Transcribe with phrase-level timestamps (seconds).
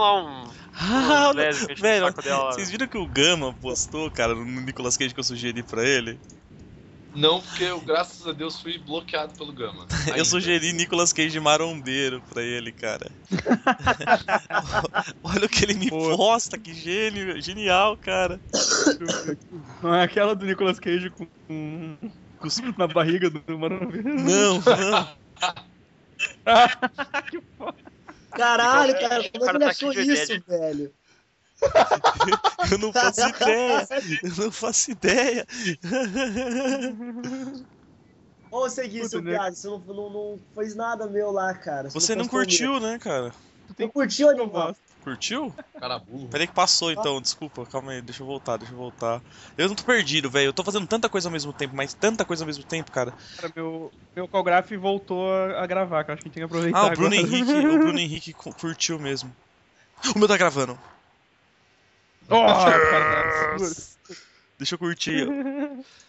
[0.00, 0.46] um.
[0.80, 1.56] Ah, velho,
[2.52, 6.20] vocês viram que o Gama postou, cara, no Nicolas Cage que eu sugeri pra ele?
[7.16, 9.88] Não, porque eu, graças a Deus, fui bloqueado pelo Gama.
[10.14, 13.10] Eu sugeri Nicolas Cage marombeiro pra ele, cara.
[15.24, 16.16] Olha o que ele me Pô.
[16.16, 18.38] posta, que gênio, genial, cara.
[19.82, 21.26] Não é aquela do Nicolas Cage com.
[21.48, 21.96] com-
[22.76, 25.08] na barriga do Mano Não, não.
[27.30, 27.87] que foda.
[28.38, 30.94] Caralho, cara, como é que cara, ele tá achou isso, velho?
[32.70, 33.88] Eu não faço ideia.
[34.22, 35.46] Eu não faço ideia.
[38.50, 39.32] Ô, Segui, Puta, seu né?
[39.32, 41.90] piada, você não, não, não fez nada meu lá, cara.
[41.90, 43.24] Você não postou curtiu, né, cara?
[43.24, 43.34] mesmo.
[43.78, 44.68] Não curtiu, animal?
[44.68, 44.87] gosto.
[45.08, 45.54] Curtiu?
[45.80, 46.28] Cara burro.
[46.28, 49.22] Peraí que passou então, desculpa, calma aí, deixa eu voltar, deixa eu voltar.
[49.56, 50.48] Eu não tô perdido, velho.
[50.48, 53.12] Eu tô fazendo tanta coisa ao mesmo tempo, mas tanta coisa ao mesmo tempo, cara.
[53.36, 56.44] Cara, meu, meu Calgraph voltou a, gravar, que eu acho que a gente tem que
[56.44, 57.28] aproveitar Ah, o Bruno agora.
[57.28, 59.34] Henrique, o Bruno Henrique cu- curtiu mesmo.
[60.14, 60.78] O meu tá gravando.
[62.30, 63.24] Oh, cara, tá
[64.58, 65.26] Deixa eu curtir.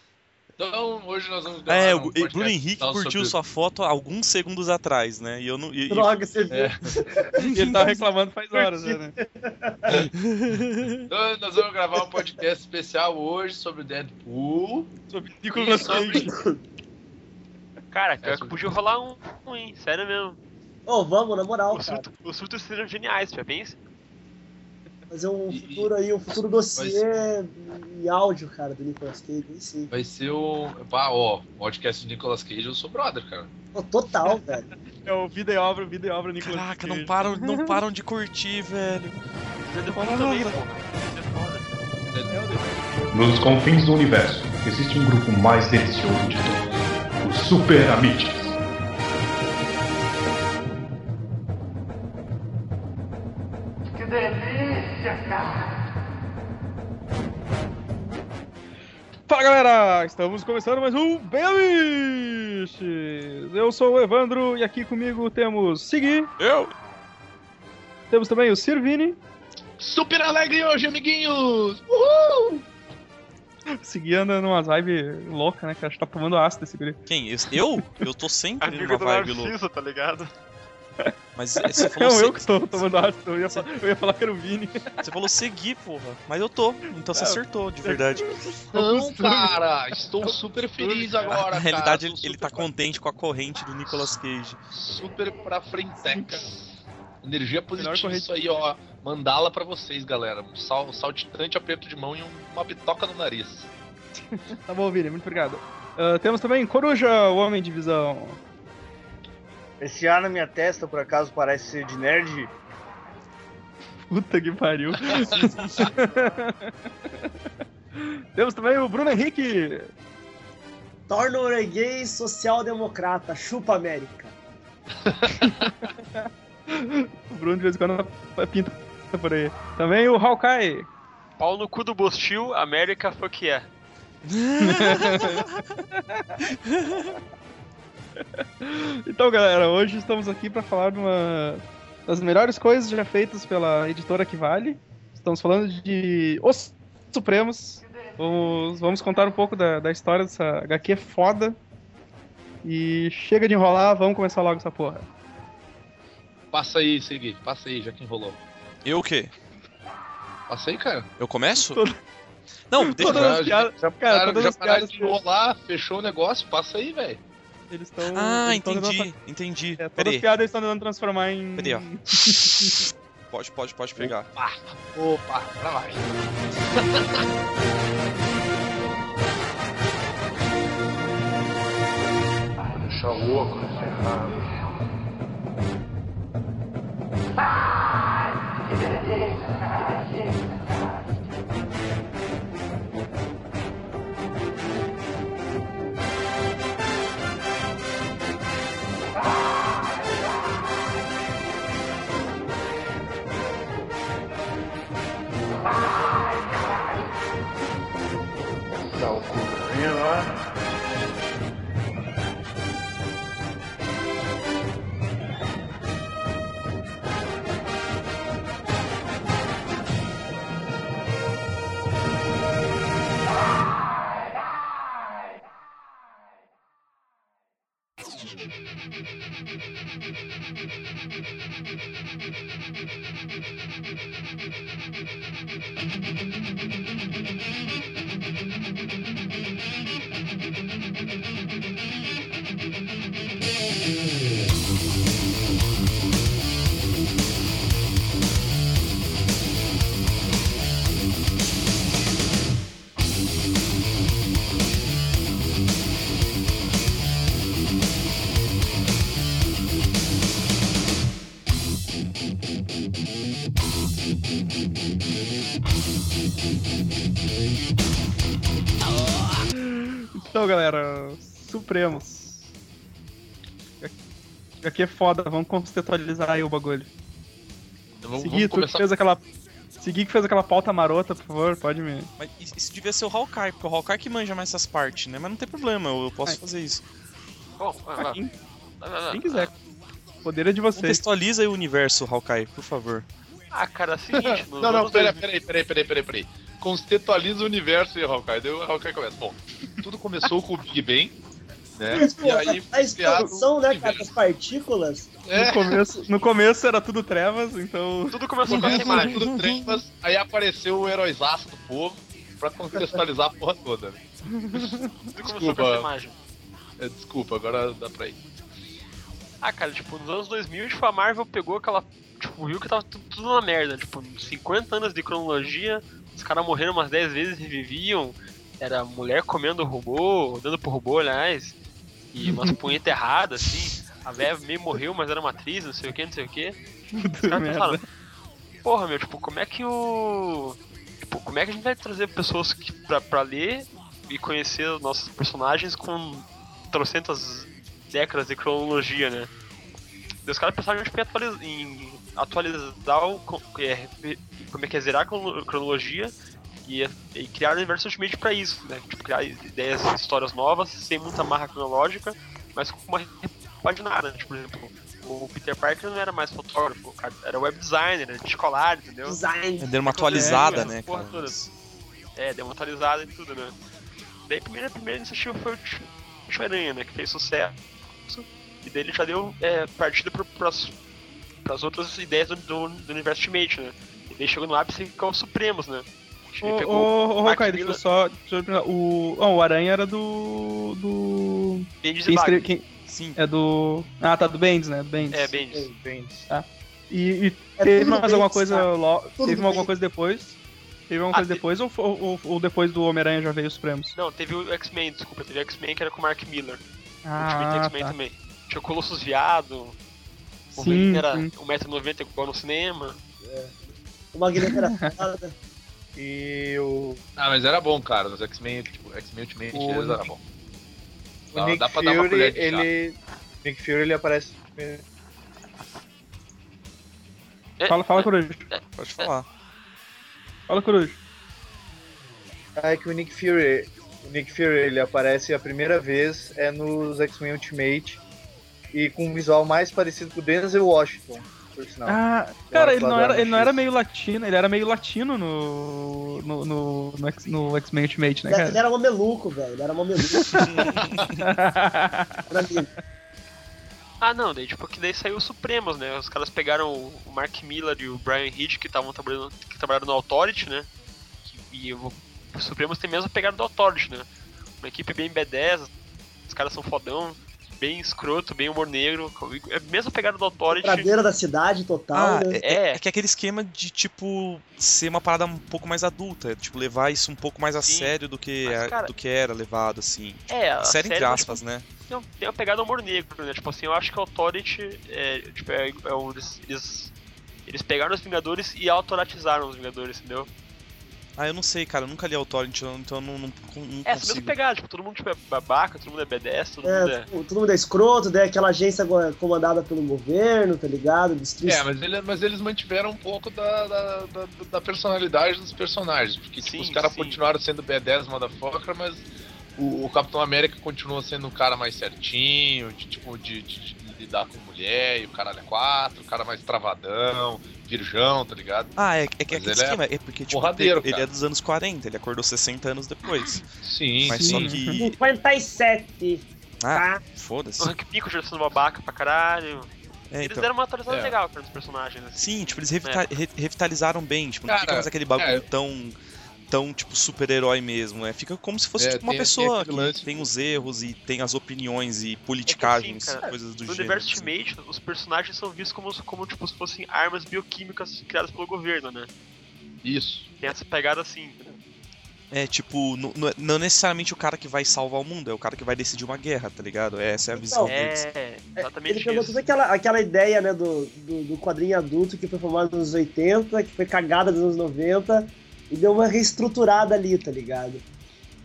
[0.66, 4.26] Então, hoje nós vamos gravar É, um o podcast Bruno Henrique curtiu sua foto alguns
[4.26, 5.40] segundos atrás, né?
[5.40, 5.72] E eu não.
[5.72, 6.54] e- e- Droga, você viu.
[6.54, 6.78] É.
[7.40, 9.10] Ele tá reclamando faz horas, né?
[11.04, 14.86] Então, nós vamos gravar um podcast especial hoje sobre o Deadpool.
[15.08, 16.26] Sobre Nicolas sobre...
[17.90, 19.74] Cara, pior que podia rolar um, um, hein?
[19.82, 20.36] Sério mesmo.
[20.86, 21.78] Ô, vamos, na moral,
[22.22, 23.76] os surtos seriam geniais, já pensa?
[25.10, 27.44] Fazer um E- futuro aí, um futuro dossiê
[28.00, 29.88] em áudio, cara, do Nicolas Cage, aí sim.
[29.90, 30.68] Vai ser o.
[30.88, 33.44] Pá, ó, podcast de Nicolas Cage, eu sou brother, cara.
[33.72, 34.64] Pô, total, velho.
[35.04, 37.00] É o vida e obra, vida e obra Nicolas Caraca, Cage.
[37.00, 39.10] não param, não param de curtir, velho.
[39.74, 40.48] Deadpool também, pô.
[40.48, 43.16] É foda.
[43.16, 48.39] Nos confins do universo, existe um grupo mais delicioso de todos: os Super Amites.
[59.40, 62.78] Fala galera, estamos começando mais um Beamiches!
[63.54, 66.68] Eu sou o Evandro e aqui comigo temos Segui, Eu?
[68.10, 69.16] temos também o Sirvini,
[69.78, 71.82] Super alegre hoje, amiguinhos!
[71.88, 72.60] Uhul!
[73.80, 75.74] Segui anda numa vibe louca, né?
[75.74, 76.94] Que acho que tá tomando ácido esse guri.
[77.06, 77.30] Quem?
[77.30, 77.82] Esse- Eu?
[77.98, 79.70] Eu tô sempre numa vibe louca.
[79.70, 80.28] Tá ligado?
[81.36, 83.96] Mas é, você falou, Não, eu que estou tomando ácido, eu ia, fa- eu ia
[83.96, 84.68] falar que era o Vini.
[85.02, 86.16] você falou seguir, porra.
[86.28, 86.72] Mas eu tô.
[86.96, 87.26] Então você É.
[87.26, 88.22] acertou, de verdade.
[88.72, 92.18] Não, cara, estou super feliz agora, Na realidade, cara.
[92.20, 94.56] ele, ele tá contente com a corrente do Nicolas Cage.
[94.70, 96.38] super pra frenteca.
[97.22, 98.22] Energia positiva, corrente.
[98.22, 98.74] isso aí, ó.
[99.04, 100.42] Mandala pra vocês, galera.
[100.42, 103.46] Um sal, saltitante, aperto de mão e um- uma bitoca no nariz.
[104.66, 105.58] Tá bom, Vini, muito obrigado.
[105.96, 108.28] Ah, temos também Coruja, o Homem de Visão.
[109.80, 112.46] Esse ar na minha testa, por acaso, parece ser de nerd?
[114.08, 114.92] Puta que pariu.
[118.34, 119.80] temos também o Bruno Henrique.
[121.08, 124.26] Torna o gay social-democrata, chupa América.
[127.30, 128.06] O Bruno de vez em quando
[128.52, 128.70] pinta
[129.20, 129.50] por aí.
[129.76, 130.86] Também o Hawkeye.
[131.36, 133.66] Pau no cu do Bostil, América fuck yeah.
[139.06, 141.56] Então, galera, hoje estamos aqui para falar de uma
[142.06, 144.76] das melhores coisas já feitas pela editora que vale.
[145.14, 146.74] Estamos falando de Os
[147.12, 147.82] Supremos.
[148.16, 151.54] Vamos, vamos contar um pouco da, da história dessa HQ foda.
[152.64, 155.00] E chega de enrolar, vamos começar logo essa porra.
[156.50, 157.34] Passa aí, Segui.
[157.44, 158.32] Passa aí, já que enrolou.
[158.84, 159.28] Eu o quê?
[160.48, 161.04] Passa aí, cara.
[161.18, 161.74] Eu começo?
[161.74, 161.94] Todo-
[162.70, 166.46] Não, deixa as já- Já, cara, pararam- todas já piadas de enrolar, fechou o negócio,
[166.48, 167.18] passa aí, velho.
[167.70, 168.04] Eles estão.
[168.16, 169.76] Ah, eles tão entendi, entendi.
[169.76, 171.56] fa- É, todas as piadas eles estão tentando transformar em.
[171.56, 171.80] Pera aí, ó.
[173.30, 174.26] Pode, pode, pode pegar.
[174.96, 175.84] Opa, pra lá.
[182.88, 184.40] Deixa louco, ferrado.
[187.34, 188.30] Dá
[271.70, 272.40] Supremos.
[274.64, 276.84] Aqui é foda, vamos contextualizar aí o bagulho.
[277.96, 278.78] Então Vamos, Segui, vamos tu que começar.
[278.78, 279.18] fez aquela.
[279.80, 282.02] Segui que fez aquela pauta marota, por favor, pode me.
[282.18, 285.18] Mas isso devia ser o Hawkeye, porque o Hawkeye que manja mais essas partes, né?
[285.20, 286.38] Mas não tem problema, eu posso Ai.
[286.38, 286.82] fazer isso.
[287.56, 288.30] Bom, vai, Ah, quem,
[289.12, 289.48] quem quiser.
[290.18, 290.82] O poder é de vocês.
[290.82, 293.04] Contextualiza aí o universo, Hawkeye, por favor.
[293.48, 296.26] Ah, cara, é o seguinte, Não, não, peraí, 2000 peraí, peraí, peraí, peraí, peraí.
[296.58, 298.40] Contextualiza o universo e Hawkeye.
[298.40, 299.16] Daí o Hawkeye começa.
[299.16, 299.32] Bom,
[299.84, 301.29] tudo começou com o Big Bang,
[301.80, 302.08] né?
[302.16, 305.08] Pô, E aí, a expansão, né, cara, das partículas.
[305.26, 308.08] No, é, começo, no começo era tudo trevas, então.
[308.10, 309.18] Tudo começou com essa começa imagem.
[309.18, 311.96] tudo trevas, aí apareceu o heróizaço do povo
[312.38, 313.90] pra contextualizar a porra toda.
[313.90, 314.00] né?
[314.22, 315.62] Tudo começou com Desculpa.
[315.62, 316.10] essa imagem.
[316.78, 318.14] É, desculpa, agora dá pra ir.
[319.42, 321.82] Ah, cara, tipo, nos anos 2000, tipo, a Marvel pegou aquela.
[322.20, 323.76] Tipo, viu que tava tudo, tudo na merda.
[323.78, 325.82] Tipo, 50 anos de cronologia,
[326.14, 328.14] os caras morreram umas 10 vezes e reviviam.
[328.58, 331.54] Era mulher comendo robô, dando pro robô, aliás.
[332.12, 333.82] E umas punhetas erradas, assim.
[334.04, 336.28] A véia meio morreu, mas era uma atriz, não sei o que, não sei o
[336.28, 336.48] que.
[336.92, 337.78] Os caras pensaram,
[338.62, 340.56] porra, meu, tipo, como é que o.
[341.00, 343.66] Tipo, como é que a gente vai trazer pessoas que, pra, pra ler
[344.08, 346.20] e conhecer os nossos personagens com
[346.72, 347.46] trocentas
[347.92, 349.28] décadas de cronologia, né?
[350.24, 353.20] Daí Os caras pensaram tipo, em, atualiz- em atualizar o.
[353.58, 353.86] é,
[354.50, 356.10] como é que é zerar a crono- cronologia
[356.70, 358.80] e, e criar o universo Ultimate pra isso, né?
[358.88, 362.14] Tipo, criar ideias, histórias novas, sem muita marra cronológica,
[362.54, 364.18] mas com uma repaginada, né?
[364.18, 364.70] Tipo, por exemplo,
[365.06, 369.08] o Peter Parker não era mais fotógrafo, cara era web designer, era descolar, entendeu?
[369.08, 369.58] Design.
[369.66, 371.10] Deu uma atualizada, É, né, porra cara?
[371.10, 371.32] toda.
[372.16, 373.50] É, deu uma atualizada e tudo, né?
[374.28, 375.58] Daí a primeira, a primeira iniciativa foi o
[376.36, 376.84] Homem-Aranha, né?
[376.84, 377.54] Que fez sucesso.
[378.64, 380.70] E daí ele já deu é, partida pro, pras,
[381.42, 383.72] pras outras ideias do, do, do universo Ultimate, né?
[384.10, 385.82] E daí chegou no ápice que é o Supremos, né?
[386.42, 388.08] Ele Ô, pegou ô, Hawkeye, deixa eu só.
[388.08, 389.16] Deixa eu o.
[389.18, 390.74] Não, o Aranha era do.
[390.80, 391.60] Do.
[391.82, 392.40] Bendis Quem escreve.
[392.42, 393.12] Quem, Sim.
[393.16, 393.84] é do.
[394.00, 394.78] Ah, tá, do Bendis, né?
[394.82, 395.18] Do Bendis.
[395.18, 395.70] É, Bendis.
[395.82, 396.04] Bem,
[396.90, 396.98] E,
[397.28, 398.56] e É teve mais Bendis, alguma coisa.
[398.56, 398.72] tá?
[398.72, 399.66] lo- teve alguma Bendis.
[399.66, 400.36] coisa depois?
[400.88, 403.54] Teve alguma Ah, coisa te- depois ou, ou, ou depois do Homem-Aranha já veio os
[403.54, 403.94] Supremos?
[403.96, 406.56] Não, teve o X-Men, desculpa, teve o X-Men que era com o Mark Miller.
[406.56, 406.58] o
[407.04, 407.88] Ah, X-Men tá.
[407.92, 408.12] também.
[408.48, 409.54] Tinha o Colossus Viado.
[409.62, 409.74] O
[410.50, 411.30] Sim, Wolverine era sim.
[411.38, 412.92] 1,90m igual no cinema.
[414.12, 415.32] O Magneto era foda.
[416.02, 418.08] E o, Ah, mas era bom, cara.
[418.08, 420.18] Nos X-Men, tipo, X-Men Ultimate O eles era bom.
[421.32, 422.64] o Dá- Nick dá pra dar uma Fury, colher de chá.
[422.64, 422.94] ele.
[423.44, 424.32] Nick Fury ele aparece.
[424.56, 424.78] É,
[427.68, 428.30] Fala, fala, é, Coruja.
[428.74, 429.24] Pode falar.
[430.46, 430.92] Fala, Coruja.
[432.56, 433.68] Ah, é que o Nick Fury.
[434.04, 438.00] O Nick Fury ele aparece a primeira vez é nos X-Men Ultimate.
[438.72, 441.20] E com um visual mais parecido com o Denzel Washington,
[441.54, 441.88] por sinal.
[441.88, 446.22] Ah, cara, ele não, era, ele não era meio latino, ele era meio latino no.
[446.22, 446.94] no, no,
[447.26, 448.58] no, X-Men Ultimate, né, Ele cara?
[448.58, 449.52] era mameluco, velho.
[449.52, 450.04] Ele era mameluco.
[452.30, 452.66] Era amigo.
[454.00, 455.98] Ah, não, daí tipo, que daí saiu o Supremos, né?
[455.98, 459.86] Os caras pegaram o Mark Miller e o Brian Hitch que estavam trabalhando, que trabalharam
[459.86, 460.64] no Authority, né?
[461.52, 461.92] E o,
[462.34, 464.02] o Supremos tem mesmo a pegada do Authority, né?
[464.58, 465.68] Uma equipe bem B10,
[466.26, 467.14] os caras são fodão,
[467.60, 469.12] bem escroto, bem humor negro.
[469.50, 470.64] É a mesma pegada do Authority.
[470.66, 472.40] Pradeira da cidade total, Ah, né?
[472.42, 472.70] é, É.
[472.72, 476.58] é que é aquele esquema de, tipo, ser uma parada um pouco mais adulta, tipo,
[476.58, 477.78] levar isso um pouco mais a Sim.
[477.78, 480.14] sério do que, Mas, a- cara- do que era levado, assim.
[480.28, 481.60] É, a sério entre série, aspas, né?
[481.60, 483.34] tipo, tem, tem uma pegada humor negro, né?
[483.34, 486.92] Tipo assim, eu acho que o Authority é, tipo, é, é um, eles, eles,
[487.46, 490.26] eles pegaram os Vingadores e autoratizaram os Vingadores, entendeu?
[491.16, 493.82] Ah, eu não sei, cara, eu nunca li Authority, então então eu não, não, não
[493.84, 496.64] É, essa mesma pegada, tipo, todo mundo tipo, é babaca, todo mundo é B10, todo
[496.64, 497.04] mundo É, é.
[497.04, 498.86] tipo, todo mundo é escroto, daí aquela agência
[499.18, 501.14] comandada pelo governo, tá ligado?
[501.16, 501.60] Destruição.
[501.60, 506.16] É, mas, ele- mas eles mantiveram um pouco da, da, da, da personalidade dos personagens.
[506.16, 508.94] Porque tipo, Sim, os caras continuaram sendo B10 motherfucker, mas
[509.56, 513.76] o, o Capitão América continua sendo um cara mais certinho, de tipo, de, de- de
[514.00, 518.68] lidar com mulher, e o caralho é quatro, o cara mais travadão, virgão, tá ligado?
[518.76, 521.02] Ah, é, é que Mas aquele ele é esquema, é porque, tipo, porradeiro, ele, ele
[521.02, 523.42] é dos anos 40, ele acordou 60 anos depois.
[523.62, 524.30] Sim, Mas sim.
[524.30, 524.90] só que.
[525.44, 526.20] 57,
[526.62, 527.02] Ah, tá?
[527.16, 527.62] foda-se.
[527.62, 529.60] O Hank Pico já sendo babaca pra caralho.
[530.12, 530.40] É, Eles então.
[530.40, 531.02] deram uma atualização É.
[531.02, 532.16] legal para os personagens, assim.
[532.38, 535.40] Sim, tipo, eles revita- re- revitalizaram bem, tipo, não Cara, fica mais aquele bagulho é.
[535.40, 535.90] tão,
[536.50, 538.12] tão, tipo, super-herói mesmo, né?
[538.12, 540.36] Fica como se fosse, É, tipo, uma tem- tem pessoa aquele que lance- tem os
[540.36, 543.80] erros e tem as opiniões e politicagens, cara, coisas do No gênero.
[543.94, 544.20] universo assim.
[544.30, 548.90] Ultimate, os personagens são vistos como, como tipo, se fossem armas bioquímicas criadas pelo governo,
[548.90, 549.06] né?
[549.84, 550.24] Isso.
[550.40, 551.52] Tem essa pegada assim, né?
[552.32, 555.34] É, tipo, não, não é- não necessariamente o cara que vai salvar o mundo, é
[555.34, 557.00] o cara que vai decidir uma guerra, tá ligado?
[557.00, 558.04] Essa é a visão Então, deles.
[558.04, 562.16] É, É, exatamente Ele pegou toda aquela, aquela ideia, né, do, do, do quadrinho adulto
[562.16, 565.26] que foi formado nos anos 80, que foi cagada nos anos 90,
[565.70, 567.82] e deu uma reestruturada ali, tá ligado?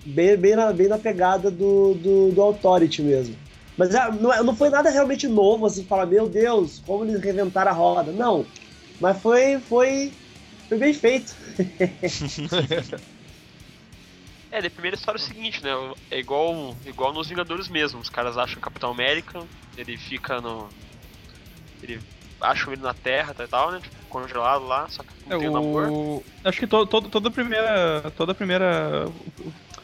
[0.05, 3.35] Bem, bem, na, bem na pegada do, do, do Authority mesmo.
[3.77, 7.21] Mas é, não, é- não foi nada realmente novo, assim, falar, meu Deus, como eles
[7.21, 8.11] reinventaram a roda.
[8.11, 8.45] Não.
[8.99, 10.11] Mas foi, foi,
[10.69, 11.35] foi bem feito.
[14.51, 15.71] É, da primeira história é o seguinte, né?
[16.09, 17.99] É igual, igual nos Vingadores mesmo.
[17.99, 19.43] Os caras acham o Capitão América,
[19.75, 20.69] ele fica no.
[21.83, 21.99] Ele
[22.41, 23.79] acham ele na Terra tá e tal, né?
[23.81, 25.89] Tipo, congelado lá, só que É, não tem o amor.
[25.91, 26.23] o...
[26.43, 28.11] Acho que to, to, toda a primeira.
[28.11, 29.07] Toda a primeira.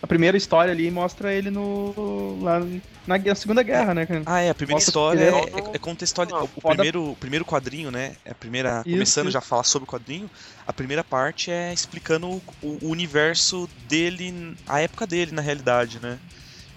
[0.01, 2.39] A primeira história ali mostra ele no.
[2.41, 2.59] lá
[3.07, 4.07] na, na Segunda Guerra, né?
[4.25, 6.39] Ah, é, a primeira Nossa, história é, é- é, é contextualizar.
[6.39, 8.15] Ah, O, primeiro, o primeiro quadrinho, né?
[8.23, 8.83] É a primeira.
[8.85, 9.31] Isso, começando isso.
[9.31, 10.29] já a falar sobre o quadrinho,
[10.67, 16.19] a primeira parte é explicando o- o universo dele, a época dele, na realidade, né?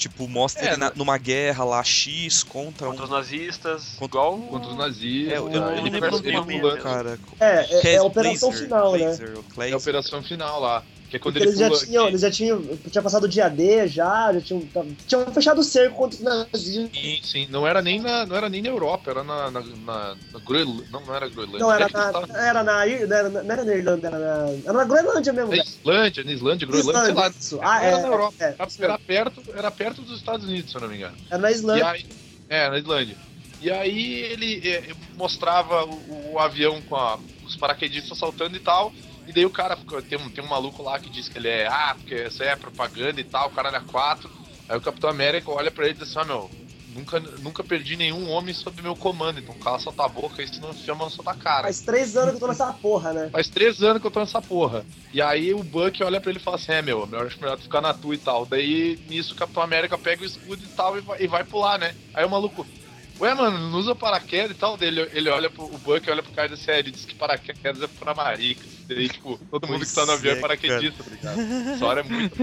[0.05, 0.93] Tipo, mostra É, ele na- né?
[0.97, 3.05] numa guerra lá, X contra Contra um.
[3.05, 4.39] os nazistas, Contra- igual.
[4.39, 5.33] Contra os nazistas.
[5.33, 7.19] É, eu, eu não ele lembro ele do pulando, cara.
[7.41, 8.99] É, é, é a operação Glazer, final, né?
[8.99, 10.85] Glazer, ou É a operação final lá.
[11.15, 13.49] Que é quando Porque ele eles já tinham, eles já tinham, tinha passado o dia
[13.49, 14.69] D já, já tinham,
[15.07, 16.91] tinham fechado o cerco contra os nazis.
[16.93, 17.47] Sim, sim.
[17.49, 20.87] Não era nem na, não era nem na Europa, era na, na, na, na Groenlândia.
[20.91, 21.65] Não, não era Groenlândia.
[21.65, 24.53] Não, era É na, tavam- era na, era, na- não era na Irlanda, era na,
[24.65, 25.51] era na Groenlândia mesmo.
[25.51, 25.69] Na cara.
[25.69, 27.35] Islândia, na Islândia, Groenlândia, sei lá.
[27.63, 28.37] Ah, era é, na Europa.
[28.45, 31.17] é, Era, perto, era perto dos Estados Unidos, se eu não me engano.
[31.31, 31.87] era na E Islândia.
[31.93, 32.05] aí,
[32.49, 33.19] é, na Islândia.
[33.61, 38.93] E aí ele é, mostrava o, o avião com a- os paraquedistas saltando e tal.
[39.27, 39.77] E daí o cara,
[40.09, 42.51] tem um, tem um maluco lá que diz que ele é, ah, porque isso aí
[42.51, 44.31] é propaganda e tal, o cara é quatro.
[44.69, 46.51] Aí o Capitão América olha pra ele e diz assim, ah, meu,
[46.95, 50.73] nunca, nunca perdi nenhum homem sob meu comando, então cala sua tua boca, isso não
[50.73, 51.65] chama na sua cara.
[51.65, 53.31] Faz três anos que eu tô nessa porra, né?
[53.31, 54.87] Faz três anos que eu tô nessa porra.
[55.13, 57.57] E aí o Buck olha pra ele e fala assim: é meu, eu acho melhor
[57.57, 58.47] tu ficar na tua e tal.
[58.47, 61.79] Daí nisso o Capitão América pega o escudo e tal e vai, e vai pular,
[61.79, 61.95] né?
[62.15, 62.67] Aí o maluco,
[63.21, 64.77] ué, mano, não usa paraquedas e tal.
[64.77, 66.91] Daí ele, ele olha pro o Buck olha pro cara e diz assim: é, ele
[66.91, 68.74] diz que paraquedas é pra maricas.
[68.87, 71.41] Daí, tipo, todo mundo que tá no Pois avião é é, paraquedista, tá ligado?
[71.41, 72.37] Essa história é muito.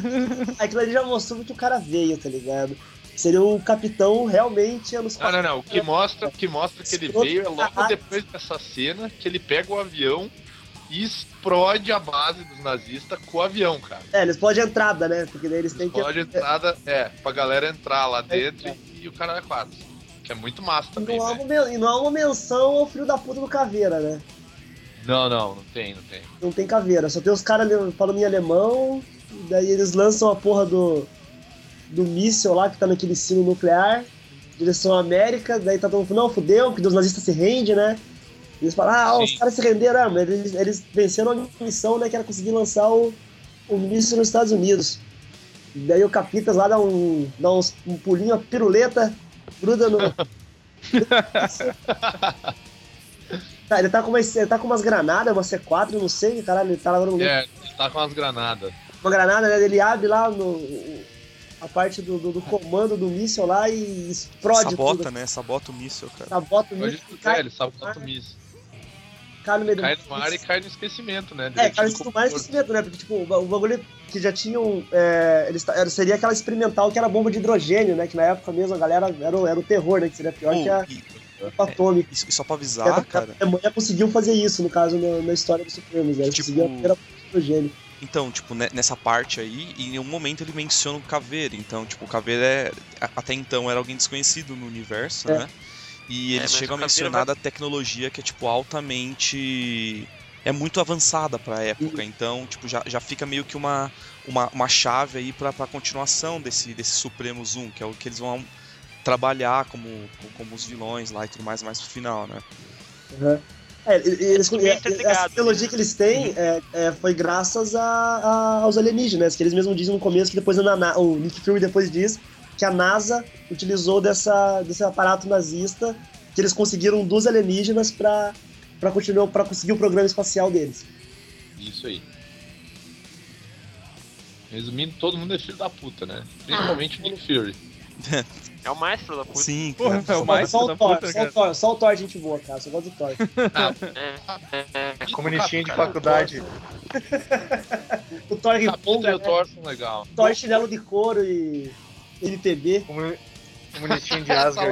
[0.58, 2.76] Aquilo ali já mostrou que o cara veio, tá ligado?
[3.14, 5.58] Seria o capitão realmente anos Não, não, não.
[5.58, 9.28] O que mostra, o que mostra que ele veio é logo depois dessa cena que
[9.28, 10.30] ele pega o avião
[10.88, 14.02] e explode a base dos nazistas com o avião, cara.
[14.12, 15.26] É, eles podem entrada, né?
[15.30, 16.00] Porque daí eles têm que.
[16.00, 19.76] Pode entrada, é, pra galera entrar lá dentro e, e o cara é quatro.
[20.24, 21.44] Que é muito massa E também, não, há né?
[21.44, 24.20] uma, e não há uma menção ao filho da puta do Caveira, né?
[25.06, 26.20] Não, não, não tem, não tem.
[26.40, 29.02] Não tem caveira, só tem os caras falando em alemão,
[29.48, 31.06] daí eles lançam a porra do,
[31.88, 34.04] do míssil lá que tá naquele sino nuclear,
[34.58, 37.74] direção à América, daí tá todo mundo falando, não, fudeu, porque os nazistas se rendem,
[37.74, 37.98] né?
[38.60, 39.38] Eles falam, ah, os Sim.
[39.38, 42.88] caras se renderam, ah, mas eles, eles venceram a missão, né, que era conseguir lançar
[42.88, 43.12] o,
[43.68, 45.00] o míssil nos Estados Unidos.
[45.74, 49.12] Daí o Capitas lá dá um, dá uns, um pulinho, a piruleta,
[49.60, 49.98] gruda no...
[53.72, 56.42] Tá, ele tá com umas, ele tá com umas granadas, uma C4, eu não sei,
[56.42, 58.70] caralho, ele tá lá no É, ele tá com as granadas.
[59.02, 59.64] uma granada, né?
[59.64, 61.00] Ele abre lá no,
[61.58, 65.10] a parte do, do, do comando do míssil lá e explode Sabota, tudo.
[65.10, 65.26] né?
[65.26, 66.28] Sabota o míssil, cara.
[66.28, 68.36] Sabota o míssil, é, cai, ele sabe quanto míssil.
[69.42, 71.48] cai no meio do Cai no mar e cai no esquecimento, né?
[71.48, 72.36] É, do isso do mais computador.
[72.36, 72.82] esquecimento, né?
[72.82, 74.84] Porque, tipo, o ba- o bagulho que já tinham.
[74.92, 78.06] É, eles, seria aquela experimental que era bomba de hidrogênio, né?
[78.06, 80.10] Que na época mesmo a galera era, o- era o terror, né?
[80.10, 82.08] Que seria pior Pô, que a e, bomba atômica.
[82.10, 83.36] e, e só pra a, avisar, cara.
[83.38, 86.16] a Alemanha conseguiu fazer isso, no caso, na, na história dos Supremos.
[86.16, 86.24] Né?
[86.24, 86.96] Eles Tipo- conseguiram a
[87.32, 87.70] primeira.
[88.00, 91.54] Então, tipo, ne- nessa parte aí, em nenhum momento ele menciona o Caveira.
[91.54, 95.38] Então, tipo, o Caveira é, a- até então era alguém desconhecido no universo, É.
[95.38, 95.48] né?
[96.08, 100.08] E É, eles mas chegam a mencionar da tecnologia que é, tipo, altamente.
[100.44, 102.02] É muito avançada pra época.
[102.02, 103.92] Então, tipo, já, já fica meio que uma,
[104.26, 108.08] uma, uma chave aí pra, pra continuação desse, desse Supremo Zoom, que é o que
[108.08, 108.44] eles vão
[109.04, 109.88] trabalhar como,
[110.36, 112.38] como os vilões lá e tudo mais mais pro final, né?
[113.20, 113.38] Uhum.
[113.84, 115.68] É, eles, bem e- essa interligado, teologia né?
[115.68, 119.92] que eles têm é, é, foi graças a, a- aos alienígenas, que eles mesmos dizem
[119.92, 122.18] no começo que depois a Na- o Nick Fury depois diz
[122.56, 125.96] que a NASA utilizou dessa, desse aparato nazista
[126.34, 128.32] que eles conseguiram dos alienígenas para
[128.80, 130.84] para continuar para conseguir o programa espacial deles.
[131.58, 132.02] Isso aí.
[134.50, 136.22] Resumindo, todo mundo é filho da puta, né?
[136.44, 137.54] Principalmente o Nick Fury.
[138.64, 139.40] É o maestro da puta.
[139.40, 140.18] Sim, Porra, cara.
[140.18, 141.96] é o mais só, o da Thor, puta, só, o Thor, só o Thor é
[141.96, 142.60] gente boa, cara.
[142.60, 143.10] Só gosto do Thor.
[143.10, 146.42] É, é, é, Comunistinha de Cara, faculdade.
[148.30, 149.24] O Thor riponga, e o né?
[149.24, 150.06] Thor são legal.
[150.14, 151.72] Thor chinelo de couro e
[152.22, 152.80] MPB.
[152.86, 153.18] Comu-
[153.74, 154.70] Comunistinho de Asgard.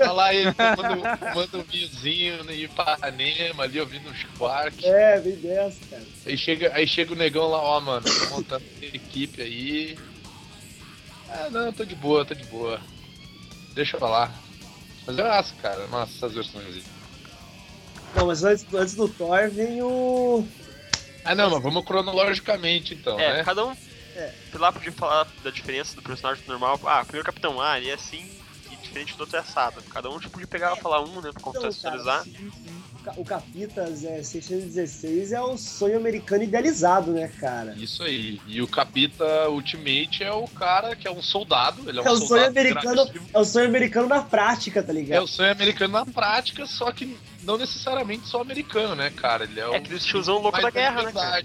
[0.00, 4.84] lá, lá ele tomando, tomando um vinhozinho em Ipanema ali, ouvindo um Spark.
[4.84, 6.02] É, bem dessa, cara.
[6.24, 9.98] Aí chega, aí chega o negão lá, ó, mano, tô montando equipe aí.
[11.28, 12.80] Ah, não, tô de boa, tô de boa.
[13.76, 14.32] Deixa eu lá.
[15.06, 16.84] Mas eu acho, cara, nossa, essas versões aí.
[18.14, 20.48] Não, mas antes, antes do Thor vem o.
[21.22, 23.44] Ah, não, mas vamos cronologicamente então, É, né?
[23.44, 23.76] cada um.
[24.16, 24.32] É.
[24.54, 26.80] Lá, podia falar da diferença do personagem normal.
[26.86, 28.26] Ah, primeiro Capitão A, ele é assim
[28.72, 29.82] e diferente do outro é assado.
[29.90, 32.20] Cada um tipo, podia pegar e falar um, né, pra Então, contextualizar.
[32.20, 32.75] cara, sim, sim.
[33.06, 37.74] O Ca- O Capitas é 616 é o sonho americano idealizado, né, cara?
[37.76, 38.40] Isso aí.
[38.46, 41.88] E o Capita Ultimate é o cara que é um soldado.
[41.88, 43.26] Ele é um É o soldado sonho americano, grativo.
[43.32, 45.22] é o sonho americano na prática, tá É ligado?
[45.24, 49.44] o sonho americano na prática, só que não necessariamente só americano, né, cara?
[49.44, 51.44] Ele é, É o aquele tiozão louco da guerra, né, cara?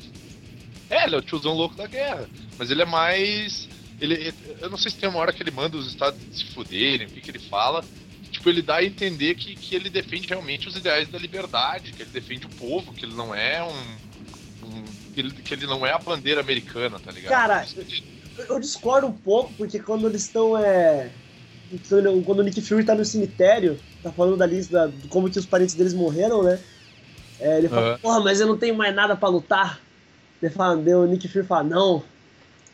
[0.90, 2.28] É, ele é o tiozão louco da guerra.
[2.58, 3.70] Mas ele é mais.
[4.00, 7.06] Ele, eu não sei se tem uma hora que ele manda os estados se fuderem,
[7.08, 7.84] o que, que ele fala.
[8.32, 12.04] Tipo, ele dá a entender que, que ele defende realmente os ideais da liberdade, que
[12.04, 14.02] ele defende o povo, que ele não é um.
[14.62, 17.50] um- que, ele, que ele não é a bandeira americana, tá ligado?
[17.50, 17.66] Cara,
[18.50, 20.58] Eu discordo um pouco, porque quando eles estão.
[20.58, 21.16] É...
[22.26, 25.46] Quando o Nick Fury tá no cemitério, tá falando da lista de como que os
[25.46, 26.64] parentes deles morreram, né?
[27.40, 27.98] É, ele fala, Aham.
[28.02, 29.82] porra, mas eu não tenho mais nada pra lutar.
[30.42, 32.04] Ele fala, o Nick Fury fala, não,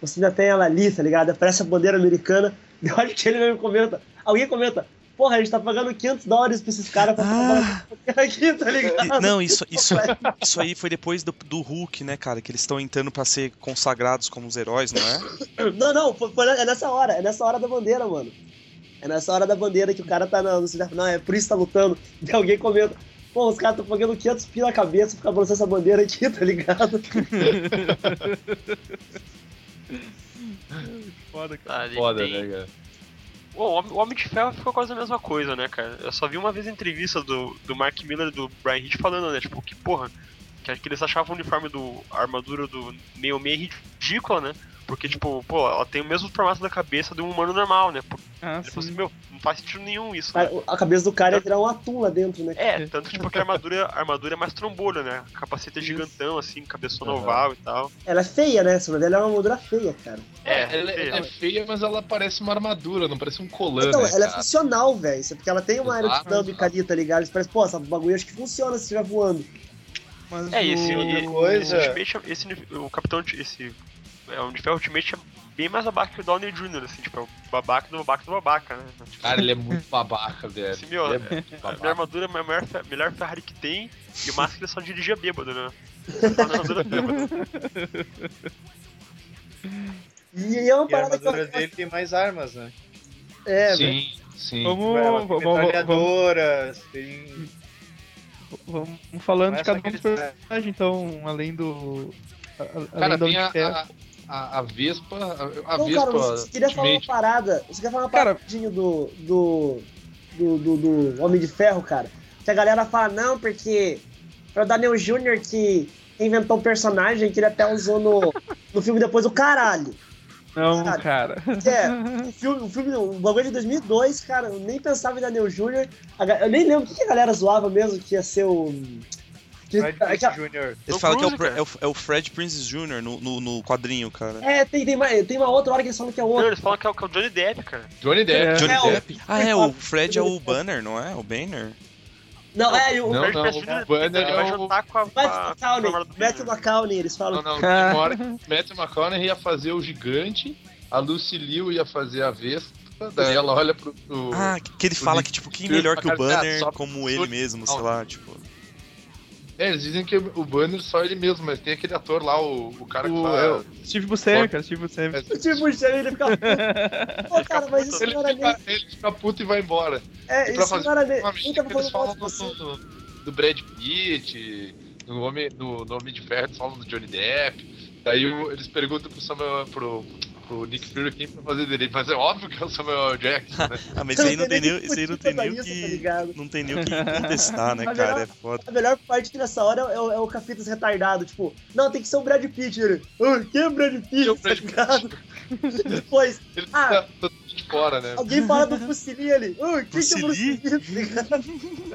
[0.01, 1.31] você ainda tem ela ali, tá ligado?
[1.31, 2.57] Aparece a bandeira americana.
[2.81, 4.01] Eu acho que ele mesmo comenta.
[4.25, 4.87] Alguém comenta,
[5.17, 7.81] porra, a gente tá pagando 500 dólares pra esses caras pra Ah.
[8.05, 9.21] trabalhar aqui, tá ligado?
[9.21, 9.95] Não, isso, isso,
[10.41, 12.39] isso aí foi depois do, do Hulk, né, cara?
[12.41, 15.71] Que eles estão entrando pra ser consagrados como os heróis, não é?
[15.71, 18.31] Não, não, foi, foi- é nessa hora, é nessa hora da bandeira, mano.
[19.01, 21.45] É nessa hora da bandeira que o cara tá na, no não, é por isso
[21.45, 21.97] que tá lutando.
[22.21, 22.95] E alguém comenta,
[23.33, 26.29] pô, os caras estão pagando 500 pila na cabeça pra ficar balançando essa bandeira aqui,
[26.29, 26.99] tá ligado?
[31.31, 31.85] Foda, cara.
[31.91, 32.67] Ah, Foda, tem- né, cara?
[33.57, 35.97] Pô, o Homem- de Ferro ficou quase a mesma coisa, né, cara?
[35.99, 39.31] Eu só vi uma vez entrevista do, do Mark Miller e do Brian Hitch falando,
[39.33, 40.11] né, tipo, que porra,
[40.63, 43.67] que, que eles achavam o uniforme do a armadura do meio meio
[43.99, 44.53] ridícula, né?
[44.87, 48.01] Porque, tipo, pô, ela tem o mesmo formato da cabeça de um humano normal, né?
[48.01, 48.95] Pô, Ah, Ele falou assim, sim.
[48.95, 50.49] meu, não faz sentido nenhum isso, né?
[50.65, 52.53] A, cabeça do cara ia virar um atum lá dentro, né?
[52.55, 55.23] É, tanto que, tipo, que a armadura, a armadura é mais trombolho, né?
[55.33, 57.19] Capacete é gigantão, assim, cabeçona Aham.
[57.21, 57.91] oval e tal.
[58.05, 58.75] Ela é feia, né?
[58.75, 60.19] Essa ela é uma armadura feia, cara.
[60.45, 61.09] É, ela, feio.
[61.09, 64.25] ela é feia, mas ela parece uma armadura, não parece um colã, Então, né, ela
[64.25, 64.41] é cara?
[64.41, 65.19] funcional, velho.
[65.19, 67.25] Isso é porque ela tem uma aerodinâmica ali, tá ligado?
[67.25, 69.45] Você parece, pô, essa bagulho acho que funciona se estiver voando.
[70.29, 73.73] Mas É, esse, o- coisa- esse esse, o Capitão, esse
[74.29, 75.17] é, o de Ferro Ultimate é
[75.55, 78.31] bem mais babaca que o Downey Jr., assim, tipo, é o babaca do babaca do
[78.31, 78.83] babaca, né?
[79.05, 80.71] Tipo, Cara, ele é muito babaca, velho.
[80.73, 81.89] Esse meu, Ele é- é muito a minha babaca.
[81.89, 83.89] armadura é a maior, fe- melhor Ferrari que tem,
[84.25, 85.71] e o máximo que ele só dirigia bêbado, né?
[86.21, 87.29] Só na armadura bêbado.
[90.33, 91.31] E, é uma E a parada que eu...
[91.31, 92.71] armadura dele tem mais armas, né?
[93.45, 93.75] É.
[93.75, 94.63] Sim, sim.
[94.63, 97.49] Vamos, tem vamos, vamos, metralhadoras, tem...
[98.67, 102.13] vamos falando de é cada um dos personagens, então, além do.
[102.59, 103.75] a- Cara, além do tem a, de Ferro.
[103.75, 103.87] a,
[104.27, 105.15] a, a Vespa.
[105.15, 107.63] A, a Não, Vespa cara, você queria falar uma parada.
[107.69, 109.79] Você quer falar uma Cara- paradinha do, do,
[110.37, 110.77] do, do,
[111.15, 112.09] do Homem de Ferro, cara?
[112.43, 113.99] Que a galera fala, não, porque
[114.53, 115.39] foi o Daniel Jr.
[115.41, 118.33] que inventou o personagem que ele até usou no,
[118.73, 119.93] no filme depois o caralho.
[120.55, 121.01] Não, cara.
[121.01, 121.43] cara.
[121.65, 125.47] É, o filme, o filme, o bagulho de 2002, cara, eu nem pensava em Daniel
[125.47, 125.87] Jr.
[126.41, 128.73] Eu nem lembro o que a galera zoava mesmo que ia ser o.
[129.69, 130.77] Fred Prinze Jr.
[130.87, 133.01] Eles falam que é o, Pre- é o, é o Fred Prinze Jr.
[133.01, 134.39] No, no, no quadrinho, cara.
[134.43, 136.47] É, tem, tem, uma, tem uma outra hora que eles falam que é Não, outro.
[136.47, 137.85] eles falam que é o, que é o Johnny Depp, cara.
[138.01, 138.45] Johnny Depp.
[138.47, 138.53] É.
[138.55, 139.21] Johnny É, o- Depp?
[139.27, 141.15] Ah, é, o Fred é o Banner, não é?
[141.15, 141.71] O Banner?
[142.55, 145.05] Não, é, o Não, Fred o Banner ele é vai o- jantar com a...
[145.05, 146.45] com a- Matthew com a McConaughey, namorada do Matthew.
[146.45, 147.41] McConaughey, eles falam.
[147.43, 150.57] Não, não, tem uma hora que o Matthew McConaughey ia fazer o gigante,
[150.89, 152.71] a Lucy Liu ia fazer a Vespa,
[153.13, 153.93] daí ela olha pro.
[153.93, 156.65] pro- Ah, que ele o fala Nick que, tipo, quem melhor que o cara, Banner
[156.73, 158.35] como ele mesmo, sei lá, tipo.
[159.57, 162.69] É, eles dizem que o Banner só ele mesmo, mas tem aquele ator lá, o,
[162.69, 163.43] o cara que O, faz.
[163.43, 165.13] é o Steve Buscemi, cara, Steve Buscemi.
[165.13, 166.25] Mas- O Tipo, ele fica.
[167.27, 168.55] Pô, cara, mas isso Ele não era nem.
[168.55, 170.01] fica, ele fica puto e vai embora.
[170.27, 171.19] É, E pra isso fazer não era nem.
[171.21, 172.79] uma que eles falam do, do,
[173.25, 174.75] do Brad Pitt,
[175.07, 177.65] no Homem, no, no Homem de Ferro eles falam do Johnny Depp.
[178.03, 180.19] Daí o- eles perguntam pro Samuel, pro, pro
[180.65, 181.89] Nick Fury quem pra fazer dele.
[181.91, 183.79] Mas é óbvio que é o Samuel Jackson, né?
[183.95, 185.87] Ah, mas isso aí não tem nem, isso aí não tem nem o tá que.
[185.87, 186.33] ligado?
[186.35, 187.95] Não tem nem o que contestar, né, A cara?
[188.13, 188.63] melhor- É foda.
[188.67, 192.01] A melhor parte que nessa hora é o, é o Cafitas retardado, tipo, não, tem
[192.01, 193.01] que ser o Brad Pitt, ele.
[193.21, 194.15] "Ah, quem é o Brad Pitt?
[194.15, 195.09] E o tá Brad ligado?
[195.89, 197.05] Depois, Ele Ah.
[197.19, 198.13] totalmente fora, né?
[198.17, 199.57] alguém fala do Fucili ali.
[199.61, 200.57] Ah, quem que é o Lee?
[200.59, 201.39] tá?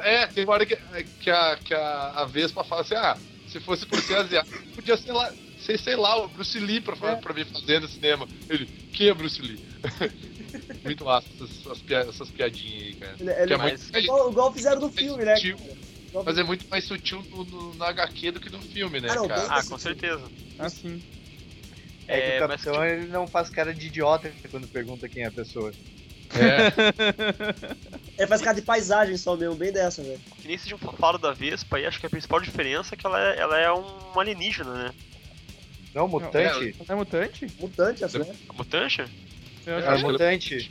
[0.03, 0.77] É, tem uma hora que,
[1.21, 3.17] que, a, que a, a Vespa fala assim: ah,
[3.49, 5.31] se fosse por ser asiático, podia ser lá.
[5.65, 7.17] Ser, sei lá, o Bruce Lee pra, É.
[7.17, 8.27] pra vir fazer no cinema.
[8.49, 9.61] Ele, quê, Bruce Lee?
[10.85, 13.17] muito massa essas, essas, pia- essas piadinhas aí, cara.
[13.21, 15.37] Ele, ele, Que é mais- muito, igual, igual fizeram no filme, né?
[15.37, 15.59] sutil,
[16.25, 19.15] mas é muito mais sutil no, no, no HQ do que no filme, né, Ah,
[19.15, 19.47] não, cara?
[19.49, 20.23] Ah, com certeza.
[20.59, 21.03] Assim.
[22.09, 25.23] É, que É, o mas, capitão ele não faz cara de idiota quando pergunta quem
[25.23, 25.73] é a pessoa.
[26.35, 26.73] É,
[28.19, 30.19] Ele faz cara de paisagem só mesmo, bem dessa, velho.
[30.41, 33.07] Que nem vocês já falaram da Vespa aí, acho que a principal diferença é que
[33.07, 34.95] ela é, ela é um alienígena, né?
[35.95, 36.75] Não, mutante?
[36.89, 37.47] É mutante?
[37.59, 38.27] Mutante, essa, né?
[38.49, 39.05] A mutante?
[39.67, 40.71] Eu É, É, acho mutante.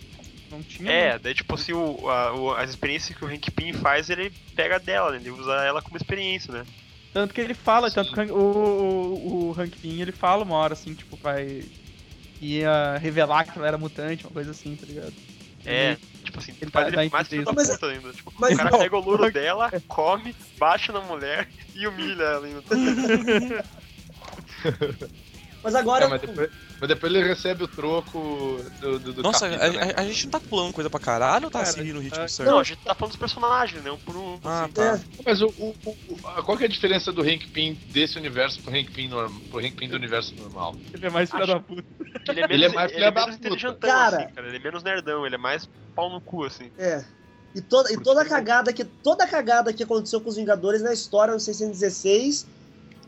[0.49, 0.91] não tinha.
[0.91, 4.31] É, daí tipo assim, o, a- o- as experiências que o Hank Pym faz, ele
[4.55, 5.17] pega dela, né?
[5.17, 6.65] Ele usa ela como experiência, né?
[7.13, 10.73] Tanto que ele fala, tanto que o, o, o Hank Pym, ele fala uma hora
[10.73, 11.63] assim, tipo, vai.
[12.41, 15.13] ia revelar que ela era mutante, uma coisa assim, tá ligado?
[15.65, 18.11] É, tipo assim, ele faz ele mais filho da puta ainda.
[18.13, 22.23] Tipo, Mas o cara não, pega o louro dela, come, bate na mulher e humilha
[22.23, 22.63] ela ainda.
[25.63, 26.05] Mas agora.
[26.05, 29.85] É, mas, depois, mas depois ele recebe o troco do, do, do Nossa, a, capítulo,
[29.85, 32.01] né, a- a gente não tá pulando coisa pra caralho ou tá Cara, seguindo o
[32.01, 32.49] ritmo é- certo?
[32.49, 33.91] Não, a gente tá falando dos personagens, né?
[33.91, 34.39] Um por um.
[34.43, 34.71] Ah, assim.
[34.73, 34.95] tá.
[34.95, 38.17] É, Mas o, o- o- a- qual que é a diferença do Hank Pym desse
[38.17, 40.75] universo pro Hank Pym, norm, pro Hank Pym do universo normal?
[40.93, 41.83] Ele é mais filho Acho- da puta.
[42.29, 43.47] Ele é menos, Ele é mais ele filha é da menos puta.
[43.47, 44.17] inteligentão, Cara.
[44.23, 44.47] assim, cara.
[44.47, 46.71] Ele é menos nerdão, ele é mais pau no cu, assim.
[46.77, 47.05] é.
[47.53, 48.85] E toda, e toda a cagada que.
[48.85, 52.47] Toda a cagada que aconteceu com os Vingadores na história no 616,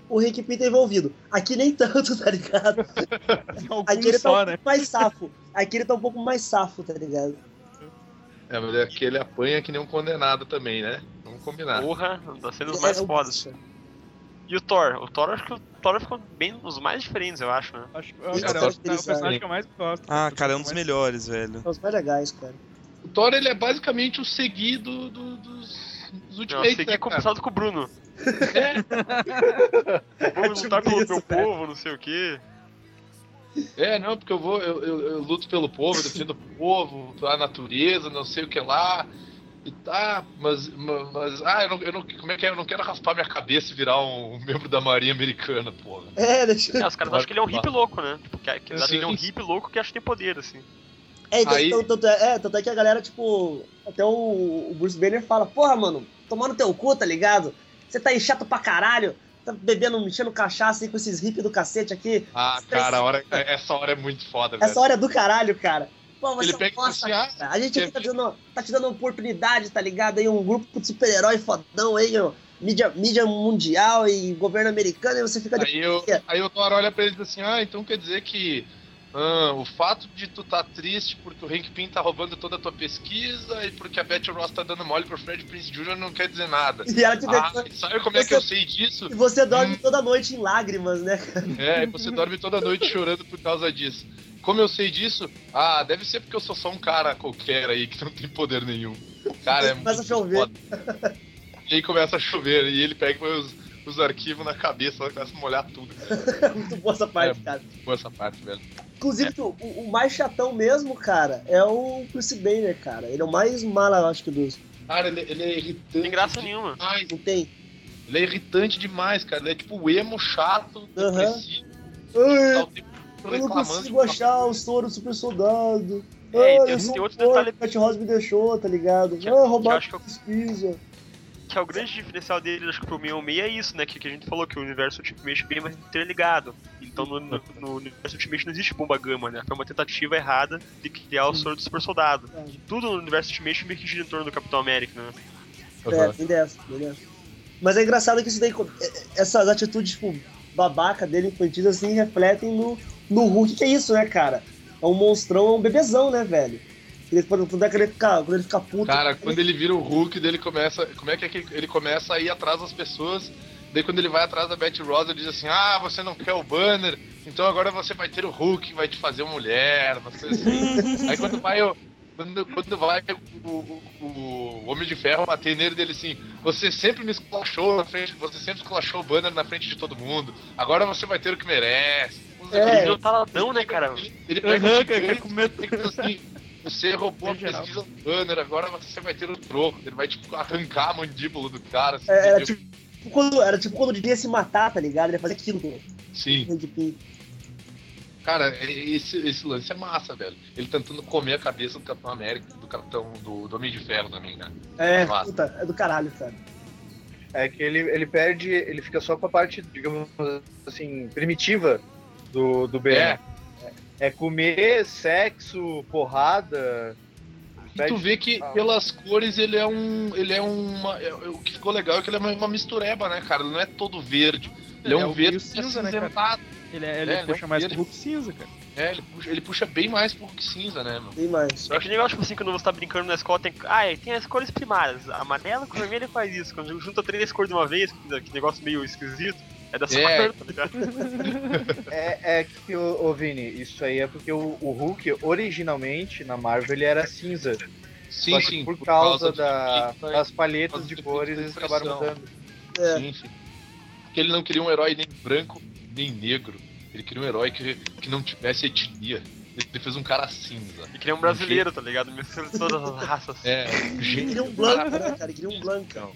[0.09, 1.11] o Rick tá envolvido.
[1.31, 2.81] Aqui nem tanto, tá ligado?
[3.87, 4.57] Aqui ele tá um só, pouco né?
[4.65, 5.31] mais safo.
[5.53, 7.37] Aqui ele tá um pouco mais safo, tá ligado?
[8.49, 11.01] É, mas aqui ele apanha que nem um condenado também, né?
[11.23, 11.81] Vamos combinar.
[11.81, 13.47] Porra, tá sendo os É, mais é o- fodas.
[14.47, 14.95] E o Thor?
[15.01, 17.87] O Thor, acho que o Thor ficou bem os mais diferentes, eu acho, né?
[17.93, 20.03] Acho que é o, Esse cara, é é o o personagem que eu mais gosto.
[20.07, 21.61] Ah, O cara, é um dos mais- melhores, velho.
[21.61, 22.53] São os mais legais, cara.
[23.03, 25.73] O Thor, ele é basicamente o seguido do, dos,
[26.35, 26.99] dos Não, Ultimates, segui né, cara?
[26.99, 27.89] conversado com o Bruno.
[28.53, 28.83] É,
[30.35, 31.43] Vamos lutar Tipo pelo isso, teu né?
[31.43, 32.39] povo, não sei o quê.
[33.77, 37.15] é, não, porque eu vou, eu, eu- eu luto pelo povo, eu defendo o povo,
[37.27, 39.05] a natureza, não sei o que lá.
[39.65, 42.49] E tá, mas, ma- mas, ah, eu não, eu não, como é que é?
[42.49, 46.03] Eu não quero raspar minha cabeça e virar um, membro da Marinha Americana, porra.
[46.17, 48.19] É, deixa É, os caras acham que ele é um hippie louco, né?
[48.21, 48.95] Tipo, que, que Sim.
[48.95, 50.61] ele é um hippie louco que acha que tem poder, assim.
[51.31, 54.75] É, então, Aí- tanto é, é, tanto é que a galera, tipo, até o, o
[54.77, 57.53] Bruce Banner fala, porra, mano, tomando teu cu, tá ligado?
[57.87, 59.15] Você tá aí chato pra caralho,
[59.45, 62.27] tá bebendo, enchendo cachaça aí com esses hippies do cacete aqui.
[62.33, 64.79] Ah, cara, hora, essa hora é muito foda, Essa velho.
[64.79, 65.87] hora é do caralho, cara.
[66.19, 67.51] Pô, você Ele é pega bosta, assim, ah, cara.
[67.51, 70.17] A gente aqui quer tá te, dando, tá te dando uma oportunidade, tá ligado?
[70.17, 72.31] Aí um grupo de super-herói fodão aí, ó.
[72.59, 76.71] Mídia, mídia mundial e governo americano, e você fica de Aí, eu, aí o Thor
[76.71, 78.65] olha pra ele e diz assim, ah, então quer dizer que
[79.13, 82.59] ah, o fato de tu tá triste porque o Hank Pym tá roubando toda a
[82.59, 85.95] tua pesquisa e porque a Betty Ross tá dando mole pro Fred Prince Jr.
[85.95, 86.83] não quer dizer nada.
[86.87, 89.07] E ela te Ah, e sabe como é que Você- eu sei disso?
[89.09, 89.79] E você dorme Hum.
[89.81, 91.17] toda noite em lágrimas, né?
[91.57, 94.05] É, e você dorme toda noite chorando por causa disso.
[94.41, 95.29] Como eu sei disso?
[95.51, 98.65] Ah, deve ser porque eu sou só um cara qualquer aí que não tem poder
[98.65, 98.99] nenhum.
[99.43, 100.47] Cara, é Começa a muito chover.
[100.47, 100.53] foda.
[101.69, 105.35] E aí começa a chover e ele pega os, os arquivos na cabeça, ela começa
[105.35, 105.95] a molhar tudo.
[106.55, 107.43] Muito boa essa parte, É.
[107.43, 107.63] cara.
[107.85, 108.61] Boa essa parte, velho.
[108.97, 113.07] Inclusive, o, o mais chatão mesmo, cara, é o Bruce Banner, cara.
[113.07, 114.57] Ele é o mais mala, eu acho que dos.
[114.87, 115.83] Cara, ele, ele é irritante.
[115.95, 116.73] Não tem graça nenhuma.
[116.75, 117.07] demais.
[117.11, 117.49] Não tem?
[118.07, 119.41] Ele é irritante demais, cara.
[119.41, 121.11] Ele é tipo o emo chato, Aham.
[121.11, 121.65] depressivo,
[122.15, 122.63] Ai, tá
[123.29, 126.03] o eu não consigo achar o soro super soldado.
[126.33, 129.17] É, e tem- outro detalhe- Pat Ross me deixou, tá ligado?
[129.17, 130.75] Que- ah, roubar que eu- pesquisa.
[131.53, 133.85] Que é o grande diferencial dele, acho que pro 66 é isso, né?
[133.85, 136.55] Que, que a gente falou que o universo Ultimate é bem mais interligado.
[136.81, 139.43] Então no, no, no universo Ultimate não existe bomba gama, né?
[139.47, 142.27] Foi uma tentativa errada de criar o soro do super soldado.
[142.33, 142.43] É.
[142.65, 145.11] Tudo no universo Ultimate meio que gira em torno do Capitão América, né?
[145.85, 147.01] É, tem dessa, tem dessa.
[147.61, 150.11] Mas é engraçado que isso daí, é- é- essas atitudes, tipo,
[150.55, 154.43] babaca dele, infantis, assim, refletem no, no Hulk, que é isso, né, cara?
[154.81, 156.59] É um monstrão, é um bebezão, né, velho?
[157.13, 158.85] Ele, quando, quando, é que ele fica, quando ele fica puto.
[158.87, 160.85] Cara, ele- quando ele vira o Hulk, dele começa.
[160.95, 163.31] Como é que é que ele começa a ir atrás das pessoas?
[163.71, 166.33] Daí quando ele vai atrás da Betty Rosa, ele diz assim, ah, você não quer
[166.33, 166.95] o banner,
[167.25, 170.75] então agora você vai ter o Hulk que vai te fazer mulher, uma coisa assim.
[171.09, 171.75] Aí quando vai o.
[172.15, 173.01] Quando, quando vai
[173.43, 177.85] o, o, o Homem de Ferro bater nele dele assim, você sempre me esculachou na
[177.85, 181.33] frente, você sempre esculachou o banner na frente de todo mundo, agora você vai ter
[181.33, 182.21] o que merece.
[182.53, 182.81] É.
[182.81, 183.95] Ele é um taladão, né, cara?
[184.27, 185.53] Ele pega Aham, o cara, gigante com medo.
[185.87, 186.19] assim,
[186.63, 187.61] você roubou a Em geral.
[187.61, 189.79] pesquisa do banner, agora você vai ter o troco.
[189.85, 191.97] Ele vai, tipo, arrancar a mandíbula do cara.
[191.97, 192.61] Assim, É, era tipo
[193.11, 195.09] quando, era tipo quando devia se matar, tá ligado?
[195.09, 195.81] Ele ia fazer aquilo o
[196.13, 196.45] Sim.
[196.75, 196.95] Pym.
[198.23, 200.37] Cara, é- esse, esse lance é massa, velho.
[200.55, 204.09] Ele tentando comer a cabeça do Capitão América, do Capitão do, do Homem de Ferro
[204.09, 204.49] também, né?
[204.77, 205.29] É, Massa.
[205.29, 206.33] puta, é do caralho, cara.
[207.33, 210.07] É que ele, ele perde, ele fica só com a parte, digamos
[210.65, 211.81] assim, primitiva
[212.31, 212.95] do, do BN.
[212.95, 213.19] É.
[214.03, 216.93] É comer, sexo, porrada.
[217.73, 218.47] E tu vê que Ah.
[218.47, 220.13] pelas cores ele é um.
[220.13, 221.01] Ele é uma.
[221.01, 223.43] é- o que ficou legal é que ele é uma, uma mistureba, né, cara?
[223.43, 224.51] Ele não é todo verde.
[224.83, 226.37] Ele é, É um o verde cinza, né, cara?
[226.73, 228.49] Ele, é- ele É, puxa não, mais ele- pro Hulk cinza, cara.
[228.75, 231.13] É, ele puxa, ele puxa bem mais pro Hulk cinza, né, mano?
[231.13, 231.71] Tem mais.
[231.71, 233.53] É que legal, tipo assim, quando você tá brincando na escola, tem.
[233.63, 235.09] Ah, é, tem as cores primárias.
[235.09, 236.53] Amarelo com vermelho faz isso.
[236.53, 239.37] Quando junta três cores de uma vez, que negócio meio esquisito,
[239.73, 240.27] é dessa É.
[240.27, 240.71] cor, tá ligado?
[241.91, 246.37] É, é que, ô, ô Vini, isso aí é porque o, o Hulk, originalmente, na
[246.37, 247.57] Marvel, ele era cinza.
[248.09, 248.63] Sim, que sim.
[248.65, 252.21] por causa, do da, das por palhetas causa de cores, eles acabaram mudando.
[252.77, 252.97] É.
[252.97, 253.29] Sim, sim.
[254.03, 255.59] Porque ele não queria um herói nem branco,
[255.95, 256.53] nem negro.
[256.93, 259.23] Ele queria um herói que, que não tivesse etnia.
[259.55, 260.87] Ele fez um cara cinza.
[260.93, 262.11] E queria um brasileiro, tá ligado?
[262.11, 263.37] Mistura de todas as raças.
[263.43, 264.27] É, Ele gente.
[264.27, 265.23] queria um branco, né, cara?
[265.25, 265.87] Ele queria um branco.
[265.97, 266.13] É, o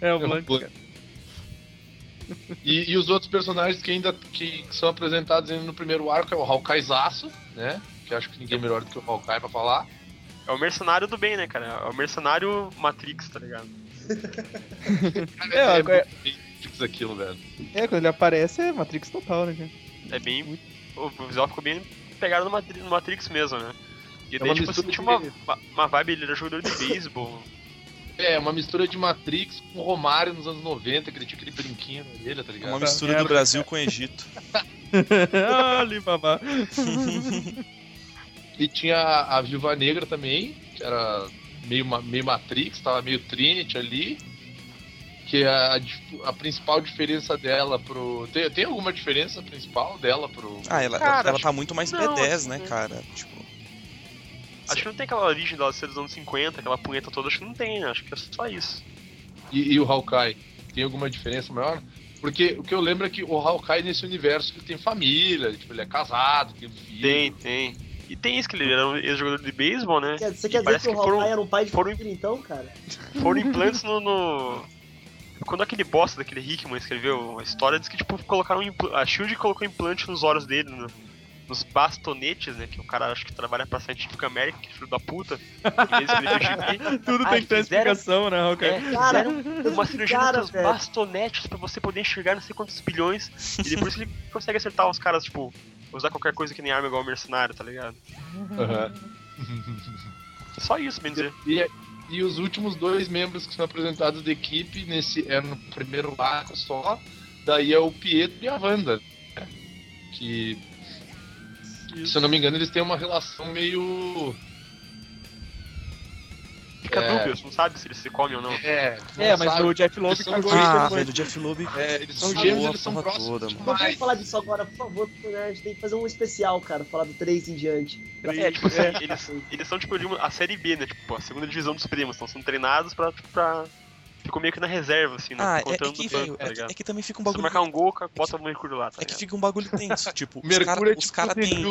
[0.00, 0.85] É um Blanco, Blanco.
[2.62, 6.36] E, e os outros personagens que ainda que são apresentados ainda no primeiro arco é
[6.36, 7.80] o Hawkeyezaço, né?
[8.06, 9.86] Que acho que ninguém é melhor do que o Hawkeye pra falar.
[10.46, 11.66] É o mercenário do bem, né, cara?
[11.66, 13.68] É o mercenário Matrix, tá ligado?
[15.52, 15.82] É, é,
[16.22, 17.38] bem fix aquilo, velho.
[17.74, 19.70] É, quando ele aparece é Matrix total, né, cara?
[20.10, 20.58] É bem.
[20.96, 21.82] O visual ficou bem
[22.18, 23.72] pegado no, Matri- no Matrix mesmo, né?
[24.30, 25.20] E daí, uma tipo assim, tinha uma,
[25.72, 27.42] uma vibe, ele era jogador de beisebol.
[28.18, 32.04] É, uma mistura de Matrix com Romário nos anos 90, que ele tinha aquele brinquinho
[32.04, 32.70] na orelha, tá É ligado?
[32.70, 34.26] uma mistura merda, do Brasil com o Egito.
[35.48, 36.40] ah, Alibaba.
[38.58, 41.28] E tinha a, a Viúva Negra também, que era
[41.66, 44.18] meio, meio Matrix, tava meio Trinity ali.
[45.26, 48.28] Que a, a a principal diferença dela pro.
[48.32, 50.62] Tem, tem alguma diferença principal dela pro.
[50.70, 53.02] Ah, ela, Cara, ela acho tá muito mais não, B10, acho né, cara?
[53.14, 53.35] Tipo,
[54.68, 57.38] Acho que não tem aquela origem dela ser dos anos 50, aquela punheta toda, acho
[57.38, 57.88] que não tem, né?
[57.90, 58.84] Acho que é só isso.
[59.52, 60.36] E, e o Hawkeye?
[60.72, 61.82] Tem alguma diferença maior?
[62.20, 65.72] Porque o que eu lembro é que o Hawkeye nesse universo ele tem família, tipo,
[65.72, 67.02] ele é casado, tem um filho.
[67.02, 67.76] Tem, tem.
[68.08, 70.16] E tem isso, que ele era um ex-jogador de beisebol, né?
[70.18, 71.70] Quer- Você E quer dizer parece que o que foram- Hawkeye era um pai de
[71.70, 72.72] foram- família, então, cara?
[73.22, 73.40] Foram
[73.80, 74.64] implantes no, no-
[75.46, 79.36] Quando aquele bosta daquele Hickman escreveu a história, diz que tipo, colocaram impl- a Shield
[79.36, 80.90] colocou implante nos olhos dele, no-
[81.48, 82.66] nos bastonetes, né?
[82.66, 85.38] Que o cara acho que trabalha pra Scientific American, que filho da puta.
[87.04, 88.70] Tudo tem que ter explicação, né, Hawkeye?
[88.70, 90.64] É, Cara, uma cirurgia cara, nos velho.
[90.68, 93.30] bastonetes pra você poder enxergar não sei quantos bilhões.
[93.58, 95.52] E depois ele consegue acertar os caras, tipo,
[95.92, 97.96] usar qualquer coisa que nem arma igual mercenário, tá ligado?
[98.58, 98.92] Aham.
[100.58, 101.32] Só isso, bem dizer.
[101.46, 101.64] E,
[102.10, 106.56] e os últimos dois membros que são apresentados da equipe nesse é no primeiro arco
[106.56, 106.98] só.
[107.44, 108.96] Daí é o Pietro e a Wanda.
[109.36, 109.48] né?
[110.18, 110.58] Que,
[112.04, 114.34] se eu não me engano, eles têm uma relação meio.
[116.82, 117.18] Fica É.
[117.18, 118.52] dúbio, você não sabe se eles se comem ou não.
[118.52, 119.62] É, É, não mas sabe?
[119.62, 121.68] o Jeff Loeb Eles são ah, velho, o Jeff Loeb.
[121.76, 123.46] É, eles são gêmeos, a eles são próximos toda.
[123.46, 126.06] Não vamos falar disso agora, por favor, porque né, a gente tem que fazer um
[126.06, 128.00] especial, cara, falar do 3 em diante.
[128.22, 130.86] É, tipo assim, eles, eles são tipo de uma, a série B, né?
[130.86, 132.16] Tipo, a segunda divisão dos primos.
[132.16, 133.64] Então são treinados pra, tipo, pra.
[134.26, 135.44] Ficou meio que na reserva, assim, né?
[135.44, 136.70] Ah, é, é Contando que, banco, tá é, que, ligado?
[136.70, 137.42] é que também fica um Se bagulho.
[137.42, 140.40] marcar um gol, bota o Mercúrio lá, tá É que fica um bagulho tenso, tipo,
[140.40, 141.64] os Mercúrio caras é tipo os cara tem.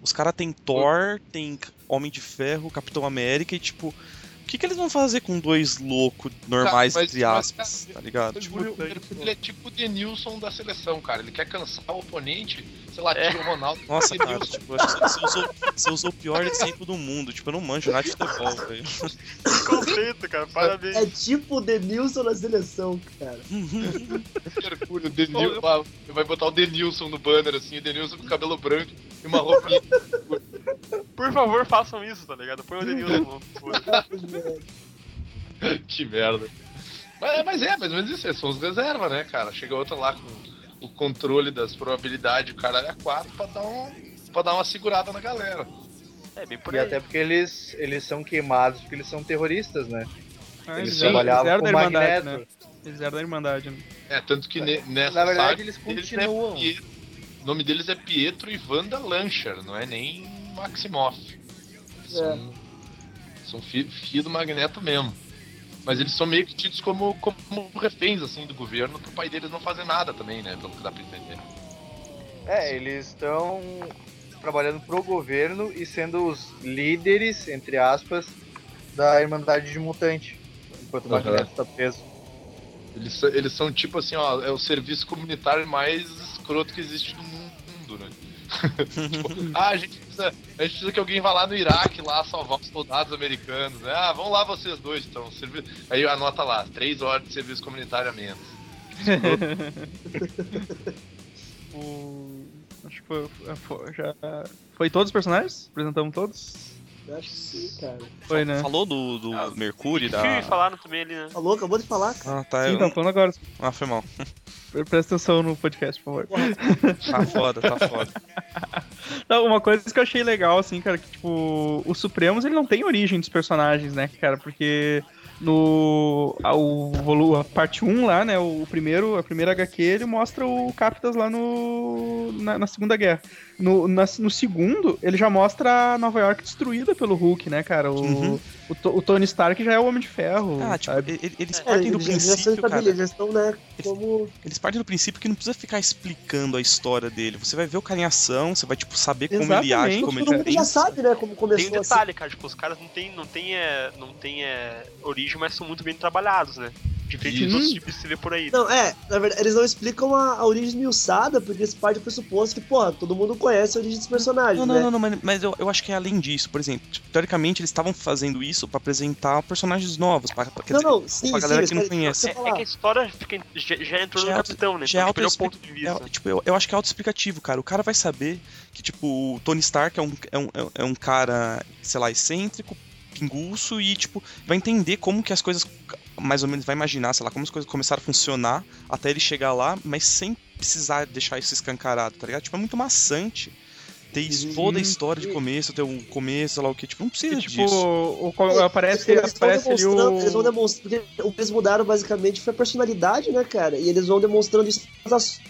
[0.00, 3.94] Os caras tem Thor, tem Homem de Ferro, Capitão América e tipo.
[4.44, 7.84] O que, que eles vão fazer com dois loucos normais, Cara, mas- entre mas, aspas,
[7.86, 8.36] cara, tá ligado?
[8.36, 11.22] O Tipo, Mercúrio, o Mercúrio, ele é tipo o Denilson da seleção, cara.
[11.22, 13.30] Ele quer cansar o oponente, sei lá, É.
[13.30, 13.80] tira o Ronaldo.
[13.88, 14.58] nossa, cara, Denilson.
[14.58, 17.32] tipo, acho que você usou, você usou o pior exemplo do mundo.
[17.32, 18.84] Tipo, eu não manjo nada de futebol, velho.
[18.84, 20.94] Que conceito, cara, parabéns.
[20.96, 23.40] É tipo o Denilson na seleção, cara.
[24.62, 25.60] Mercúrio, o Denilson.
[25.66, 29.38] ah, Vai botar o Denilson no banner, assim, o Denilson com cabelo branco e uma
[29.38, 29.80] roupinha.
[31.16, 32.62] Por favor, façam isso, tá ligado?
[32.64, 33.40] Põe o Denilson.
[33.60, 34.06] foda.
[35.86, 36.46] que merda.
[37.20, 39.52] Mas, mas é, mais ou menos isso, são os reservas, né, cara?
[39.52, 43.90] Chega outra lá com o controle das probabilidades, o caralho é 4 pra dar, um,
[44.32, 45.66] pra dar uma segurada na galera.
[46.36, 46.86] É, bem por E aí.
[46.86, 50.04] até porque eles, eles são queimados porque eles são terroristas, né?
[50.66, 52.40] Ah, Eles eles eles trabalhavam eram com Irmandade, Magneto.
[52.40, 52.46] né?
[52.84, 53.78] Eles eram da Irmandade, né?
[54.10, 56.54] É, tanto que ne- nessa Na verdade, saga, eles é continuam.
[56.56, 56.84] Pietro-
[57.42, 61.18] o nome deles é Pietro e Wanda Lancher, não é nem Maximoff.
[62.08, 62.54] São,
[63.50, 65.12] são fi- filho do Magneto mesmo.
[65.84, 69.50] Mas eles são meio que tidos como, como reféns, assim, do governo, pro pai deles
[69.50, 70.56] não fazer nada também, né?
[70.56, 71.38] Pelo que dá pra entender.
[72.46, 73.60] É, eles estão
[74.40, 78.26] trabalhando pro governo e sendo os líderes, entre aspas,
[78.94, 80.38] da Irmandade de Mutante.
[80.82, 81.24] Enquanto o Aham.
[81.24, 82.02] Magneto tá preso.
[82.96, 87.14] Eles, são- eles são tipo assim, ó, é o serviço comunitário mais escroto que existe
[87.16, 88.10] no mundo, né?
[89.10, 92.22] Tipo, ah, a gente, precisa, a gente precisa que alguém vá lá no Iraque lá
[92.24, 93.92] salvar os soldados americanos, né?
[93.92, 95.30] Ah, vão lá vocês dois, então.
[95.30, 95.64] Servi...
[95.90, 98.46] Aí anota lá, três horas de serviço comunitário a menos.
[101.72, 102.46] O...
[102.84, 104.14] Acho Tipo, fo- já
[104.76, 105.68] foi todos os personagens?
[105.72, 106.73] Apresentamos todos?
[107.06, 107.98] Eu acho que sim, cara.
[108.22, 108.60] Foi, né?
[108.62, 110.42] Falou do, do Ah, Mercúrio, da...
[110.42, 111.28] falaram também ali, né?
[111.30, 112.40] Falou, acabou de falar, cara.
[112.40, 112.64] Ah, tá.
[112.64, 112.78] Sim, Eu...
[112.78, 113.32] tá falando agora.
[113.60, 114.02] Ah, foi mal.
[114.72, 116.28] Presta atenção no podcast, por favor.
[117.10, 118.10] Tá foda, tá foda.
[119.28, 122.66] Não, uma coisa que eu achei legal, assim, cara, que, tipo, o Supremos, ele não
[122.66, 124.36] tem origem dos personagens, né, cara?
[124.36, 125.02] Porque
[125.40, 126.36] no...
[126.42, 130.46] A, o, volu- a parte 1 lá, né, o primeiro, a primeira HQ, ele mostra
[130.46, 132.32] o Captas lá no...
[132.40, 133.22] Na, na Segunda Guerra.
[133.58, 137.90] No, na- no segundo, ele já mostra a Nova York destruída pelo Hulk, né, cara?
[137.92, 138.38] O, Uhum.
[138.68, 141.20] o, o Tony Stark já é o Homem de Ferro, Ah, tipo, sabe?
[141.22, 142.94] e- e- eles É, partem do eles princípio, cara.
[142.94, 144.28] já estão, né, como...
[144.44, 147.36] Eles partem do princípio que não precisa ficar explicando a história dele.
[147.38, 150.04] Você vai ver o cara em ação, você vai, tipo, saber como ele age, Exatamente.
[150.04, 151.90] como ele Todo mundo já sabe, né, como Tem começou um assim.
[151.90, 155.54] detalhe, cara, tipo, os caras não tem, não tem, é, não tem é, origem, mas
[155.54, 156.70] são muito bem trabalhados, né?
[157.08, 158.50] Diferente dos outros tipos que você vê por aí.
[158.50, 162.02] Não, é, na verdade, eles não explicam a, a origem esmiuçada, porque esse parte do
[162.02, 164.82] pressuposto que, porra, todo mundo conhece a origem dos personagens, Não, não, né?
[164.82, 166.48] não, não, mas, mas eu, eu acho que é além disso.
[166.50, 170.72] Por exemplo, tipo, teoricamente eles estavam fazendo isso pra apresentar personagens novos, pra, pra, quer
[170.72, 172.26] não, dizer, não, sim, pra sim, galera mas que não conhece.
[172.26, 174.86] É, é que a história fica, já, já entrou Já é no auto- capitão, né?
[174.86, 176.04] já é Então, é o ponto de vista.
[176.04, 177.60] É, tipo, eu, eu acho que é autoexplicativo, cara.
[177.60, 178.40] O cara vai saber
[178.72, 182.76] que, tipo, o Tony Stark é um, é um, é um cara, sei lá, excêntrico,
[183.14, 185.66] pinguço, e, tipo, vai entender como que as coisas,
[186.20, 189.20] mais ou menos, vai imaginar, sei lá, como as coisas começaram a funcionar até ele
[189.20, 192.42] chegar lá, mas sem precisar deixar isso escancarado, tá ligado?
[192.42, 193.52] Tipo, é muito maçante
[194.12, 194.54] ter Sim.
[194.54, 197.34] toda a história de começo, ter um começo, sei lá o que, tipo, não precisa
[197.34, 197.74] E, tipo, disso.
[197.74, 200.20] o, o- aparece, eles vão aparece ali demonstrando, o...
[200.20, 203.76] eles vão demonstrando, porque o que eles mudaram basicamente foi a personalidade, né, cara?
[203.76, 205.40] E eles vão demonstrando isso nas ações,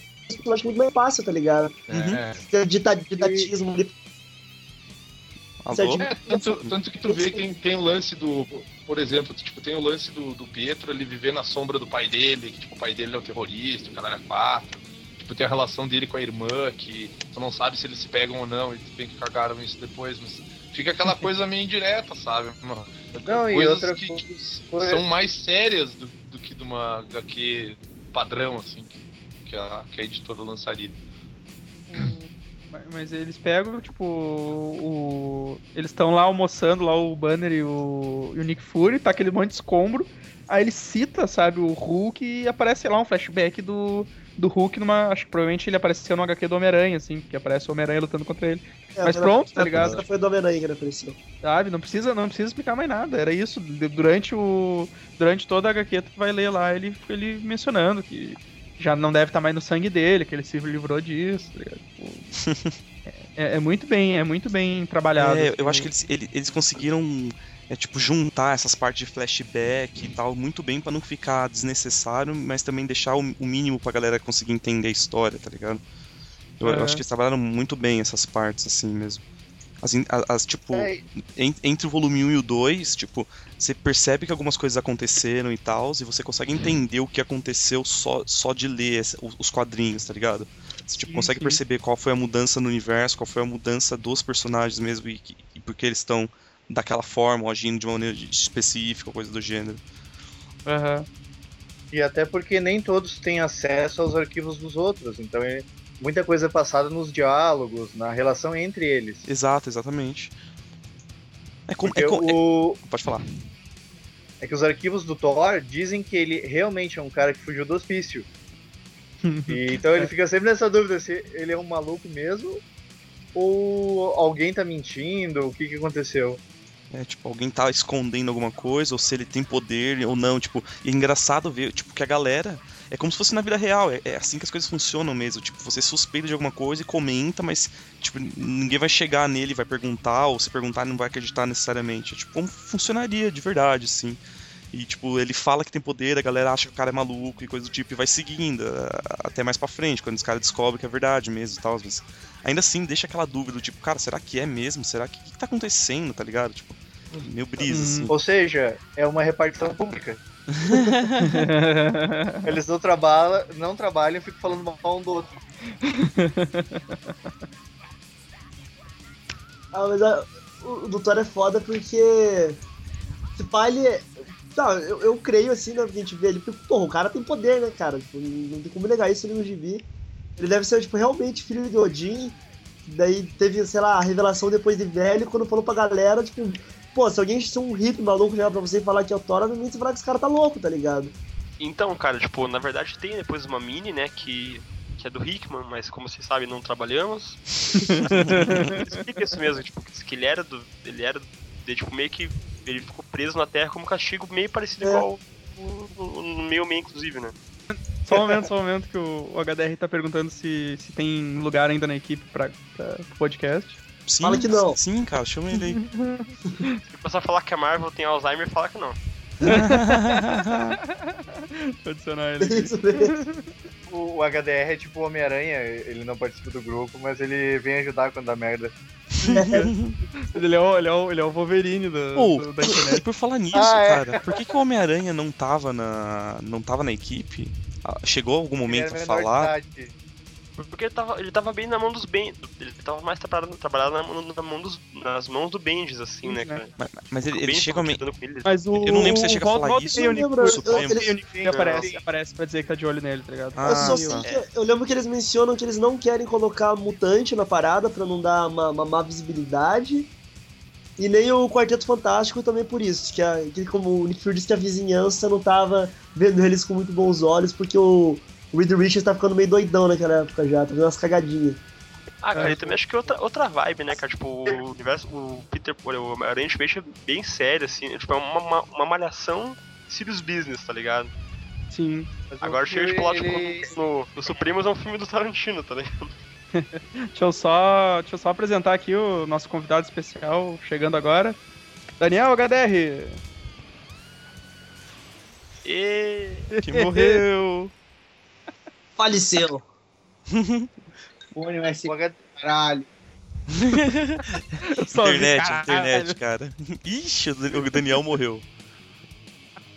[0.47, 1.71] eu acho muito mais fácil, tá ligado?
[1.91, 2.15] Uhum.
[2.15, 2.33] É.
[2.51, 3.91] Que dita- Didatismo ali.
[5.65, 5.75] Alô?
[5.75, 6.03] certinho.
[6.03, 8.47] É, tanto, tanto que tu vê que tem, o lance do.
[8.87, 12.09] Por exemplo, tipo, tem o lance do, do Pietro ele viver na sombra do pai
[12.09, 14.79] dele, que tipo, o pai dele é o terrorista, o cara é quatro.
[15.17, 18.09] Tipo, tem a relação dele com a irmã, que tu não sabe se eles se
[18.09, 21.63] pegam ou não, e tu bem que cagaram isso depois, mas fica aquela coisa meio
[21.63, 22.55] indireta, sabe?
[22.61, 22.87] Mano,
[23.27, 24.35] Não, e Coisas outra que, tipo,
[24.69, 27.79] coisa- são mais sérias do, do que de uma HQ
[28.13, 28.99] padrão, assim, que,
[29.47, 30.91] que, a, que a editora lançaria.
[32.93, 35.59] Mas- eles pegam, tipo, o.
[35.75, 39.31] Eles estão lá almoçando, lá o Banner e o, e o Nick Fury, tá aquele
[39.31, 40.07] monte de escombro.
[40.49, 44.07] Aí ele cita, sabe, o Hulk e aparece lá um flashback do,
[44.37, 45.09] do Hulk numa.
[45.09, 48.25] Acho que provavelmente ele apareceu no HQ do Homem-Aranha, assim, que aparece o Homem-Aranha lutando
[48.27, 48.61] contra ele.
[48.95, 50.05] É, Mas pronto, tá foi- ligado?
[50.05, 51.17] Foi do Homem-Aranha que ele apareceu.
[51.41, 51.71] Sabe?
[51.71, 53.17] Não precisa, não precisa explicar mais nada.
[53.19, 53.59] Era isso.
[53.59, 54.87] Durante o.
[55.19, 58.35] Durante toda a HQ, tu vai ler lá ele, ele mencionando que
[58.85, 61.81] já não deve estar mais no sangue dele, que ele se livrou disso, tá ligado?
[61.81, 62.27] Tipo,
[63.37, 65.43] é, é muito bem, é muito bem trabalhado.
[65.43, 67.29] É, assim, eu acho que eles, ele- eles conseguiram
[67.69, 72.35] é, tipo, juntar essas partes de flashback e tal muito bem pra não ficar desnecessário,
[72.35, 75.81] mas também deixar o, o mínimo pra galera conseguir entender a história, tá ligado?
[76.61, 76.85] Eu, eu É.
[76.85, 79.25] acho que eles trabalharam muito bem essas partes, assim mesmo.
[79.83, 79.93] As,
[80.29, 81.05] as, tipo, É,
[81.37, 85.53] en- entre o volume 1 e o 2, tipo, você percebe que algumas coisas aconteceram
[85.53, 89.35] e tal, e você consegue entender o que aconteceu só, só de ler esse- os
[89.39, 90.49] os quadrinhos, tá ligado?
[90.87, 91.41] Você tipo, Sim, consegue sim.
[91.41, 95.21] perceber qual foi a mudança no universo, qual foi a mudança dos personagens mesmo, e,
[95.55, 96.29] e por que eles estão
[96.69, 99.81] daquela forma, ou agindo de uma maneira específica, coisa do gênero.
[100.67, 101.07] aham.
[101.93, 105.65] E até porque nem todos têm acesso aos arquivos dos outros, então é-
[106.05, 109.27] muita coisa é passada nos diálogos, na relação entre eles.
[109.27, 110.31] Exato, exatamente.
[111.67, 111.95] É como.
[111.97, 113.23] É como é- pode falar.
[114.39, 117.65] é que os arquivos do Thor dizem que ele realmente é um cara que fugiu
[117.65, 118.23] do hospício.
[119.49, 122.61] E, então ele fica sempre nessa dúvida se ele é um maluco mesmo
[123.35, 126.39] ou alguém tá mentindo, o que que aconteceu.
[126.93, 130.63] É, tipo, alguém tá escondendo alguma coisa, ou se ele tem poder ou não, tipo,
[130.85, 133.91] e é engraçado ver, tipo, que a galera é como se fosse na vida real,
[133.91, 136.85] é, é assim que as coisas funcionam mesmo, tipo, você suspeita de alguma coisa e
[136.85, 137.69] comenta, mas,
[138.01, 142.15] tipo, ninguém vai chegar nele e vai perguntar, ou se perguntar não vai acreditar necessariamente,
[142.15, 144.17] é, tipo, como funcionaria de verdade, assim.
[144.73, 147.45] E, tipo, ele fala que tem poder, a galera acha que o cara é maluco
[147.45, 148.65] e coisa do tipo, e vai seguindo,
[149.25, 152.03] até mais pra frente, quando os caras descobrem que é verdade mesmo e tal, mas
[152.43, 154.85] ainda assim deixa aquela dúvida, do tipo, cara, será que é mesmo?
[154.85, 156.53] Será que, o que, que tá acontecendo, tá ligado?
[156.55, 156.75] Tipo,
[157.33, 157.85] meio brisa, Hum.
[157.85, 158.07] assim.
[158.09, 160.19] Ou seja, é uma repartição pública.
[162.47, 165.37] Eles não trabalham, não trabalham e ficam falando mal um do outro.
[169.73, 170.25] Ah, mas ah,
[170.63, 171.99] o, o Doutor é foda porque.
[173.37, 173.87] Se pá, ele.
[173.87, 174.01] é-
[174.55, 175.83] Tá, eu, eu creio assim, né?
[175.83, 176.39] Porque a gente vê ele.
[176.39, 177.99] Porque, porra, o cara tem poder, né, cara?
[177.99, 179.85] Tipo, não tem como negar isso no gibi.
[180.39, 182.31] Ele deve ser, tipo, realmente filho de Odin.
[182.87, 186.43] Daí teve, sei lá, a revelação depois de velho, quando falou pra galera, tipo,
[186.95, 189.43] pô, se alguém ser um hippie maluco já pra você falar que é o Thor,
[189.43, 191.11] obviamente você falar que esse cara tá louco, tá ligado?
[191.59, 194.61] Então, cara, tipo, na verdade tem depois uma mini, né, que,
[194.99, 197.37] que é do Hickman, mas como vocês sabem, não trabalhamos.
[198.87, 200.63] Explica isso mesmo, tipo, que ele era do.
[200.85, 201.21] Ele era.
[201.65, 202.29] De, tipo, meio que.
[202.67, 204.89] Ele ficou preso na Terra como castigo meio parecido É.
[204.89, 205.19] igual
[205.57, 207.31] no meio meio, inclusive, né?
[208.05, 211.39] Só um momento, só um momento que o, o HDR tá perguntando se, se tem
[211.39, 213.84] lugar ainda na equipe pra, pra podcast.
[214.07, 214.77] Sim, Fala que não.
[214.77, 215.75] Sim, cara, chama ele aí.
[216.91, 218.93] Se o pessoal falar que a Marvel tem Alzheimer, fala que não.
[221.85, 222.45] Vou adicionar ele.
[222.45, 222.55] aqui.
[222.61, 222.79] Isso.
[223.91, 227.77] O, o HDR é tipo o Homem-Aranha, ele não participa do grupo, mas ele vem
[227.77, 228.71] ajudar quando dá merda.
[230.35, 233.01] Ele é o, ele é o, ele é o Wolverine da, Ô, do- da internet.
[233.03, 233.89] por falar nisso, Ah, é.
[233.89, 236.39] cara, por que, que o Homem-Aranha não tava na.
[236.43, 237.49] não tava na equipe?
[237.85, 239.45] Ah, Chegou algum momento ele a é falar?
[239.61, 239.89] idade.
[240.57, 242.33] Porque ele tava, ele tava bem na mão dos Ben.
[242.61, 246.29] Ele tava mais trabalhado, trabalhado na, mão- na mão dos, nas mãos do Bendis, assim,
[246.29, 246.69] né, cara?
[246.79, 247.83] Mas, mas ele, ele chega a.
[247.83, 248.41] me- ele.
[248.45, 250.01] Mas o, Eu não lembro se você o chega a Volta- falar volta isso.
[250.01, 253.53] Eu lembro, e Fury aparece, aparece pra dizer que tá de olho nele, tá ligado?
[253.57, 256.77] Ah, Eu só sei que eu lembro que eles mencionam que eles não querem colocar
[256.77, 260.07] mutante na parada pra não dar uma, uma má visibilidade.
[260.97, 263.13] E nem o Quarteto Fantástico também por isso.
[263.13, 266.65] Que, a, que como o Nick Fury disse que a vizinhança não tava vendo eles
[266.65, 268.17] com muito bons olhos, porque o,
[268.55, 271.57] o Reed Richards tá ficando meio doidão naquela época já, tá fazendo umas cagadinhas.
[272.23, 272.53] Ah, cara, É.
[272.53, 274.09] ele também acho que é outra, outra vibe, né, cara?
[274.11, 275.09] Tipo, o universo.
[275.09, 275.75] O Peter.
[275.85, 277.87] O Aranha Ultimate é bem sério, assim.
[277.95, 279.55] é, Tipo, é uma, uma, uma malhação
[279.89, 281.11] Sirius Business, tá ligado?
[281.69, 282.07] Sim.
[282.41, 286.09] Agora chega, tipo, ele- no, no Supremos é um filme do Tarantino, tá ligado?
[286.93, 291.35] Deixa eu só, deixa eu só apresentar aqui o nosso convidado especial chegando agora.
[291.99, 293.09] Daniel HDR.
[295.65, 296.37] E.
[296.63, 297.71] Que morreu!
[298.97, 299.61] Faleceu.
[301.35, 302.87] Fone H- caralho.
[304.81, 305.63] Internet, caralho.
[305.63, 306.55] internet, cara.
[306.85, 308.41] Ixi, o Daniel morreu.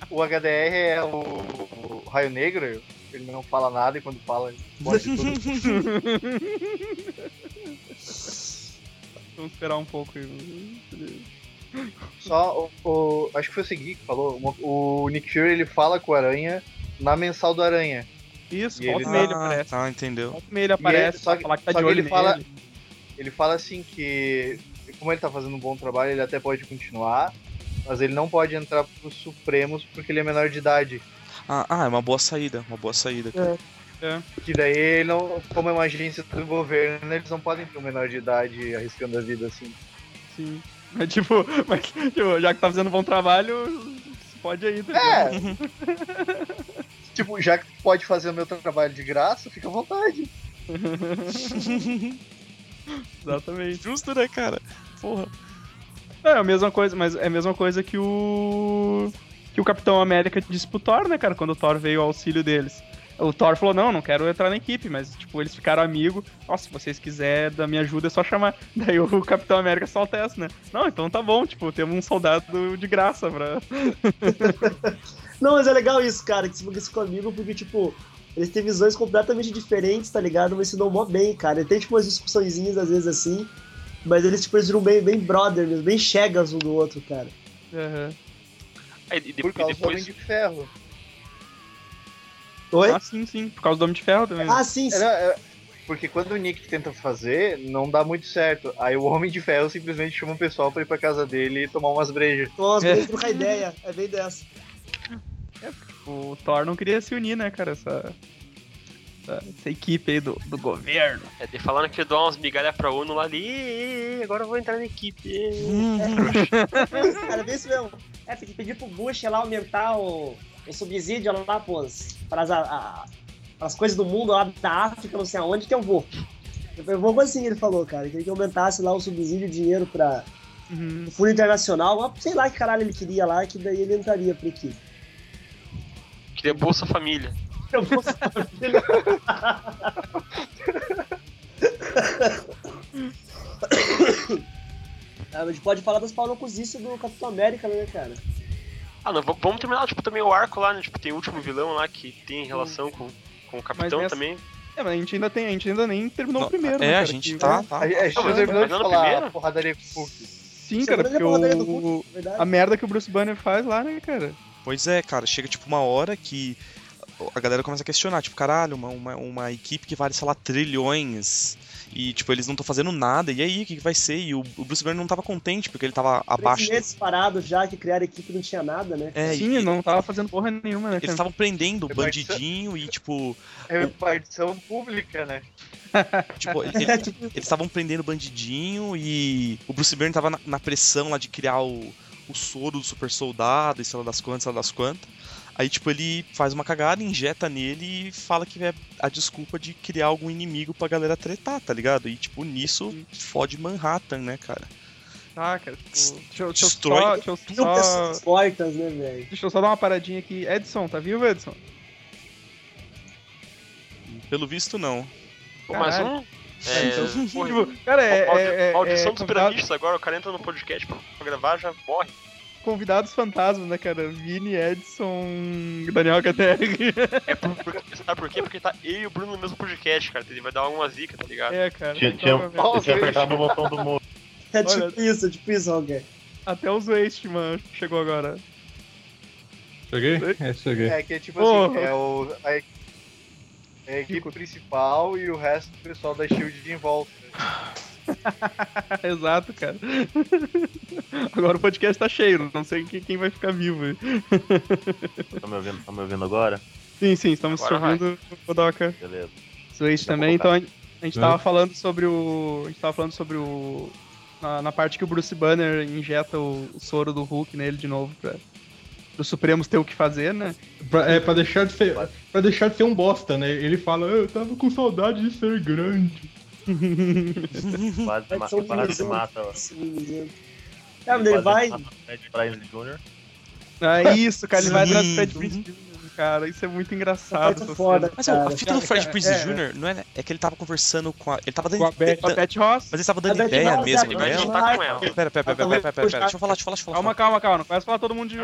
[0.09, 4.59] O HDR é o, o Raio Negro, ele não fala nada e quando fala, ele
[4.81, 5.33] pode tudo.
[9.35, 10.13] Vamos esperar um pouco.
[10.17, 11.21] aí.
[12.19, 14.39] Só o, o- Acho que foi o Segui que falou.
[14.61, 16.63] O, o Nick Fury ele fala com o Aranha
[16.99, 18.07] na mensal do Aranha.
[18.51, 19.69] Isso, E volta ele- meia Ah, aparece.
[19.69, 20.31] tá, entendeu.
[20.31, 22.37] Volta meia ele aparece só que- falar que tá só de que olho ele fala-
[22.37, 22.47] nele.
[23.17, 24.59] Ele fala assim que,
[24.99, 27.33] como ele tá fazendo um bom trabalho, ele até pode continuar,
[27.85, 31.01] mas ele não pode entrar pros Supremos porque ele é menor de idade.
[31.49, 33.31] Ah, ah, é uma boa saída, uma boa saída.
[33.31, 33.57] cara.
[34.45, 37.81] Que daí ele não, como é uma agência do governo, eles não podem ter um
[37.81, 39.73] menor de idade arriscando a vida assim.
[40.35, 40.61] Sim.
[40.91, 41.81] Mas tipo, mas,
[42.13, 43.97] tipo, já que tá fazendo um bom trabalho,
[44.41, 45.57] pode aí, tá ligado?
[45.87, 46.83] É!
[47.17, 50.29] tipo, já que tu pode fazer o meu trabalho de graça, fica à vontade.
[53.21, 53.83] Exatamente.
[53.83, 54.61] Justo, né, cara?
[55.01, 55.27] Porra.
[56.23, 59.11] É a mesma coisa, mas é a mesma coisa que o.
[59.53, 62.43] que o Capitão América disse pro Thor, né, cara, quando o Thor veio ao auxílio
[62.43, 62.81] deles.
[63.19, 66.23] O Thor falou, não, não quero entrar na equipe, mas, tipo, eles ficaram amigos.
[66.47, 68.55] Nossa, se vocês quiserem da minha ajuda, é só chamar.
[68.75, 70.47] Daí o Capitão América solta essa, né?
[70.71, 73.59] Não, então tá bom, tipo, temos um soldado de graça pra.
[75.41, 77.93] Não, mas é legal isso, cara, que você ficou amigo porque, tipo,
[78.35, 80.55] eles têm visões completamente diferentes, tá ligado?
[80.55, 81.63] Mas se dão mó bem, cara.
[81.63, 83.47] Tem, tipo, umas discussõezinhas às vezes assim,
[84.05, 87.27] mas eles, tipo, eles viram bem, bem brother mesmo, bem chegas um do outro, cara.
[87.73, 88.09] Aham.
[89.09, 90.05] Aí, e, de- Por causa do Homem depois.
[90.05, 90.67] de Ferro.
[92.71, 92.91] Oi?
[92.91, 94.47] Ah, sim, sim, por causa do Homem de Ferro também.
[94.49, 94.97] Ah, sim, sim.
[94.97, 95.35] Era- é-
[95.85, 98.73] porque quando o Nick tenta fazer, não dá muito certo.
[98.77, 101.67] Aí o Homem de Ferro simplesmente chama o pessoal pra ir pra casa dele e
[101.69, 102.49] tomar umas brejas.
[102.57, 102.93] Nossa, É.
[102.95, 103.73] vamos trocar ideia.
[103.85, 104.43] É bem dessa.
[106.05, 107.71] O Thor não queria se unir, né, cara?
[107.73, 108.13] Essa,
[109.23, 111.21] essa, essa equipe aí do, do governo.
[111.39, 113.45] É, de falando que eu dou umas migalhas pra ONU lá ali.
[113.45, 115.29] "Ê, ê, Agora eu vou entrar na equipe.
[115.29, 115.51] ê".
[117.27, 117.91] Cara, vê isso mesmo.
[118.25, 120.35] É, tem que pedir pro Bush lá aumentar o,
[120.67, 123.05] o subsídio lá pros, pras, a, a,
[123.59, 126.05] pras coisas do mundo lá da África, não sei aonde, que eu vou.
[126.85, 128.07] Eu vou assim, ele falou, cara.
[128.09, 130.23] Queria que aumentasse lá o subsídio, o dinheiro pra
[130.69, 131.05] Uhum.
[131.07, 132.13] o fundo internacional.
[132.19, 134.75] Sei lá que caralho ele queria lá, que daí ele entraria pra equipe.
[136.37, 137.33] Queria Bolsa Família.
[137.73, 138.01] Eu vou
[145.33, 148.13] Ah, a gente pode falar das paulocuzices do Capitão América, né, cara?
[149.03, 150.81] Ah, não, vamos terminar, tipo, também o arco lá, né?
[150.81, 153.07] Tipo, tem o último vilão lá que tem relação com,
[153.51, 154.37] com o Capitão nessa- também.
[154.75, 156.87] É, mas a gente ainda tem, a gente ainda nem terminou Não, o primeiro, é,
[156.87, 157.77] né, a gente que- tá, tá.
[157.77, 159.31] A, a gente Não, terminou de falar primeiro?
[159.31, 160.11] porradaria com o Hulk.
[160.11, 161.29] Sim, cara, porque o,
[161.63, 162.35] Hulk, verdade.
[162.41, 164.33] a merda que o Bruce Banner faz lá, né, cara?
[164.67, 166.57] Pois é, cara, chega tipo uma hora que
[167.33, 170.35] a galera começa a questionar, tipo, caralho, uma, uma, uma equipe que vale, sei lá,
[170.35, 171.57] trilhões.
[171.93, 173.31] E, tipo, eles não estão fazendo nada.
[173.31, 174.17] E aí, o que, que vai ser?
[174.17, 176.69] E o, o Bruce Banner não tava contente, porque ele tava Três abaixo.
[176.69, 179.13] meses parados já, que criaram equipe não tinha nada, né?
[179.15, 182.75] É, Sim, e, não tava fazendo porra nenhuma, né, Eles estavam prendendo o Repartição- bandidinho
[182.77, 183.37] e, tipo,
[183.69, 185.41] É repartição pública, né?
[186.37, 191.11] tipo ele- eles estavam prendendo o bandidinho e o Bruce Banner tava na, na pressão
[191.11, 191.93] lá de criar o,
[192.29, 195.09] o soro do super soldado e sei lá das quantas, sei lá das quantas.
[195.55, 199.73] Aí, tipo, ele faz uma cagada, injeta nele e fala que é a desculpa de
[199.73, 202.07] criar algum inimigo pra galera tretar, tá ligado?
[202.07, 204.67] E, tipo, nisso fode Manhattan, né, cara?
[205.33, 209.25] Tá, cara, tipo, deixa, eu- deixa eu Destrói só, deixa eu só, mortas, né, velho?
[209.25, 210.45] deixa eu só dar uma paradinha aqui.
[210.47, 211.53] Edson, tá vivo, Edson?
[214.29, 215.07] Pelo visto, não.
[215.67, 216.23] Pô, mais um?
[216.65, 216.91] É,
[217.31, 220.31] porra, Tipo, cara, é, é, é, maldição é dos convidado- piramistas agora, o cara entra
[220.31, 222.09] no podcast pra, pra gravar já morre.
[222.63, 224.09] convidados fantasmas, né, cara?
[224.09, 225.23] Vini, Edson,
[225.93, 226.93] Daniel KTR.
[227.27, 228.41] É por, por, sabe por quê?
[228.41, 230.25] Porque tá eu e o Bruno no mesmo podcast, cara.
[230.29, 231.53] Ele vai dar uma zica, tá ligado?
[231.53, 231.93] É, cara.
[231.93, 234.01] Tinha, então, tinha, tinha apertado o botão do mundo.
[234.51, 235.85] É Olha- tipo isso, é tipo isso.
[236.45, 238.37] Até os Waste, mano, chegou agora.
[239.89, 240.19] Cheguei?
[240.39, 240.89] É, cheguei.
[240.89, 242.61] É que é tipo assim, é, o, a,
[243.87, 247.11] é a equipe principal e o resto do pessoal da Shield em volta.
[249.03, 249.77] Exato, cara.
[251.33, 253.95] Agora o podcast tá cheio, não sei quem, vai ficar vivo aí.
[255.39, 256.61] Tá me ouvindo, tá me ouvindo agora?
[256.99, 258.93] Sim, sim, estamos te ouvindo, Kodoka.
[258.99, 259.29] Beleza.
[259.73, 260.59] Switch também, então a
[261.05, 262.63] gente tava falando sobre o.
[262.65, 263.89] A gente tava falando sobre o.
[264.41, 267.87] Na, na parte que o Bruce Banner injeta o, o soro do Hulk nele de
[267.87, 268.35] novo pra.
[269.17, 270.55] Os Supremos ter o que fazer, né?
[270.89, 271.95] Pra, é, pra deixar de ser.
[272.31, 273.49] Pra deixar de ser um bosta, né?
[273.49, 276.29] Ele fala, eu tava com saudade de ser grande.
[278.05, 279.41] Quase, Vai ma quase mata.
[281.05, 281.69] É, mas ele vai.
[281.69, 282.99] Jr.
[283.79, 285.15] É isso, cara, ele vai atrás do.
[285.15, 285.73] Fred Prinze Jr.,
[286.17, 286.47] cara.
[286.49, 287.45] Isso é muito engraçado.
[287.57, 288.43] Muito essa foda, Mas cara.
[288.43, 289.37] ó, a fita do Fred Cara, Prinze é.
[289.45, 289.75] Jr.
[289.75, 291.39] não é, é que ele tava conversando com a.
[291.45, 291.79] Ele tava dando.
[291.79, 292.17] Com a Beth.
[292.35, 292.87] Beth Ross.
[292.91, 294.37] Mas ele tava dando ideia Ross, mesmo, a não é?
[294.37, 294.99] Juntar com ela.
[294.99, 296.85] Pera, pera, pera, pera, pera, pera, pera, deixa eu falar, deixa eu falar, deixa eu
[296.85, 296.95] falar.
[296.95, 297.57] Calma, calma, calma.
[297.59, 298.37] Não começa a falar todo mundo de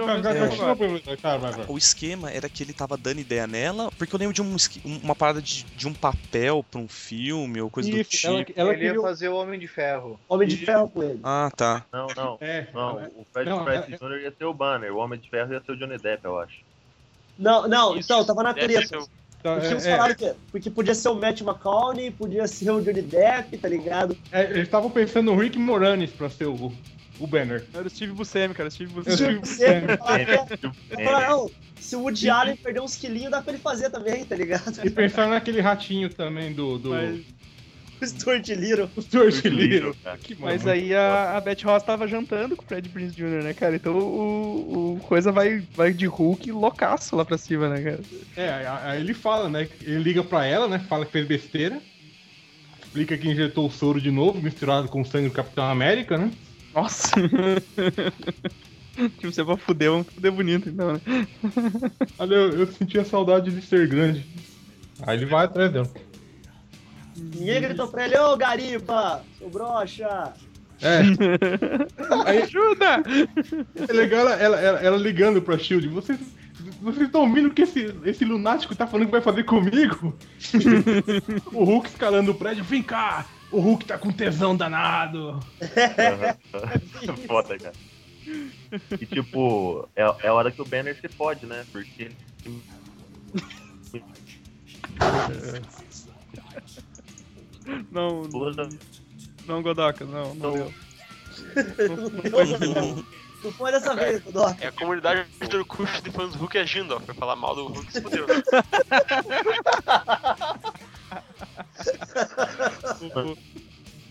[1.22, 1.66] Tá, vai.
[1.68, 4.56] O esquema era que ele tava dando ideia nela, porque eu lembro de um
[5.04, 8.28] uma parada de, de um papel pra um filme ou coisa do tipo.
[8.28, 9.02] ela, ela ele ia queria.
[9.02, 10.20] fazer o Homem de Ferro.
[10.28, 11.20] Homem de ferro com ele.
[11.24, 11.86] Ah, tá.
[11.92, 12.38] Não, não.
[12.42, 14.22] É, Não, o Fred é- Jr.
[14.24, 16.60] ia ser o Banner, o Homem de Ferro ia ser o Johnny Depp, eu acho.
[17.38, 18.88] Não, não, Isso, então, tava na treta.
[18.88, 19.08] ser o-
[19.42, 22.82] tá, Porque eles é, falaram que porque podia ser o Matt McConaughey, podia ser o
[22.82, 24.16] Johnny Depp, tá ligado?
[24.32, 26.72] é, eles estavam pensando no Rick Moranis pra ser o,
[27.20, 27.66] o banner.
[27.74, 28.70] Era o Steve Buscemi, cara.
[28.70, 29.02] Steve Eu
[29.42, 29.42] Buscemi.
[29.60, 30.36] É,
[30.92, 34.24] eu falei, não, se o Woody Allen perder uns quilinhos, dá pra ele fazer também,
[34.24, 34.80] tá ligado?
[34.86, 36.78] E pensaram naquele ratinho também do.
[36.78, 36.90] do...
[36.92, 37.22] Mas,
[38.02, 38.88] O Stuart Little.
[38.88, 39.96] do Stuart Little.
[40.04, 40.18] cara.
[40.18, 43.54] Que mas aí a, a Beth Ross tava jantando com o Fred Prinze Jr., né,
[43.54, 43.76] cara?
[43.76, 48.00] Então o, o coisa vai, vai de Hulk loucaço lá pra cima, né, cara?
[48.36, 49.68] É, aí- aí ele fala, né?
[49.82, 50.80] Ele liga pra ela, né?
[50.80, 51.80] Fala que fez besteira.
[52.84, 56.32] Explica que injetou o soro de novo, misturado com o sangue do Capitão América, né?
[56.76, 57.10] Nossa.
[59.20, 61.02] tipo, você vai fuder, vamos fuder bonito, então, né?
[62.20, 64.26] Olha, eu, eu sentia saudade de ser grande.
[65.02, 65.90] Aí ele vai atrás dela.
[67.16, 70.34] Ninguém gritou pra ele, ô Gariba, seu brocha.
[70.82, 71.00] É.
[72.26, 73.04] Aí Ajuda!
[73.88, 75.88] é legal ela, ela, ela- ela ligando pra Shield.
[75.88, 76.20] Vocês
[76.82, 80.14] vocês estão ouvindo o que esse, esse lunático tá falando que vai fazer comigo?
[81.54, 82.64] o Hulk escalando o prédio.
[82.64, 83.26] Vem cá!
[83.52, 85.40] O Hulk tá com tesão danado.
[87.28, 87.74] Foda, cara.
[89.00, 91.64] E tipo, é, é a hora que o Banner se pode, né?
[91.72, 92.10] Porque
[97.92, 98.70] Não, toda
[99.48, 100.74] não, Godoka, não, não Então- deu.
[103.44, 104.62] Não foi dessa vez, Doc.
[104.62, 107.00] É a comunidade do Orkut de fãs do Hulk agindo, ó.
[107.02, 108.26] Foi falar mal do Hulk, se fudeu.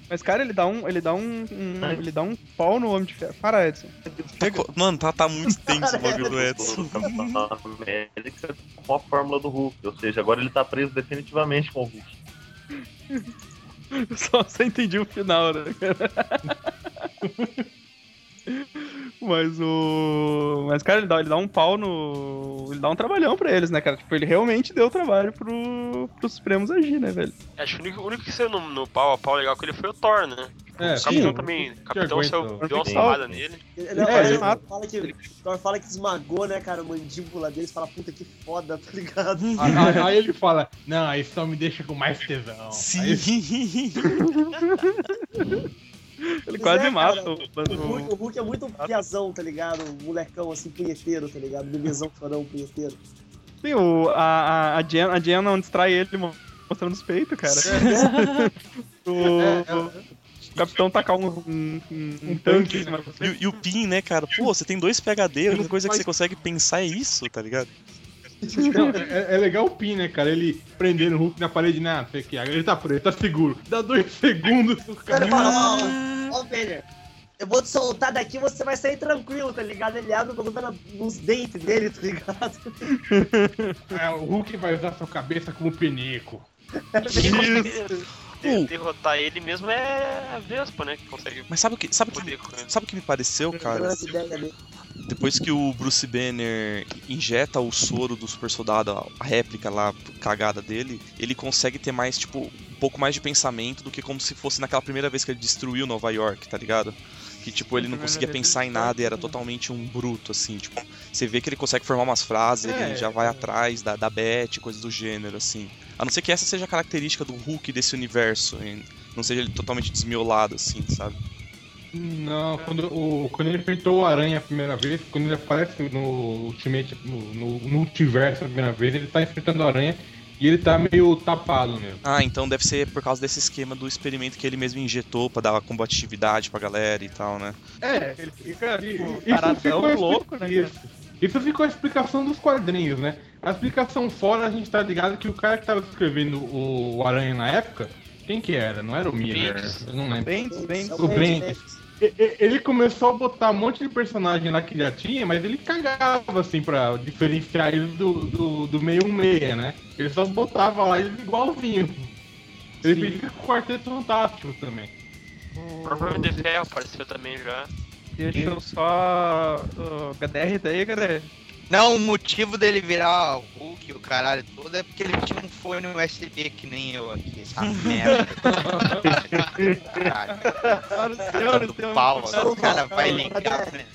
[0.08, 0.86] Mas, cara, ele dá um.
[0.86, 1.46] Ele dá um.
[1.50, 3.34] um- ele dá um pau no Homem de Ferro.
[3.40, 3.88] Para, Edson.
[4.38, 4.46] Tá
[4.76, 6.86] mano, tá, tá muito tenso o bagulho do Edson.
[6.88, 7.48] Capitão
[7.80, 8.54] América
[8.86, 9.76] com a fórmula do Hulk.
[9.86, 12.22] Ou seja, agora ele tá preso definitivamente com o Hulk.
[14.16, 15.64] Só, só entendi o final, né?
[19.20, 20.66] Mas o.
[20.68, 22.68] Mas, cara, ele dá, ele dá um pau no.
[22.70, 23.96] Ele dá um trabalhão pra eles, né, cara?
[23.96, 27.32] Tipo, ele realmente deu trabalho pro, pros Supremos agir, né, velho?
[27.56, 29.64] Acho que o único, o único que saiu no, no pau a pau legal com
[29.64, 30.48] ele foi o Thor, né?
[30.80, 31.70] É, O Capitão também.
[31.70, 32.94] O Capitão saiu, deu uma Sim.
[32.94, 33.58] salvada nele.
[33.76, 35.14] Não, É, ele ele fala que, o
[35.44, 37.70] Thor fala que esmagou, né, cara, a mandíbula deles.
[37.70, 39.44] Fala, puta que foda, tá ligado?
[39.60, 42.70] Aí, aí- aí ele fala, não, aí só me deixa com mais tesão.
[43.00, 43.92] Aí, Sim.
[46.22, 49.82] Ele Pois quase é, mata o, O Hulk, o- Hulk é muito piazão, tá ligado?
[49.82, 51.66] Um molecão assim, punheteiro, tá ligado?
[51.66, 52.96] Bebezão, chorão, punheteiro.
[53.60, 56.34] Sim, o, a, a, a, Jen, a Jen não distrai ele mo-
[56.68, 57.54] mostrando os peitos, cara.
[59.06, 59.90] o,
[60.50, 63.24] o capitão tacar um, um, um, um tanque você.
[63.24, 64.26] E, o- e o Pin, né, cara?
[64.26, 67.40] Pô, você tem dois PHD, a única coisa que você consegue pensar é isso, tá
[67.42, 67.68] ligado?
[68.74, 70.30] Não, é, é legal o Pin, né, cara?
[70.30, 72.02] Ele prendendo o Hulk na parede, né?
[72.02, 72.36] O que.
[72.36, 73.56] Ele tá preso, tá seguro.
[73.68, 75.24] Dá dois segundos, o cara.
[75.24, 75.50] Ele fala,
[76.32, 76.82] ó, ó, Banner,
[77.38, 79.96] eu vou te soltar daqui você vai sair tranquilo, tá ligado?
[79.96, 82.58] Ele abre o bagulho na- nos dentes dele, tá ligado?
[84.00, 86.42] É, o Hulk vai usar sua cabeça como penico.
[87.10, 88.04] Quem consegue
[88.42, 90.96] de- derrotar ele mesmo é a Vespa, né?
[90.96, 92.38] Que consegue Mas sabe o que, sabe o que,
[92.68, 93.94] sabe o que me pareceu, cara?
[95.08, 100.60] Depois que o Bruce Banner injeta o soro do super soldado, a réplica lá, cagada
[100.62, 104.34] dele, ele consegue ter mais, tipo, um pouco mais de pensamento do que como se
[104.34, 106.94] fosse naquela primeira vez que ele destruiu Nova York, tá ligado?
[107.42, 110.80] Que, tipo, ele não conseguia pensar em nada e era totalmente um bruto, assim, tipo,
[111.12, 112.84] você vê que ele consegue formar umas frases, É.
[112.84, 115.68] ele já vai atrás da, da Beth, coisas do gênero, assim.
[115.98, 118.82] A não ser que essa seja a característica do Hulk desse universo, e
[119.16, 121.16] não seja ele totalmente desmiolado, assim, sabe?
[121.94, 126.46] Não, quando, o, quando ele enfrentou o Aranha a primeira vez, quando ele aparece no
[126.46, 129.98] Ultimate, no, no, no multiverso a primeira vez, ele tá enfrentando o Aranha
[130.42, 132.00] e ele tá meio tapado mesmo.
[132.02, 135.40] Ah, então deve ser por causa desse esquema do experimento que ele mesmo injetou pra
[135.40, 137.54] dar combatividade pra galera e tal, né?
[137.80, 138.98] É, ele fica ali.
[139.24, 140.80] taradão louco, né, Isso.
[141.20, 143.16] Isso ficou a explicação dos quadrinhos, né?
[143.40, 147.34] A explicação fora, a gente tá ligado que o cara que tava escrevendo o, Aranha
[147.34, 147.88] na época,
[148.26, 148.82] quem que era?
[148.82, 149.54] Não era o Miller?
[149.54, 149.86] Bendis.
[149.86, 150.24] Eu não lembro.
[150.24, 150.92] Bem, bem.
[150.92, 151.81] O Bendis.
[152.38, 156.40] Ele começou a botar um monte de personagem lá que já tinha, mas ele cagava,
[156.40, 159.74] assim, pra diferenciar eles do, do, do meio meia, né?
[159.96, 161.88] Ele só botava lá eles igualzinho.
[162.82, 164.88] Ele fez isso com o Quarteto Fantástico também.
[165.54, 167.68] O próprio Ferro apareceu também já.
[168.16, 169.64] Deixa eu só.
[169.76, 171.22] O HDR daí, cadê?
[171.72, 175.48] Não, o motivo dele virar o Hulk, o caralho todo, é porque ele tinha um
[175.48, 178.26] fone USB que nem eu aqui, essa merda.
[179.94, 183.86] Caralho, senhor, do pau, o cara vai ligar, né?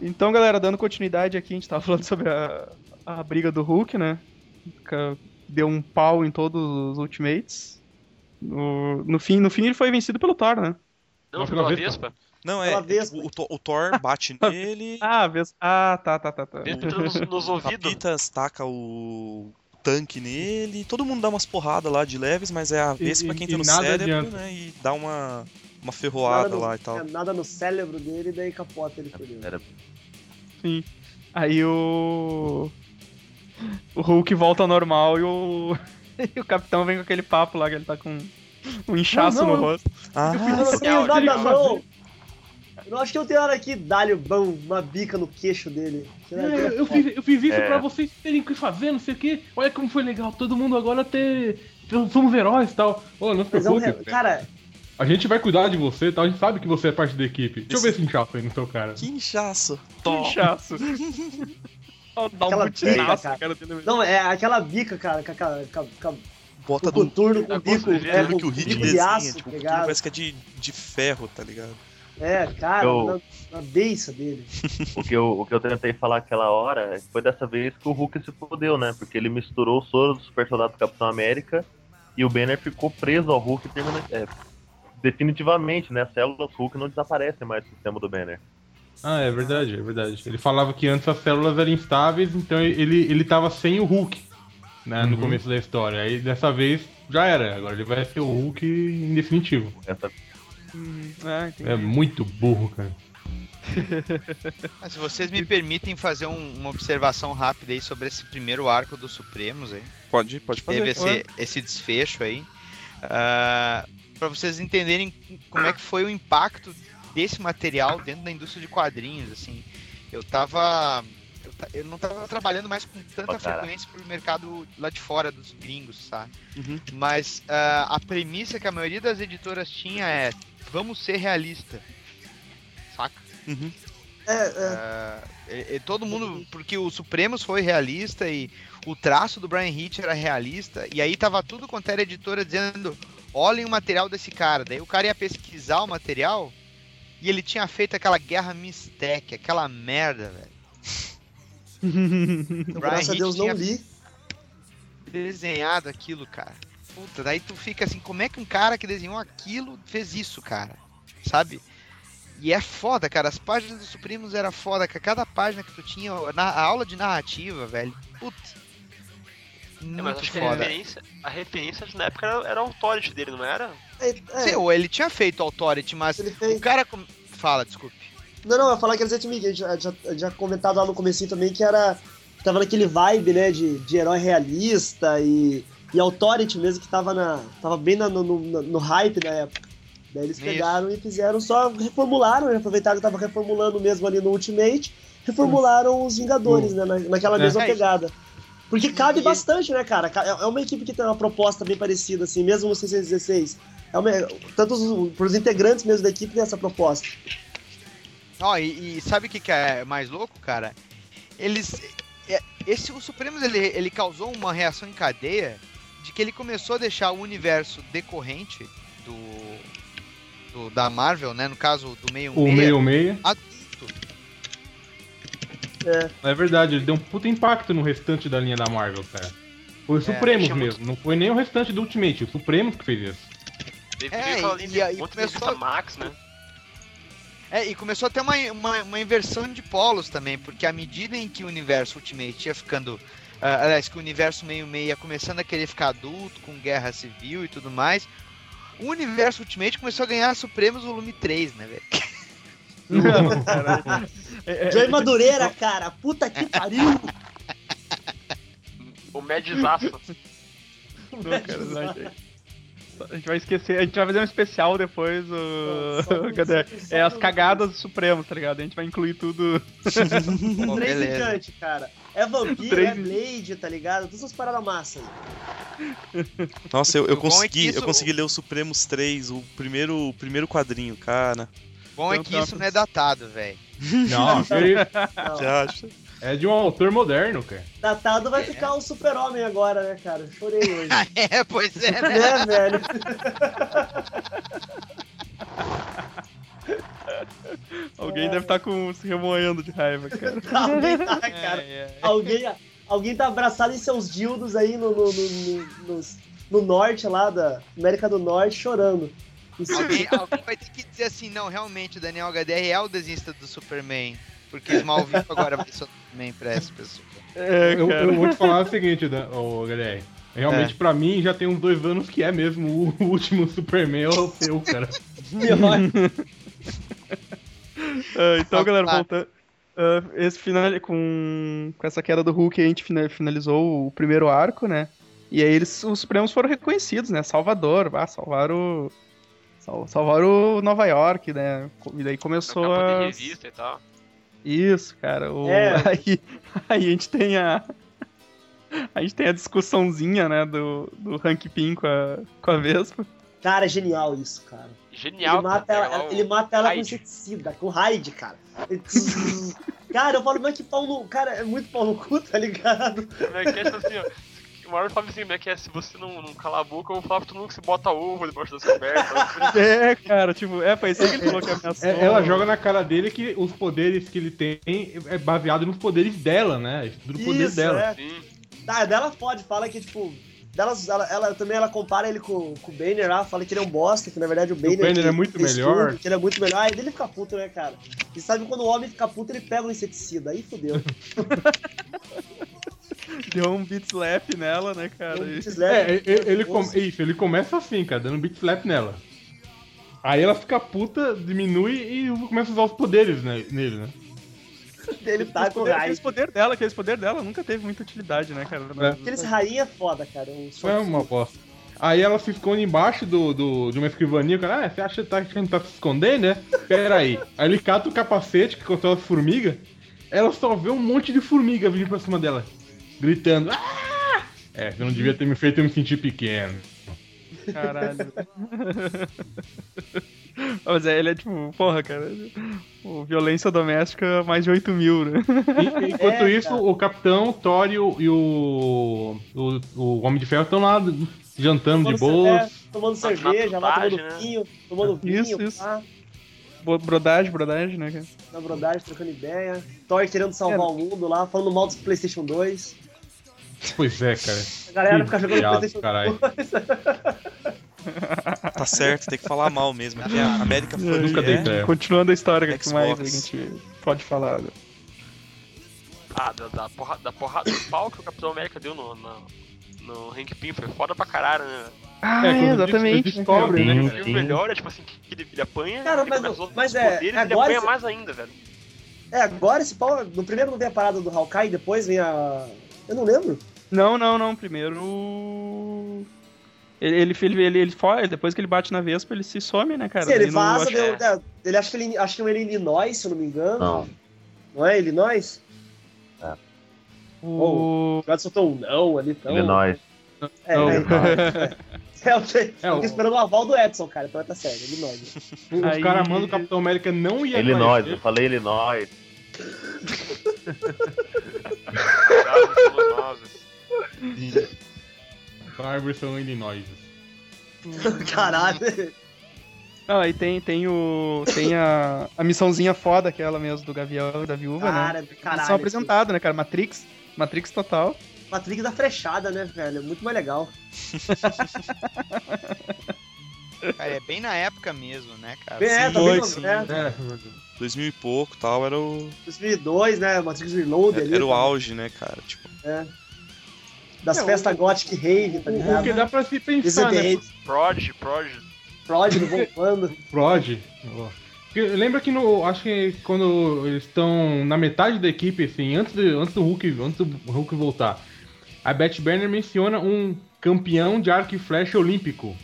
[0.00, 2.68] Então, galera, dando continuidade aqui, a gente tava falando sobre a,
[3.06, 4.18] a briga do Hulk, né?
[4.88, 5.16] Que
[5.48, 7.80] Deu um pau em todos os Ultimates.
[8.42, 10.74] No, no, fim, no fim ele foi vencido pelo Thor, né?
[11.32, 12.08] Não, pela pela Vespa.
[12.10, 12.25] Vespa.
[12.46, 15.54] Não, é, é tipo, o, Thor- o Thor bate nele, Ah, vez...
[15.60, 16.60] ah tá, tá, tá, tá.
[16.60, 17.82] Vespa entra nos, nos o ouvidos.
[17.92, 19.50] Capitas taca o
[19.82, 23.32] tanque nele, todo mundo dá umas porradas lá de leves, mas é a E- Vespa
[23.32, 24.36] e- que entra e no nada cérebro, adianta.
[24.36, 25.44] né, e dá uma,
[25.82, 26.98] uma Nada ferroada no, lá e tal.
[26.98, 29.38] é, nada no cérebro dele, daí capota ele fodeu.
[29.42, 29.60] Era
[30.62, 30.82] Sim.
[31.34, 32.70] Aí o.
[33.94, 35.76] O Hulk volta ao normal e o.
[36.34, 38.18] e o capitão vem com aquele papo lá que ele tá com
[38.88, 39.90] um inchaço Não, não, no rosto.
[40.14, 41.52] Ah, Eu não é, tenho o nada Diego não.
[41.52, 41.82] Eu não
[42.98, 46.08] acho que eu tenho hora aqui, dá-lhe uma bica no queixo dele.
[46.30, 47.66] É, eu, fiz, eu fiz isso É.
[47.66, 49.42] pra vocês terem o que fazer, não sei o que.
[49.56, 51.58] Olha como foi legal, todo mundo agora ter.
[52.12, 53.02] Somos heróis e tal.
[53.18, 54.04] Ô, não se Mas é um preocupe.
[54.04, 54.46] re- Cara,
[54.98, 56.24] A gente vai cuidar de você e tal.
[56.24, 57.60] A gente sabe que você é parte da equipe.
[57.62, 58.94] Deixa eu ver esse inchaço aí no seu cara.
[58.94, 59.78] que inchaço.
[60.02, 60.76] Que inchaço.
[62.16, 63.38] Dá um Aquela butinaço bica, cara.
[63.38, 65.64] cara não, é aquela bica, cara, com aquela.
[65.72, 66.18] Com, com,
[66.66, 69.04] Bota do coturno, com É o bico, é, que o o Hit bico de desenha,
[69.06, 71.76] aço, tipo, tá parece que é de, de ferro, tá ligado?
[72.20, 73.06] É, cara, Eu-
[73.50, 74.46] na, na beiça dele.
[74.96, 77.92] O que, eu, o que eu tentei falar aquela hora foi dessa vez que o
[77.92, 78.94] Hulk se fodeu, né?
[78.98, 81.66] Porque ele misturou o soro do super soldado do Capitão América
[82.16, 84.26] e o Banner ficou preso ao Hulk termina, é,
[85.02, 86.02] definitivamente, né?
[86.02, 88.40] As células Hulk não desaparecem mais do sistema do Banner.
[89.02, 90.22] Ah, é verdade, é verdade.
[90.26, 94.20] Ele falava que antes as células eram instáveis, então ele, ele tava sem o Hulk,
[94.86, 96.02] né, no começo da história.
[96.02, 99.82] Aí dessa vez já era, agora ele vai ser o Hulk em definitivo.
[99.86, 100.12] Essa,
[100.76, 101.50] Hum, ah.
[101.60, 102.94] É muito burro, cara.
[104.80, 108.96] Mas se vocês me permitem fazer um- uma observação rápida aí sobre esse primeiro arco
[108.96, 109.82] dos Supremos aí.
[110.10, 110.78] Pode, pode fazer.
[110.78, 112.44] teve esse, esse desfecho aí.
[113.00, 115.12] para vocês entenderem
[115.50, 116.74] como é que foi o impacto
[117.14, 119.64] desse material dentro da indústria de quadrinhos, assim.
[120.12, 121.04] Eu tava
[121.44, 123.60] eu, eu não tava trabalhando mais com tanta caralho.
[123.60, 126.30] frequência pro mercado lá de fora dos gringos, sabe?
[126.56, 126.78] Uhum.
[126.92, 130.30] Mas ah, a premissa que a maioria das editoras tinha é
[130.72, 131.82] vamos ser realista.
[132.96, 133.20] Saca?
[133.46, 133.70] Uhum.
[134.26, 134.52] É, é.
[134.58, 135.22] Ah,
[135.84, 138.50] todo mundo, porque o Supremos foi realista e
[138.84, 142.96] o traço do Brian Hitch era realista, e aí tava tudo quanto era editora dizendo:
[143.32, 144.64] olhem o material desse cara.
[144.64, 146.52] Daí o cara ia pesquisar o material
[147.22, 150.56] e ele tinha feito aquela guerra Mistec, aquela merda, velho.
[151.86, 153.80] Então, graças a Hitch Deus não li.
[155.12, 156.54] desenhado aquilo, cara.
[156.96, 160.40] Puta, daí tu fica assim, como é que um cara que desenhou aquilo fez isso,
[160.40, 160.74] cara?
[161.26, 161.60] Sabe?
[162.40, 163.28] E é foda, cara.
[163.28, 164.98] As páginas dos Supremos era foda, cara.
[165.00, 167.94] Cada página que tu tinha, na, a aula de narrativa, velho.
[168.18, 168.54] Putz.
[169.82, 170.56] É, mas Muito acho que a foda.
[170.56, 173.70] referência, a referência na época era, era o Authority dele, não era?
[174.00, 176.56] É, é, ele tinha feito Authority, mas ele fez.
[176.56, 176.82] o cara.
[176.84, 177.94] com- Fala, desculpe.
[178.42, 180.86] Não, não, eu ia falar que era Zetmig, a gente já, já, já comentado lá
[180.86, 181.98] no comecinho também que era.
[182.42, 185.64] Tava naquele vibe, né, de, de herói realista e,
[185.96, 189.68] e Authority mesmo, que tava, na, tava bem na- no, no, no hype da época.
[190.14, 190.46] Daí eles Isso.
[190.46, 194.94] pegaram e fizeram, só reformularam, né, aproveitaram que tava reformulando mesmo ali no Ultimate,
[195.24, 197.40] reformularam os Vingadores, né, na, naquela É.
[197.40, 198.10] mesma É pegada.
[198.70, 200.10] Porque cabe E- bastante, né, cara?
[200.14, 203.56] É é uma equipe que tem uma proposta bem parecida, assim, mesmo no 616.
[203.92, 204.10] É uma,
[204.56, 207.06] tanto os, pros integrantes mesmo da equipe tem essa proposta.
[208.40, 210.74] Ó, e, e sabe o que, que é mais louco, cara?
[211.38, 211.74] Eles.
[212.28, 215.56] é- Esse, o Supremos ele, ele causou uma reação em cadeia
[216.06, 218.64] de que ele começou a deixar o universo decorrente
[219.04, 219.58] do,
[220.52, 221.48] do- da Marvel, né?
[221.48, 223.18] No caso do meio O meio meia.
[223.24, 223.46] adulto.
[226.22, 229.30] É verdade, ele deu um puta impacto no restante da linha da Marvel, cara.
[229.86, 232.84] Foi o Supremos muito- mesmo, não foi nem o restante do Ultimate, o Supremos que
[232.84, 233.26] fez isso.
[234.10, 236.10] É, e- e aí começou- revista Max, né?
[237.50, 241.16] É, e começou a ter uma, uma, uma inversão de polos também, porque à medida
[241.16, 243.00] em que o universo Ultimate ia ficando.
[243.40, 247.44] Ah, aliás, que o universo meio-meio ia começando a querer ficar adulto, com guerra civil
[247.44, 248.08] e tudo mais,
[248.78, 251.82] o universo Ultimate começou a ganhar Supremos volume 3, né, velho?
[254.46, 257.00] É, Joey Madureira, cara, puta que pariu!
[259.12, 259.90] O Madzaço.
[261.10, 262.12] Não, cara, não, a gente-
[263.10, 266.02] a gente vai esquecer, a gente vai fazer um especial depois, o...
[266.04, 266.64] Só- cadê?
[266.90, 268.60] É as cagadas do Supremo, tá ligado?
[268.60, 269.60] A gente vai incluir tudo.
[269.82, 270.08] Três
[270.98, 271.12] beleza.
[271.12, 271.90] gigantes, cara.
[272.16, 274.02] É vampiro, Três é Blade, tá ligado?
[274.04, 275.04] Todas essas paradas massa aí.
[276.72, 280.14] Nossa, eu, eu é consegui, isso- eu consegui ler o Supremos 3, o primeiro, o
[280.14, 281.46] primeiro quadrinho, cara.
[281.94, 282.42] Bom é Então que tá.
[282.42, 283.58] isso não é datado, velho.
[284.08, 285.86] Não, Você acha?
[286.22, 287.62] é de um autor moderno, cara.
[287.82, 290.26] datado vai ficar o super-homem agora, né, cara?
[290.38, 290.88] Chorei hoje.
[291.14, 292.00] é, pois é, né?
[292.08, 292.80] né, velho?
[297.98, 300.34] Alguém deve estar com, se remoendo de raiva, cara.
[300.52, 301.62] Alguém tá, cara.
[301.62, 301.98] É, é.
[302.02, 302.52] Alguém,
[302.86, 306.16] alguém tá abraçado em seus dildos aí no, no, no, no- nos-
[306.50, 309.10] no norte lá da América do Norte, chorando.
[309.74, 313.32] Alguém, alguém vai ter que dizer assim, não, realmente, o Daniel HDR é o desenhista
[313.32, 314.16] do Superman.
[314.50, 317.04] Porque Smallville agora vai ser o Superman pra essa pessoa.
[317.34, 320.00] É, Eu, eu vou te falar o seguinte, Dan- ô, galera.
[320.34, 324.60] Realmente, pra mim, já tem uns dois anos que é mesmo o último Superman europeu,
[324.60, 324.88] cara.
[328.16, 328.94] Ah, então, Tá, galera, tá.
[328.96, 329.28] voltando.
[329.76, 334.28] ah, esse final, com, com essa queda do Hulk, a gente fina- finalizou o primeiro
[334.28, 334.88] arco, né?
[335.30, 337.22] E aí eles, os Supremos foram reconhecidos, né?
[337.22, 338.90] Salvador, ah, salvaram,
[339.58, 341.68] sal, salvaram Nova York, né?
[341.96, 343.00] E daí começou a...
[343.00, 343.80] revista e tal.
[344.44, 345.32] Isso, cara.
[345.32, 345.48] O...
[345.50, 345.74] É.
[345.88, 346.20] Aí,
[346.68, 347.64] aí a gente tem a.
[348.94, 353.06] A gente tem a discussãozinha, né, do, do Hank Pym com a, com a Vespa.
[353.42, 354.68] Cara, é genial isso, cara.
[354.96, 355.94] Genial, ele mata cara.
[355.94, 356.94] ela, o ele mata ela com Hyde.
[356.94, 358.38] inseticida, com raid, cara.
[359.92, 361.06] Cara, eu falo, mas que pau no.
[361.08, 363.08] Cara, é muito pau no cu, tá ligado?
[363.34, 364.68] É que é assim, ó?
[364.68, 365.56] O Marvel fala assim, como é que é?
[365.56, 367.60] Se você não, não calar a boca, eu vou falar pra todo mundo que você
[367.60, 369.06] bota ovo debaixo das cobertas.
[369.56, 371.88] É, cara, tipo, é, foi isso que ele falou que ameaçou.
[371.88, 374.60] É, ela joga na cara dele que os poderes que ele tem
[375.06, 376.92] é baseado nos poderes dela, né?
[377.06, 377.80] Tudo poder Isso, dela.
[377.80, 377.94] é.
[377.94, 378.22] Sim.
[378.66, 380.12] Ah, dela pode, fala que, tipo.
[380.56, 383.60] Delas, ela, ela- também ela compara ele com, com o Banner lá, fala que ele
[383.60, 385.88] é um bosta, que na verdade o Banner, Banner que é muito melhor.
[385.90, 386.58] tudo, que ele é muito melhor.
[386.62, 387.74] Aí ele fica puto, né, cara?
[388.16, 390.30] E sabe quando o homem fica puto, ele pega o inseticida.
[390.30, 390.82] Aí fodeu.
[393.32, 395.20] Deu um beat slap nela, né, cara?
[395.20, 398.64] Um beat slap, É, ele, ele come- isso, ele começa assim, cara, dando beat slap
[398.64, 398.94] nela.
[400.02, 403.88] Aí ela fica puta, diminui e começa a usar os poderes né, nele, né?
[405.06, 408.44] Ele tá Aqueles com aqueles poder dela, aqueles poder dela nunca teve muita utilidade, né,
[408.44, 408.64] cara?
[408.80, 408.88] É.
[408.90, 410.30] Aqueles rainha é foda, cara.
[410.30, 411.38] Um Isso é uma bosta.
[411.78, 415.02] Aí ela se esconde embaixo do, do- de uma escrivaninha, o cara, ah, você acha
[415.02, 416.36] que tá, que não tá se escondendo, né?
[416.66, 417.18] Pera aí.
[417.36, 419.56] Aí ele cata o capacete que controla as formigas,
[420.10, 422.44] ela só vê um monte de formiga vindo pra cima dela,
[422.98, 424.22] gritando, ah!
[424.54, 426.54] É, você não devia ter me feito eu me sentir pequeno.
[427.52, 428.10] Caralho.
[430.64, 432.10] Mas é, ele é tipo, porra, cara.
[432.84, 435.22] O violência doméstica mais de 8 mil, né?
[435.82, 436.60] E- enquanto É, isso, cara.
[436.62, 440.80] o Capitão, o Thor e o, e o, o, o Homem de Ferro estão lá
[441.38, 442.50] jantando de Tomando boas.
[442.52, 444.08] ce- é, tomando cerveja, lá tomando né?
[444.20, 445.58] vinho, tomando vinho, Isso, isso.
[445.64, 445.82] pá,
[446.82, 448.04] Brodagem, brodagem, né, cara?
[448.32, 449.62] na brodagem, trocando ideia.
[449.86, 450.70] Thor querendo salvar É.
[450.70, 452.74] o mundo lá, falando mal dos Playstation 2.
[453.76, 454.38] Pois é, cara.
[454.68, 456.18] A galera Que fica jogando viado, Playstation caralho.
[456.20, 456.50] 2.
[458.52, 460.02] tá certo, tem que falar mal mesmo.
[460.02, 461.64] Aqui a América foi nunca é, dei ideia.
[461.64, 463.50] Continuando a história, o que mais a gente
[463.82, 464.40] pode falar?
[464.40, 464.48] né?
[466.14, 469.16] Ah, da, da, porra, da porrada do pau que o Capitão América deu no, no,
[469.82, 471.64] no Hank Pym foi foda pra caralho, né?
[472.00, 473.08] Ah, É, exatamente.
[473.08, 473.80] eles descobrem, né?
[473.82, 474.10] O Sim, que sim.
[474.10, 476.20] o melhor é tipo assim, que ele, ele apanha, Cara, ele mas-
[476.54, 478.30] mas os é- poderes, ele agora apanha cê- mais ainda, velho.
[479.12, 480.04] É, agora esse pau.
[480.04, 482.46] No primeiro não vem a parada do Hawkeye, depois vem a.
[482.88, 483.38] Eu não lembro.
[483.70, 484.34] Não, não, não.
[484.34, 484.74] Primeiro.
[486.80, 489.76] Ele, ele, ele, ele, ele foge, depois que ele bate na Vespa, ele se some,
[489.78, 490.04] né, cara?
[490.06, 492.42] Sim, ele no- vaza, acho- deu, é, ele acha que ele acho que ele é
[492.42, 493.58] Illinois, se eu não me engano.
[493.58, 493.88] Não.
[494.54, 495.40] Não é Illinois?
[497.22, 497.98] o...
[498.00, 499.32] O Gato soltou um não ali, então.
[499.32, 499.78] Illinois.
[500.46, 500.70] É, Não.
[500.70, 500.76] é,
[502.04, 504.34] é, eu tô, É, eu o- tô esperando o aval do Edson, cara, então tá
[504.34, 505.16] certo, Illinois.
[505.50, 508.02] Os Aí- caras mandam o Capitão América não ia Illinois, eu conhecer.
[508.02, 508.88] falei Illinois.
[512.06, 514.46] Cuidado, somos
[515.64, 516.64] Árvores são Illinois.
[518.12, 518.92] Caralho.
[519.88, 521.24] Não, aí tem, tem o.
[521.32, 525.08] Tem a, a missãozinha foda, aquela mesmo do Gavião e da Viúva, Cara, né?
[525.22, 525.38] caralho.
[525.38, 526.34] Eles são apresentados, né, cara?
[526.34, 526.84] Matrix.
[527.16, 527.96] Matrix total.
[528.28, 529.82] Patrick da frechada, né, velho?
[529.84, 530.48] Muito mais legal.
[533.76, 535.64] Cara, é bem na época mesmo, né, cara?
[535.64, 536.40] É, sim, tá bem, sim.
[536.40, 536.66] né?
[536.68, 536.94] É,
[537.58, 540.20] 2000 e pouco tal, era o, 2002, né?
[540.20, 541.14] Matrix Reload ali.
[541.14, 542.18] era o auge, né, cara?
[542.26, 542.86] Tipo, É.
[544.06, 545.82] Das É, o- festas Gothic Rave, tá o, o ligado?
[545.82, 547.18] que dá pra se pensar, né?
[547.44, 548.28] Prod, Prod.
[548.86, 549.90] Prod voltando.
[550.08, 550.58] Prod.
[551.56, 552.44] Lembra que no.
[552.44, 556.76] Acho que quando eles estão na metade da equipe, assim, antes, de, antes do Hulk.
[556.80, 558.00] Antes do Hulk voltar,
[558.64, 562.36] a Beth Banner menciona um campeão de arco e flecha olímpico.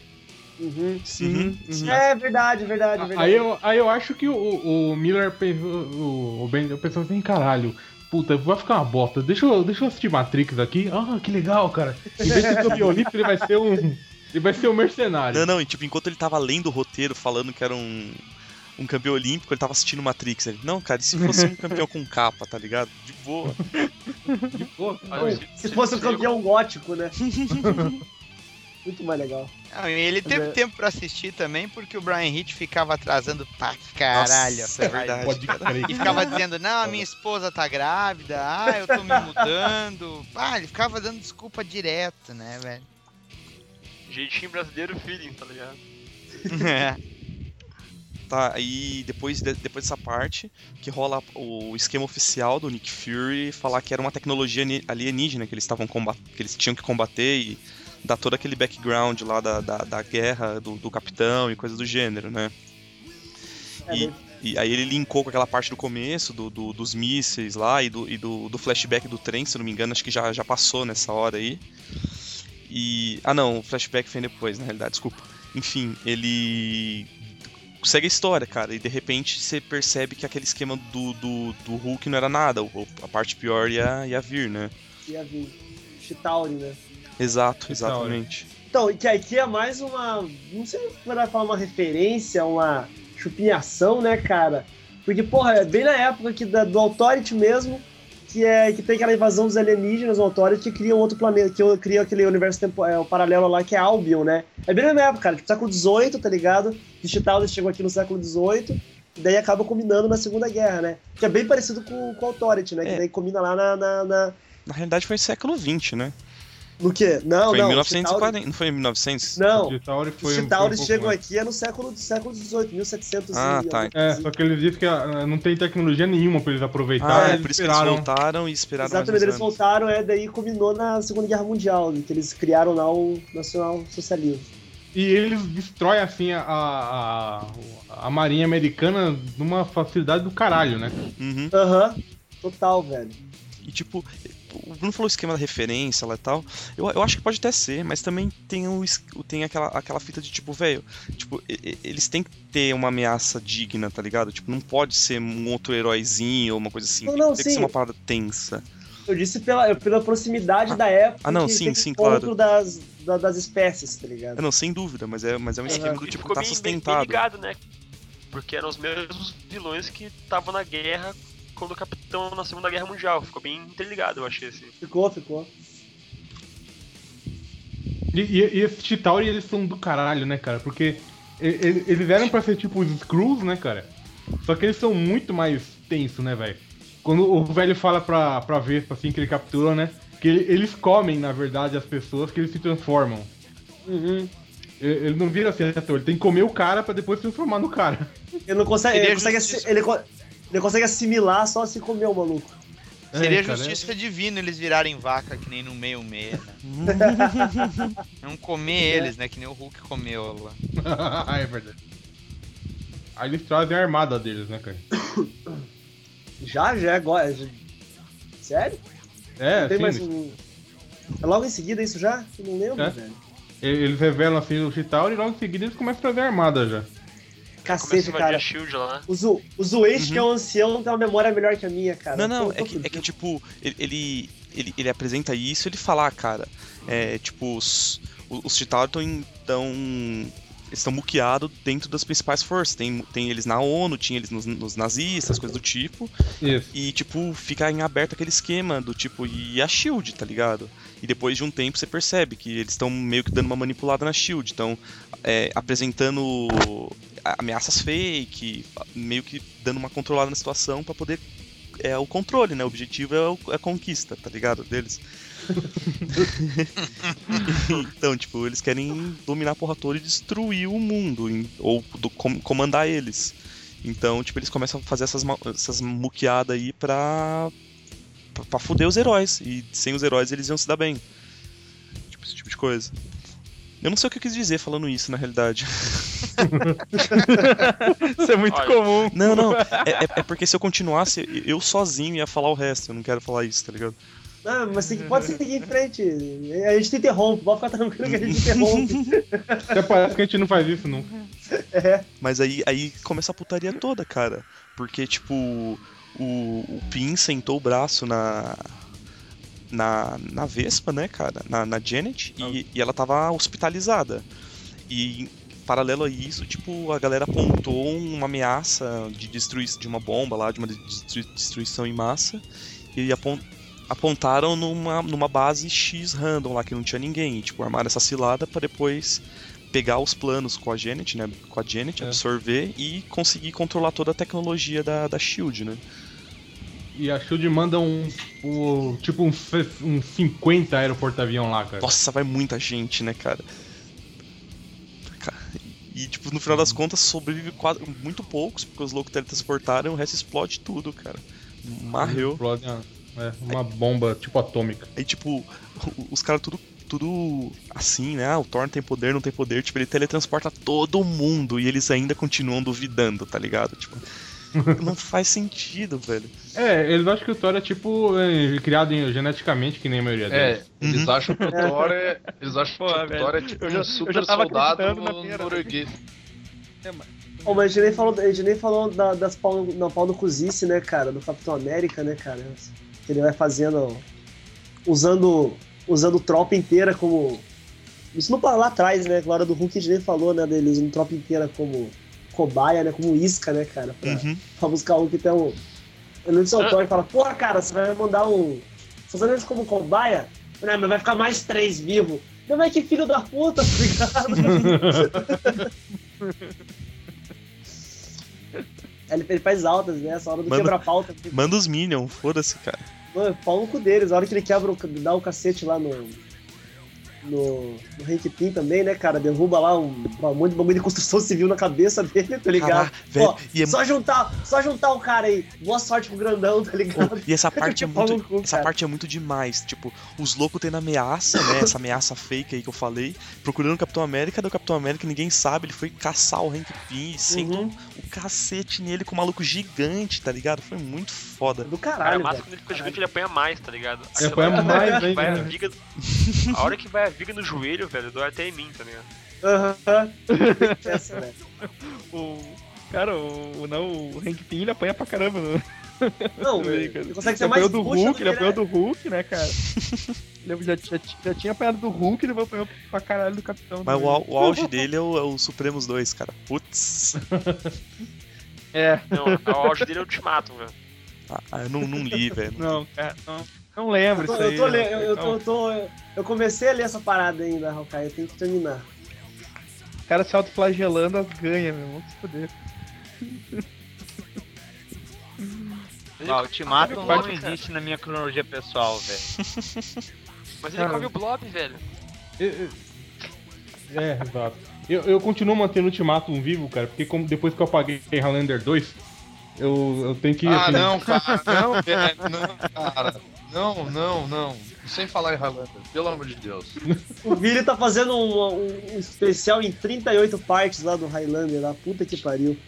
[0.58, 1.00] Uhum.
[1.04, 1.56] Sim.
[1.68, 1.90] uhum.
[1.90, 3.20] É verdade, verdade, verdade.
[3.22, 5.70] Aí eu, aí eu acho que o, o Miller pensou.
[5.70, 7.74] O, o Ben pensou assim, caralho.
[8.12, 9.22] Puta, vai ficar uma bosta.
[9.22, 10.86] Deixa eu, deixa eu assistir Matrix aqui.
[10.92, 11.96] Ah, que legal, cara.
[12.20, 13.72] Em vez de ser campeão olímpico, ele vai ser um.
[13.72, 15.40] Ele vai ser um mercenário.
[15.40, 18.12] Não, não, e tipo, enquanto ele tava lendo o roteiro falando que era um,
[18.78, 20.46] um campeão olímpico, ele tava assistindo Matrix.
[20.46, 22.90] Ele, não, cara, e se fosse um campeão com capa, tá ligado?
[23.06, 23.56] De boa.
[24.58, 25.00] De boa.
[25.10, 27.10] Olha, Se fosse um campeão gótico, né?
[28.84, 29.48] Muito mais legal.
[29.74, 30.50] Não, e ele teve É.
[30.50, 34.56] tempo pra assistir também, porque o Brian Hitch ficava atrasando pra caralho.
[34.62, 35.24] Nossa, é verdade.
[35.24, 35.90] Pode crer.
[35.90, 40.26] E ficava dizendo, não, a minha esposa tá grávida, ah, eu tô me mudando.
[40.34, 42.82] Ah, ele ficava dando desculpa direto, né, velho?
[44.10, 45.78] Jeitinho brasileiro feeling, tá ligado?
[46.66, 46.96] É.
[48.28, 53.52] Tá, aí depois, de- depois dessa parte, que rola o esquema oficial do Nick Fury
[53.52, 57.40] falar que era uma tecnologia alienígena que eles estavam combat- que eles tinham que combater
[57.40, 57.58] e
[58.04, 61.84] dar todo aquele background lá da, da, da guerra do, do capitão e coisas do
[61.86, 62.50] gênero, né?
[63.86, 64.14] É, E- né?
[64.44, 67.88] E aí ele linkou com aquela parte do começo, do, do- dos mísseis lá, e,
[67.88, 70.84] do, e do, flashback do trem, se não me engano, acho que já, já passou
[70.84, 71.60] nessa hora aí.
[72.68, 73.20] E.
[73.22, 75.22] Ah não, o flashback foi depois, na realidade, desculpa.
[75.54, 77.06] Enfim, ele.
[77.84, 81.76] Segue a história, cara, e de repente você percebe que aquele esquema do, do, do
[81.76, 82.62] Hulk não era nada,
[83.02, 84.70] a parte pior ia, ia vir, né?
[85.08, 85.48] Ia vir.
[86.00, 86.74] Chitauri, né?
[87.22, 88.46] Exato, Que exatamente.
[88.68, 90.22] Então, e que aqui é mais uma.
[90.52, 94.64] Não sei se vai falar uma referência, uma chupinhação, né, cara?
[95.04, 97.80] Porque, porra, é bem na época que da- do Authority mesmo,
[98.28, 101.50] que é que tem aquela invasão dos alienígenas, o Authority que cria um outro planeta,
[101.50, 104.44] que cria aquele universo tempo, é, o paralelo lá que é Albion, né?
[104.66, 106.76] É bem na mesma época, cara, tipo, século XVIII, tá ligado?
[107.02, 108.80] Digital chegou aqui no século XVIII,
[109.16, 110.96] e daí acaba combinando na Segunda Guerra, né?
[111.16, 112.84] Que é bem parecido com, com o Authority, né?
[112.84, 112.96] Que É.
[112.98, 113.76] daí combina lá na.
[113.76, 114.32] na, na-
[114.66, 116.12] Na realidade foi século XX, né?
[116.82, 117.20] No quê?
[117.24, 117.64] Não, foi não.
[117.64, 119.28] em o 1940, não foi em 1900?
[119.34, 121.26] Chitauri- Não, Chitauri Os foi, Chitauris um pouco chegam antes.
[121.26, 123.88] aqui é no século, século XVIII, 1700 Ah, tá.
[123.94, 127.30] É, só que eles dizem que ah, não tem tecnologia nenhuma pra eles Ah, aproveitarem.
[127.30, 127.96] é eles por isso que eles esperaram.
[127.96, 129.46] voltaram e esperaram Exatamente, mais eles anos.
[129.46, 134.40] voltaram, é, daí combinou na Segunda Guerra Mundial, que eles criaram lá o Nacional Socialismo.
[134.94, 137.46] E eles destroem, assim, a, a,
[138.06, 140.92] a Marinha Americana numa facilidade do caralho, né?
[141.18, 141.48] Uhum.
[141.52, 141.94] Aham,
[142.42, 143.08] total, velho.
[143.66, 144.04] E tipo,
[144.52, 146.44] o Bruno falou o esquema da referência lá e tal.
[146.76, 148.84] Eu, eu acho que pode até ser, mas também tem, o,
[149.26, 150.84] tem aquela, aquela fita de tipo, velho,
[151.16, 154.30] tipo, e- e- eles têm que ter uma ameaça digna, tá ligado?
[154.32, 157.06] Tipo, não pode ser um outro heróizinho ou uma coisa assim.
[157.06, 157.50] Não, tem, não, tem que sim.
[157.54, 158.62] ser uma parada tensa.
[159.06, 162.34] Eu disse pela, pela proximidade da época ah, não, que sim, sim, claro.
[162.36, 164.38] das, da- das espécies, tá ligado?
[164.38, 166.40] É, não, sem dúvida, mas é, mas é um esquema do E tipo, ficou tá
[166.40, 167.06] bem, bem, bem sustentado.
[167.06, 167.56] ligado, né?
[168.30, 171.14] Porque eram os mesmos vilões que estavam na guerra
[171.54, 173.22] quando o capitão na Segunda Guerra Mundial.
[173.22, 174.66] Ficou bem interligado, eu achei assim.
[174.80, 175.46] Ficou, ficou.
[178.14, 180.60] E, e, e esses Chitauri, eles são do caralho, né, cara?
[180.60, 180.96] Porque
[181.40, 183.86] e- e- eles eram pra ser tipo os Skrulls, né, cara?
[184.44, 186.56] Só que eles são muito mais tensos, né, velho?
[187.02, 189.90] Quando o velho fala pra, pra Vespa, assim, que ele captura, né?
[190.20, 193.24] Que ele- eles comem, na verdade, as pessoas que eles se transformam.
[193.86, 194.28] Uhum.
[194.80, 195.96] Ele ele não vira assim, ator.
[195.96, 198.08] Ele tem que comer o cara pra depois se transformar no cara.
[198.46, 198.98] Ele não consegue.
[198.98, 199.58] Ele consegue, justiça.
[199.58, 199.82] assi- ele,
[200.52, 202.50] ele consegue assimilar só se comer o maluco.
[203.14, 206.94] Seria É, cara, justiça divina eles virarem vaca que nem no meio meia, né?
[208.22, 209.28] Não comer eles, né?
[209.28, 210.50] Que nem o Hulk comeu
[210.84, 211.36] lá.
[211.38, 211.76] é verdade.
[213.16, 214.76] Aí eles trazem a armada deles, né, cara?
[216.44, 217.32] Já, já, agora.
[217.32, 217.46] já-
[218.40, 218.76] Sério?
[219.38, 219.82] É, Não tem sim.
[219.82, 220.30] mais um.
[221.22, 222.24] É logo em seguida isso já?
[222.38, 222.90] Eu não lembro, É.
[222.90, 223.12] velho.
[223.62, 226.68] Eles revelam assim o Chitauri e logo em seguida eles começam a trazer a armada
[226.68, 226.84] já.
[227.64, 228.38] Cacete, cara.
[228.38, 229.02] Shield lá.
[229.06, 231.94] O, Zu, o Zuete, que é um ancião, tem uma memória melhor que a minha,
[231.94, 232.16] cara.
[232.16, 235.70] Não, não, Tô- é tô que, é que, tipo, ele, ele, ele, apresenta isso e
[235.70, 236.48] ele fala, ah, cara,
[236.86, 239.72] é, tipo, os, os Chitauri estão
[240.72, 242.74] estão muqueados dentro das principais forças.
[242.74, 246.10] Tem, tem eles na ONU, tinha eles nos, nos nazistas, coisas do tipo.
[246.40, 246.68] Isso.
[246.72, 250.68] E, tipo, fica em aberto aquele esquema do tipo, e a Shield, tá ligado?
[251.02, 254.04] E depois de um tempo você percebe que eles estão meio que dando uma manipulada
[254.04, 254.50] na Shield.
[254.52, 254.78] Estão
[255.54, 256.88] apresentando
[257.24, 261.20] a- ameaças fake, meio que dando uma controlada na situação pra poder.
[261.82, 262.64] É o controle, né?
[262.64, 264.64] O objetivo é o- é a conquista, tá ligado?
[264.64, 265.00] Deles.
[267.70, 272.10] então, tipo, eles querem dominar a porra toda e destruir o mundo, em- ou do-
[272.10, 273.34] com- comandar eles.
[273.84, 275.24] Então, tipo, eles começam a fazer essas,
[275.54, 277.50] essas muqueadas aí pra,
[278.32, 279.40] pra, pra fuder os heróis.
[279.40, 281.00] E sem os heróis eles iam se dar bem.
[282.10, 282.90] Tipo, esse tipo de coisa.
[283.82, 285.66] Eu não sei o que eu quis dizer falando isso, na realidade.
[288.18, 288.66] Isso é muito Olha.
[288.66, 289.10] comum.
[289.14, 289.54] Não, não.
[289.54, 292.90] É, é- é porque se eu continuasse, eu sozinho ia falar o resto.
[292.90, 293.94] Eu não quero falar isso, tá ligado?
[294.44, 296.02] Não, mas tem que, pode seguir em frente.
[296.66, 299.24] A gente te interrompe, pode ficar tranquilo que a gente interrompe.
[299.48, 301.08] Até parece que a gente não faz isso nunca.
[302.20, 304.44] Mas aí, aí começa a putaria toda, cara.
[304.76, 305.78] Porque, tipo,
[306.18, 308.56] o, o Pin sentou o braço na.
[309.70, 311.40] Na, na Vespa, né, cara?
[311.48, 314.22] Na, na Janet, e, e ela tava hospitalizada.
[314.90, 315.30] E
[315.64, 320.52] paralelo a isso, tipo, a galera apontou uma ameaça de destruir de uma bomba lá,
[320.52, 322.38] de uma destru- destruição em massa.
[322.94, 323.38] E apon-
[323.88, 327.38] apontaram numa, numa base X random lá que não tinha ninguém.
[327.38, 329.22] E, tipo, armaram essa cilada pra depois
[329.72, 331.28] pegar os planos com a Janet, né?
[331.48, 332.06] Com a Janet, É.
[332.06, 335.76] absorver e conseguir controlar toda a tecnologia da, da Shield, né?
[336.98, 338.06] E a Shield manda um.
[338.44, 339.50] um tipo uns
[339.82, 341.80] um 50 aeroporto-avião lá, cara.
[341.80, 343.42] Nossa, vai muita gente, né, cara?
[345.20, 345.32] Ca-
[345.94, 349.94] E, tipo, no final das contas, sobrevive quase, muito poucos, porque os loucos teletransportaram e
[349.94, 351.18] o resto explode tudo, cara.
[351.82, 352.32] Marreu.
[352.32, 352.82] Explode uma,
[353.18, 354.88] é, uma bomba tipo atômica.
[354.96, 355.44] Aí, tipo,
[356.10, 356.58] os caras tudo,
[356.98, 358.26] tudo assim, né?
[358.26, 359.62] Ah, o Thor não tem poder, não tem poder.
[359.62, 363.74] Tipo, ele teletransporta todo mundo e eles ainda continuam duvidando, tá ligado?
[363.76, 363.96] Tipo,
[364.84, 366.28] não faz sentido, velho.
[366.54, 370.02] É, eles acham que o Thor é tipo é, criado em- geneticamente, que nem a
[370.02, 370.70] maioria É, deles.
[370.82, 372.20] eles acham que o Thor é.
[372.40, 375.14] Eles acham Pô, que o Thor é tipo eu já- um super soldado acreditando na
[375.14, 375.88] primeira norueguês.
[377.44, 380.06] Ô, mas a gente nem falou, a gente nem falou da- das pau, na pau
[380.06, 381.10] no cozice, né, cara?
[381.10, 382.44] Do Capitão América, né, cara?
[383.06, 383.96] Que ele vai fazendo.
[384.86, 385.56] Usando.
[385.92, 387.38] Usando tropa inteira como.
[388.14, 389.22] Isso não lá atrás, né?
[389.24, 390.46] Na hora do Hulk a gente nem falou, né?
[390.46, 391.90] Dele usando tropa inteira como
[392.32, 392.92] cobaia, né?
[392.92, 393.94] Como isca, né, cara?
[394.00, 394.36] Pra, Uhum.
[394.58, 395.52] pra buscar um que tem um.
[396.24, 398.60] Eu não sei o Thor e fala, porra, cara, você vai mandar um.
[399.08, 400.26] Você usando eles como cobaia?
[400.62, 402.20] Não, mas vai ficar mais três vivos.
[402.48, 405.70] Não, mas que filho da puta, tá ligado?
[409.10, 410.10] ele, ele faz altas, né?
[410.14, 411.14] Essa hora do Manda- quebra-pauta.
[411.32, 412.78] Manda os Minions, foda-se, cara.
[413.14, 414.10] Mano, pau no cu deles.
[414.12, 416.08] A hora que ele quebra, o, dá o cacete lá no.
[417.24, 419.20] No, no Hank Pym também, né, cara?
[419.20, 422.68] Derruba lá um, um monte de bagulho de construção civil na cabeça dele, tá ligado?
[422.70, 425.46] Caraca, velho, Ó, é- só, juntar, só juntar o cara aí.
[425.64, 427.22] Boa sorte pro grandão, tá ligado?
[427.24, 428.24] E essa parte é muito.
[428.24, 428.64] cu, essa cara.
[428.64, 429.60] parte é muito demais.
[429.64, 431.60] Tipo, os loucos tendo ameaça, né?
[431.60, 433.14] Essa ameaça fake aí que eu falei.
[433.44, 435.66] Procurando o Capitão América, do Capitão América ninguém sabe.
[435.66, 437.70] Ele foi caçar o Hank Pym e sentou Uhum.
[437.98, 440.60] o cacete nele com um maluco gigante, tá ligado?
[440.60, 441.64] Foi muito foda.
[441.64, 442.44] Do Cara, caralho, massa velho.
[442.44, 444.06] quando ele fica gigante, ele apanha mais, tá ligado?
[444.16, 445.42] Ele apanha mais vai a, né?
[445.42, 445.68] viga,
[446.54, 449.04] a hora que vai a viga no joelho, velho, dói até em mim, tá ligado?
[449.42, 450.12] Aham.
[450.84, 451.34] Essa, velho.
[452.12, 452.40] O,
[452.92, 455.40] cara, o, não, o Hank Pym ele apanha pra caramba.
[455.40, 455.62] Né?
[456.38, 457.06] Não, ele cara.
[457.06, 458.54] consegue Ele ser mais apanhou do Hulk, que ele apanhou é.
[458.54, 459.42] do Hulk, né, cara?
[460.46, 463.82] ele já, já, já tinha apanhado do Hulk, ele apanhou pra caralho do Capitão.
[463.84, 466.32] Mas o, o auge dele é o, é o Supremos 2, cara.
[466.46, 467.16] Putz.
[468.72, 470.81] É, Não, o auge dele é o Ultimatum, velho.
[471.50, 472.54] Ah, eu não, não li, velho.
[472.58, 473.44] não, cara, não,
[473.76, 474.56] não lembro Eu tô, isso eu, aí.
[474.56, 478.10] tô, eu, eu, tô, eu tô- eu comecei a ler essa parada ainda, Hawkeye, eu
[478.10, 478.80] tenho que terminar.
[480.02, 481.86] O cara se autoflagelando as ganha, meu.
[481.86, 482.50] Vamos se foder.
[486.28, 487.52] Ah, o Ultimato não Blob, cara.
[487.52, 489.18] existe na minha cronologia pessoal, velho.
[490.62, 490.90] Mas ele Cara.
[490.90, 491.74] come o Blob, velho.
[492.38, 494.56] É, exato.
[494.88, 498.62] Eu, eu continuo mantendo o Ultimatum vivo, cara, porque como- depois que eu apaguei Highlander
[498.62, 498.94] 2,
[499.58, 500.46] eu, eu tenho que.
[500.46, 501.42] Ah, assim, não, cara.
[501.46, 502.16] Não, velho.
[502.30, 503.20] Não, cara.
[503.52, 504.56] Não, não, não.
[504.86, 506.66] Sem falar em Highlander, pelo amor de Deus.
[507.24, 511.74] O Vili tá fazendo um, um- especial em 38 partes lá do Highlander, lá.
[511.74, 512.58] Puta que pariu.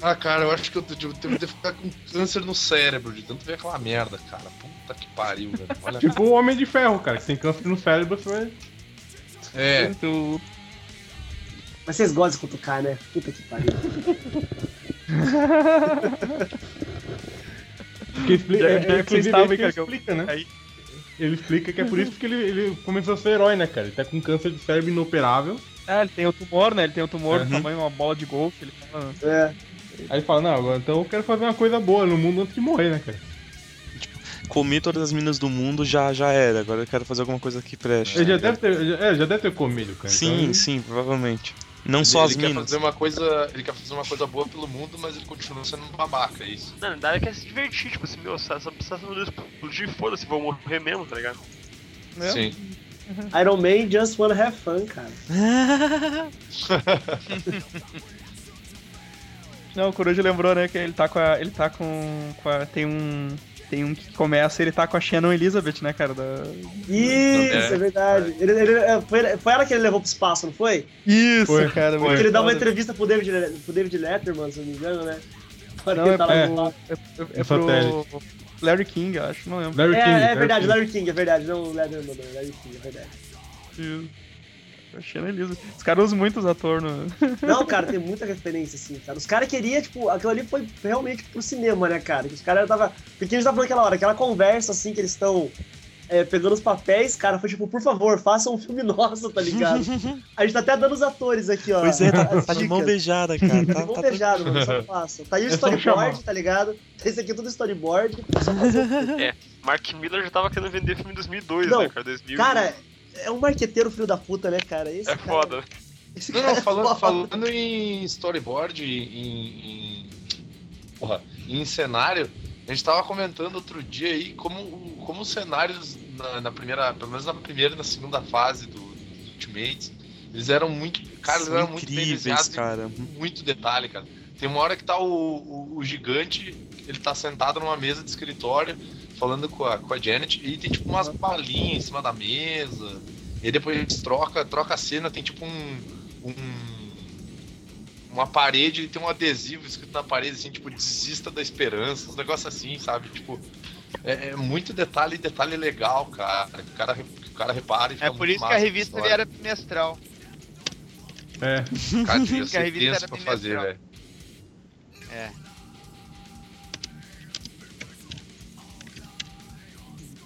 [0.00, 3.44] Ah, cara, eu acho que eu devo devo ficar com câncer no cérebro de tanto
[3.44, 4.44] ver aquela merda, cara.
[4.60, 5.68] Puta que pariu, velho.
[5.82, 5.98] Olha.
[5.98, 8.52] Tipo o Homem de Ferro, cara, que tem câncer no cérebro, você vai.
[9.54, 9.86] É.
[10.00, 10.40] Tu-
[11.86, 12.96] Mas vocês gostam de cutucar, né?
[13.12, 13.66] Puta que pariu.
[18.12, 20.26] Porque explica, é, é, estavam, ele explica, né?
[20.28, 20.46] aí-
[21.18, 23.86] Ele explica que é por isso que ele, ele começou a ser herói, né, cara?
[23.88, 25.56] Ele tá com câncer de cérebro inoperável.
[25.86, 26.84] Ah, ele tem o tumor, né?
[26.84, 27.50] Ele tem o tumor do Uhum.
[27.50, 28.58] tamanho de uma bola de golfe.
[28.62, 29.54] Ele fala, É.
[30.10, 32.54] Aí ele fala, não, agora então eu quero fazer uma coisa boa no mundo antes
[32.54, 33.20] de morrer, né, cara?
[34.46, 36.60] Comi todas as minas do mundo, já, já era.
[36.60, 38.18] Agora eu quero fazer alguma coisa que preste.
[38.18, 40.08] Ele já deve ter, já- é, já deve ter comido, cara.
[40.12, 41.54] Sim, Então, sim, provavelmente.
[41.84, 42.64] Não Ele, só as ele quer minas.
[42.64, 43.50] fazer uma coisa.
[43.54, 46.48] Ele quer fazer uma coisa boa pelo mundo, mas ele continua sendo um babaca, é
[46.48, 46.74] isso.
[46.80, 50.42] Não, na verdade quer se divertir, tipo assim, meu, só só precisa explodir, foda-se, vou
[50.42, 51.38] morrer mesmo, tá ligado?
[52.16, 52.30] né?
[52.30, 52.54] Sim.
[53.40, 55.08] Iron Man just wanna have fun, cara.
[59.74, 61.40] Não, o Coruja lembrou, né, que ele tá com a.
[61.40, 62.32] Ele tá com.
[62.42, 63.28] com a- tem um.
[63.70, 66.14] Tem um que começa, ele tá com a Shannon Elizabeth, né, cara?
[66.14, 66.42] Da...
[66.88, 66.92] Isso,
[67.56, 67.74] É.
[67.74, 68.34] é, verdade.
[68.40, 70.86] Ele, ele- é, foi, foi ela que ele levou pro espaço, não foi?
[71.06, 71.98] Isso, Foi, cara.
[71.98, 73.30] Porque ele dá uma entrevista pro David,
[73.64, 75.18] pro David Letterman, se eu não me engano, né?
[75.86, 76.96] Não, é, lá é, é,
[77.34, 78.22] é No pro.
[78.60, 79.76] Larry King, acho, não lembro.
[79.78, 80.68] Larry É, King, é Larry verdade, King.
[80.74, 81.44] Larry King, é verdade.
[81.46, 83.08] Não o Letterman, não, Larry King, é verdade.
[83.78, 84.08] Isso.
[84.96, 85.58] A Shannon Elizabeth.
[85.76, 87.06] Os caras usam muito os atores no.
[87.46, 89.18] Não, cara, tem muita referência, assim, cara.
[89.18, 92.26] Os caras queriam, tipo, aquilo ali foi realmente pro cinema, né, cara?
[92.26, 92.92] Os caras tava.
[93.18, 95.50] Porque a gente tava falando aquela hora, aquela conversa, assim, que eles estão
[96.08, 99.80] é, pegando os papéis, cara, foi tipo, por favor, façam um filme nosso, tá ligado?
[100.36, 101.80] A gente tá até dando os atores aqui, ó.
[101.80, 103.66] Pois é, tá, tá de mão beijada, cara.
[103.66, 105.24] Tá, Mão tá beijado, mano, só faça.
[105.24, 106.74] Tá aí o É storyboard, tá ligado?
[107.04, 108.16] Esse aqui é tudo storyboard.
[108.42, 109.34] só o filme.
[109.62, 112.04] Mark Miller já tava querendo vender filme em 2002, Não, né, cara?
[112.04, 112.36] 2000.
[112.38, 112.74] Cara,
[113.24, 114.90] é um marqueteiro filho da puta, né, cara?
[114.90, 115.64] Esse é cara- foda.
[116.14, 116.98] esse Não, cara não, é falando, foda.
[117.00, 120.10] falando em storyboard, em, em,
[120.98, 122.30] porra, em cenário,
[122.66, 127.10] a gente tava comentando outro dia aí como, como os cenários na, na primeira, pelo
[127.10, 129.92] menos na primeira e na segunda fase do, do Ultimates,
[130.34, 132.90] eles eram muito, cara, eles eram muito bem desenhados cara.
[133.16, 134.04] muito detalhe, cara.
[134.38, 136.54] Tem uma hora que tá o, o, o gigante,
[136.86, 138.76] ele tá sentado numa mesa de escritório,
[139.18, 143.00] falando com a, com a Janet, e tem tipo umas balinhas em cima da mesa.
[143.42, 145.78] E depois troca, troca a cena, tem tipo um.
[146.24, 146.78] um-
[148.10, 152.16] uma parede e tem um adesivo escrito na parede, assim, tipo, desista da esperança, uns
[152.16, 153.08] negócios assim, sabe?
[153.10, 153.38] Tipo,
[154.02, 156.48] é, é muito detalhe, detalhe legal, cara.
[156.48, 159.24] que O cara, o cara repara e fica É por isso que a revista era
[159.24, 159.98] bimestral.
[161.40, 161.64] É.
[162.04, 163.78] Cara, devia que a ser revista tenso era pra fazer, velho.
[165.12, 165.30] É.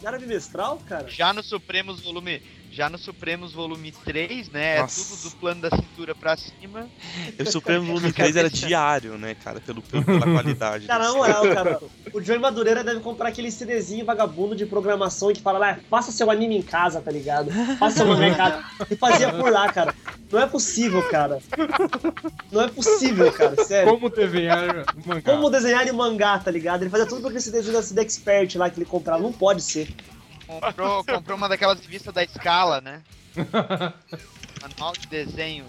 [0.02, 1.08] Não era bimestral, cara?
[1.08, 2.42] Já no Supremos volume.
[2.72, 4.80] Já no Supremos volume 3, né?
[4.80, 5.00] Nossa.
[5.02, 6.88] É tudo do plano da cintura pra cima.
[7.38, 9.60] O Supremo Volume 3 era diário, né, cara?
[9.60, 10.86] Pelo, pelo- pela qualidade.
[10.86, 11.80] Cara, na moral, cara,
[12.14, 16.30] o Johnny Madureira deve comprar aquele CDzinho vagabundo de programação que fala lá, faça seu
[16.30, 17.50] anime em casa, tá ligado?
[17.78, 18.64] Faça seu mangá em casa.
[18.90, 19.94] E fazia por lá, cara.
[20.30, 21.40] Não é possível, cara.
[22.50, 23.92] Não é possível, cara, sério.
[23.92, 25.32] Como desenhar um mangá?
[25.32, 26.82] Como desenhar em mangá, tá ligado?
[26.84, 29.22] Ele fazia tudo com aquele CDzinho da CD Expert lá que ele comprava.
[29.22, 29.94] Não pode ser.
[30.46, 33.02] Comprou, comprou uma daquelas revistas da escala, né?
[34.60, 35.64] Manual de desenho.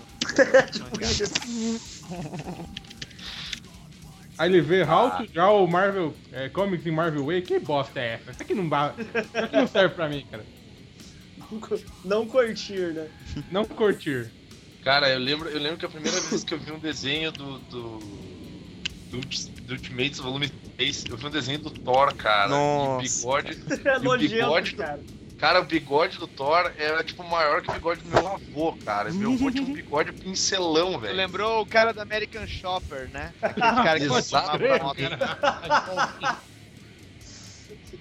[4.38, 7.42] Aí ele vê How to Draw Marvel é, Comics em Marvel Way.
[7.44, 8.32] Que bosta é essa?
[8.32, 10.44] Isso aqui não, ba- isso aqui não serve pra mim, cara.
[12.04, 13.08] Não curtir, né?
[13.52, 14.32] Não curtir.
[14.84, 17.60] Cara, eu lembro, eu lembro que a primeira vez que eu vi um desenho do.
[17.60, 18.00] do,
[19.14, 22.50] do, do Ultimates Volume 3, eu vi um desenho do Thor, cara.
[22.50, 23.06] Nossa.
[23.06, 23.58] E bigode.
[23.86, 25.00] É E o bigode nojento, do- cara.
[25.38, 29.12] Cara, o bigode do Thor era tipo maior que o bigode do meu avô, cara.
[29.12, 31.16] Meu avô tinha um bigode pincelão, velho.
[31.16, 33.34] lembrou o cara do American Shopper, né?
[33.42, 34.98] Aquele cara que Exato, fumava moto.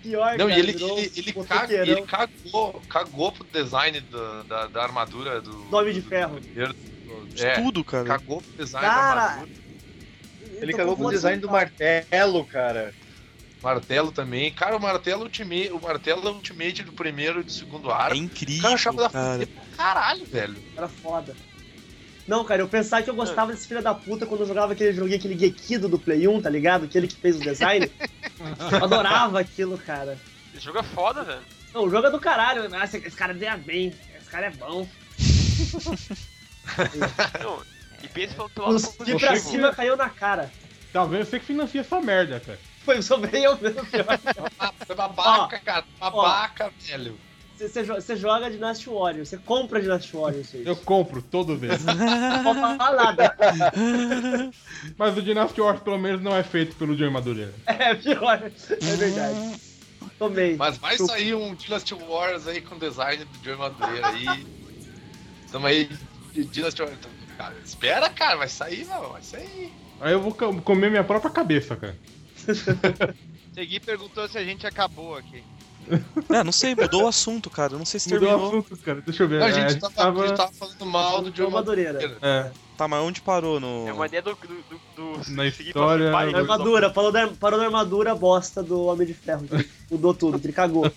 [0.03, 4.43] Pior, Não, cara, e ele, virou ele, ele, caga- ele cagou, cagou pro design da,
[4.45, 5.75] da, da armadura do.
[5.75, 6.41] Homem de do- Ferro.
[6.41, 8.05] do É, tudo, cara.
[8.05, 9.62] cagou pro design da Cara, armadura.
[10.63, 12.95] Ele cagou com o design de do martelo, cara.
[13.63, 14.53] Martelo também.
[14.53, 18.17] Cara, o martelo Ultimate, o martelo Ultimate do primeiro e do segundo É arco.
[18.17, 19.49] incrível, Cara, achava da cara.
[19.77, 20.57] Caralho, velho.
[20.77, 21.35] Era foda.
[22.27, 24.93] Não, cara, eu pensava que eu gostava desse filho da puta quando eu jogava aquele
[24.93, 26.85] joguinho, aquele Gekido do Play 1, tá ligado?
[26.85, 27.91] Aquele que fez o design.
[28.73, 30.17] eu adorava aquilo, cara.
[30.55, 31.41] Esse jogo é foda, velho.
[31.75, 32.69] Não, o jogo é do caralho.
[32.69, 33.93] Nossa, esse cara desenha bem.
[34.21, 34.87] Esse cara é bom.
[37.43, 37.63] Não,
[38.03, 39.37] e pensa pelo, lado Os de pra positivo.
[39.51, 40.51] cima caiu na cara.
[40.93, 41.25] Tá vendo?
[41.25, 42.59] Você que financia essa merda, cara.
[42.85, 43.85] Foi sobre eu mesmo.
[43.87, 44.19] pior.
[44.87, 45.85] Foi babaca, cara.
[45.99, 47.19] Babaca, velho.
[47.57, 50.49] Você, você jo- você joga Dynasty Warriors, você compra Dynasty Warriors.
[50.55, 51.83] Eu compro todo vez.
[51.85, 53.37] não falar nada.
[54.99, 57.55] Mas o Dynasty Wars pelo menos não é feito pelo Joey Madureira.
[57.67, 58.43] É pior.
[58.43, 59.61] É verdade.
[60.19, 60.57] Tomei.
[60.57, 64.47] Mas vai sair um Dynasty Wars aí com design do Joey Madureira aí.
[65.51, 65.89] Tamo aí,
[66.33, 66.95] de Dynasty Wars.
[67.37, 69.73] Cara, espera, cara, vai sair, não, vai sair.
[70.01, 71.97] Aí eu vou co- comer minha própria cabeça, cara.
[73.55, 75.43] Segui perguntou se a gente acabou aqui.
[76.31, 77.77] É, não sei, mudou o assunto, cara.
[77.77, 78.59] Não sei se Mudou o terminou.
[78.61, 79.01] assunto, cara.
[79.03, 79.41] Deixa eu ver.
[79.41, 81.93] Não, a É, gente, tava, a gente tava falando mal do João Madureira.
[81.95, 82.19] Madureira.
[82.23, 83.87] É, Tá, mas onde parou no.
[83.87, 84.35] É uma ideia do.
[84.35, 84.47] do,
[84.97, 89.47] do, do Na história- armadura, falou da, parou na armadura bosta do Homem de Ferro.
[89.47, 90.91] que Mudou tudo, que ele cagou.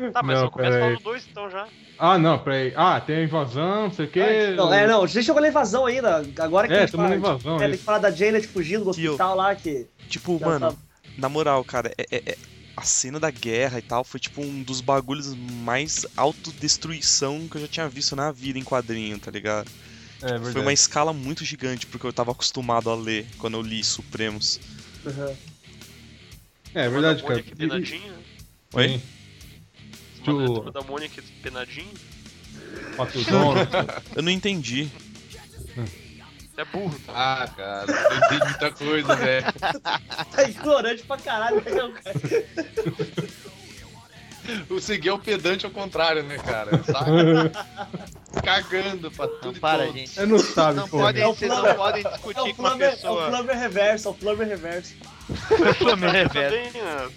[0.12, 0.80] Tá, mas Não, começa peraí.
[0.94, 1.68] falando dois então já.
[1.98, 2.72] Ah, não, peraí.
[2.76, 4.54] Ah, tem a invasão, não sei o quê.
[4.56, 6.24] Não, é, não, a gente chegou na invasão ainda.
[6.38, 8.10] Agora que É, a gente tamo na fala- invasão, É, é tem que falar da
[8.10, 9.86] Janet fugindo do Que eu- hospital lá, que.
[10.08, 10.78] Tipo, Já mano, tá-
[11.18, 12.38] na moral, cara, é, é- é-
[12.76, 17.60] a cena da guerra e tal foi tipo um dos bagulhos mais autodestruição que eu
[17.60, 19.70] já tinha visto na vida em quadrinho, tá ligado?
[20.22, 20.52] É verdade.
[20.52, 24.58] Foi uma escala muito gigante, porque eu tava acostumado a ler quando eu li Supremos.
[25.04, 25.36] Uhum.
[26.74, 27.42] É verdade, da cara.
[27.56, 28.12] Penadinha.
[28.74, 28.88] Oi?
[28.88, 29.02] Sim.
[30.26, 31.92] Manda Tu- turma da Mônica penadinha.
[32.96, 33.54] Patudão.
[34.14, 34.90] Eu não entendi.
[35.76, 37.12] Você é burro, tá?
[37.14, 39.46] Ah, cara, eu entendi muita coisa, velho.
[40.32, 41.90] Tá ignorante pra caralho, né, cara?
[44.68, 46.82] O Segui é o pedante ao contrário, né, cara?
[46.84, 47.52] Saca?
[48.44, 50.00] Cagando pra tudo Não para, todos.
[50.00, 50.18] gente.
[50.18, 50.98] Eu não sabe, Não pô.
[50.98, 51.68] podem, É o vocês Flamengo.
[51.68, 53.28] não podem É o discutir com uma Flamengo, é o pessoa.
[53.30, 54.94] Flamengo reverso, é o Flamengo reverso.
[55.78, 57.12] Flamengo reverso.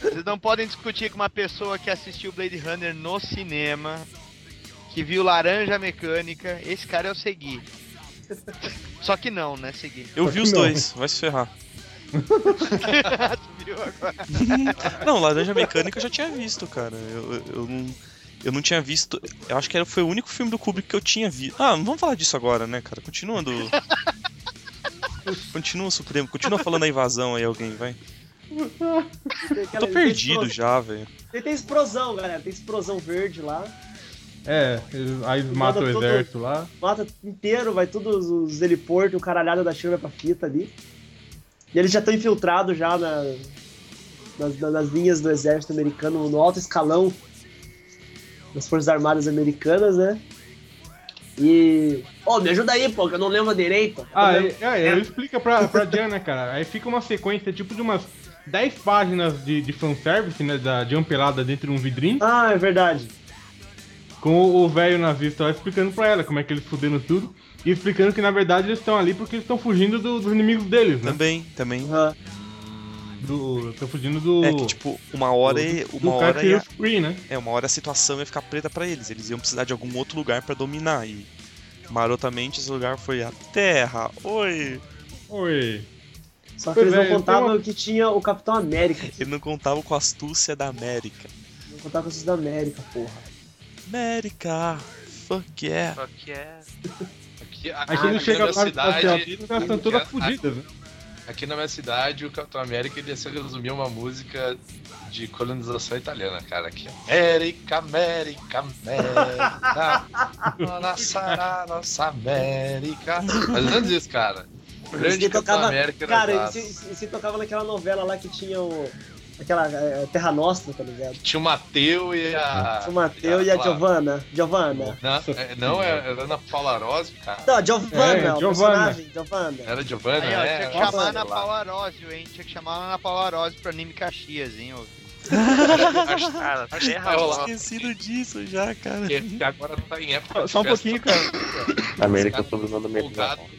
[0.00, 4.00] Vocês não podem discutir com uma pessoa que assistiu Blade Runner no cinema,
[4.94, 6.60] que viu Laranja Mecânica.
[6.64, 7.60] Esse cara é o Segui.
[9.02, 10.06] Só que não, né, Segui?
[10.14, 10.60] Eu Só vi os não.
[10.60, 11.48] dois, vai se ferrar.
[12.10, 12.18] Tu
[13.64, 14.16] viu agora?
[15.04, 16.96] Não, Laranja Mecânica eu já tinha visto, cara.
[16.96, 17.94] Eu, eu, eu não.
[18.44, 19.20] Eu não tinha visto.
[19.48, 21.60] Eu acho que era, foi o único filme do Kubrick que eu tinha visto.
[21.60, 23.02] Ah, não vamos falar disso agora, né, cara?
[23.02, 23.52] Continua do.
[25.52, 26.28] Continua, Supremo.
[26.28, 27.94] Continua falando da invasão aí, alguém, vai.
[29.78, 31.06] Tô perdido explosão- já, velho.
[31.30, 32.40] Tem, tem explosão, galera.
[32.40, 33.64] Tem explosão verde lá.
[34.46, 34.80] É,
[35.26, 36.66] aí eles matam o exército lá.
[36.80, 40.72] Mata inteiro, vai todos os heliportos, o caralhado da China pra fita ali.
[41.74, 43.34] E eles já estão infiltrados já na-
[44.38, 47.12] nas, na- nas linhas do exército americano, no alto escalão
[48.54, 50.18] das Forças Armadas Americanas, né?
[51.36, 52.02] E.
[52.24, 54.06] Ô, me ajuda aí, pô, que eu não lembro direito.
[54.14, 56.54] Ah, Eu é, é, ele explica pra, pra Jan, né, cara?
[56.54, 58.02] Aí fica uma sequência tipo de umas
[58.50, 60.58] 10 páginas de, de fanservice, né?
[60.58, 63.06] Da Jan pelada dentro de um vidrinho, Ah, é verdade.
[64.20, 67.34] com o velho nazista lá explicando pra ela como é que eles fuderam tudo.
[67.64, 70.64] E explicando que na verdade eles estão ali porque eles estão fugindo do- dos inimigos
[70.64, 71.10] deles, né?
[71.12, 71.84] Também, também.
[71.84, 72.14] Aham.
[73.72, 74.44] Estão fugindo do.
[74.44, 75.60] É que, tipo, uma hora.
[75.60, 77.16] e- do, Uma do cara hora ia, o Screen, né?
[77.28, 79.10] É, uma hora a situação ia ficar preta pra eles.
[79.10, 81.06] Eles iam precisar de algum outro lugar pra dominar.
[81.06, 81.26] E
[81.90, 84.10] marotamente esse lugar foi a Terra.
[84.22, 84.80] Oi!
[85.28, 85.82] Oi.
[86.58, 89.06] Só que Pois eles não é, contavam uma- que tinha o Capitão América.
[89.18, 91.28] Ele não contava com a astúcia da América.
[91.70, 93.10] Não contava com os da América, porra.
[93.86, 94.78] América!
[95.26, 96.06] Fuck yeah!
[96.24, 96.60] Que é.
[97.40, 100.62] Aqui, aqui quando na chega minha lá, cidade, as elas estão todas aqui- fodidas, né?
[101.26, 104.56] Aqui na minha cidade, o Capitão América ele ia se resumir a uma música
[105.10, 106.68] de colonização italiana, cara.
[106.68, 110.04] Aqui, América, América, América,
[110.80, 113.20] nossa, nossa América.
[113.48, 114.46] Mais ou menos isso, cara.
[114.92, 118.90] Grande tocava- América era Cara, esse- esse tocava naquela novela lá que tinha o.
[119.40, 121.14] Aquela é, Terra Nostra, tá ligado?
[121.22, 122.84] Tinha o Mateu e a.
[122.88, 123.70] o Mateu e a Clara.
[123.70, 124.24] Giovanna.
[124.34, 124.98] Giovanna.
[125.00, 127.38] Não, é, não, era Ana Paula Rose, cara.
[127.46, 128.76] Não, Giovanna, É, o Giovanna.
[128.86, 129.58] personagem, Giovanna.
[129.64, 130.56] Era Giovanna, Aí, ó, é.
[130.58, 131.24] tinha que chamar a Ana.
[131.26, 132.26] Paula Arósio, hein?
[132.32, 134.74] Tinha que chamar a Ana Paula Arósio pro anime Caxias, hein?
[134.74, 134.84] ô.
[136.38, 137.38] Cara, vai rolar.
[137.48, 139.06] Esquecido disso já, cara.
[139.46, 141.20] agora tá em época Só um pouquinho, cara.
[142.00, 143.40] América sob o nome da empolgado.
[143.42, 143.57] América.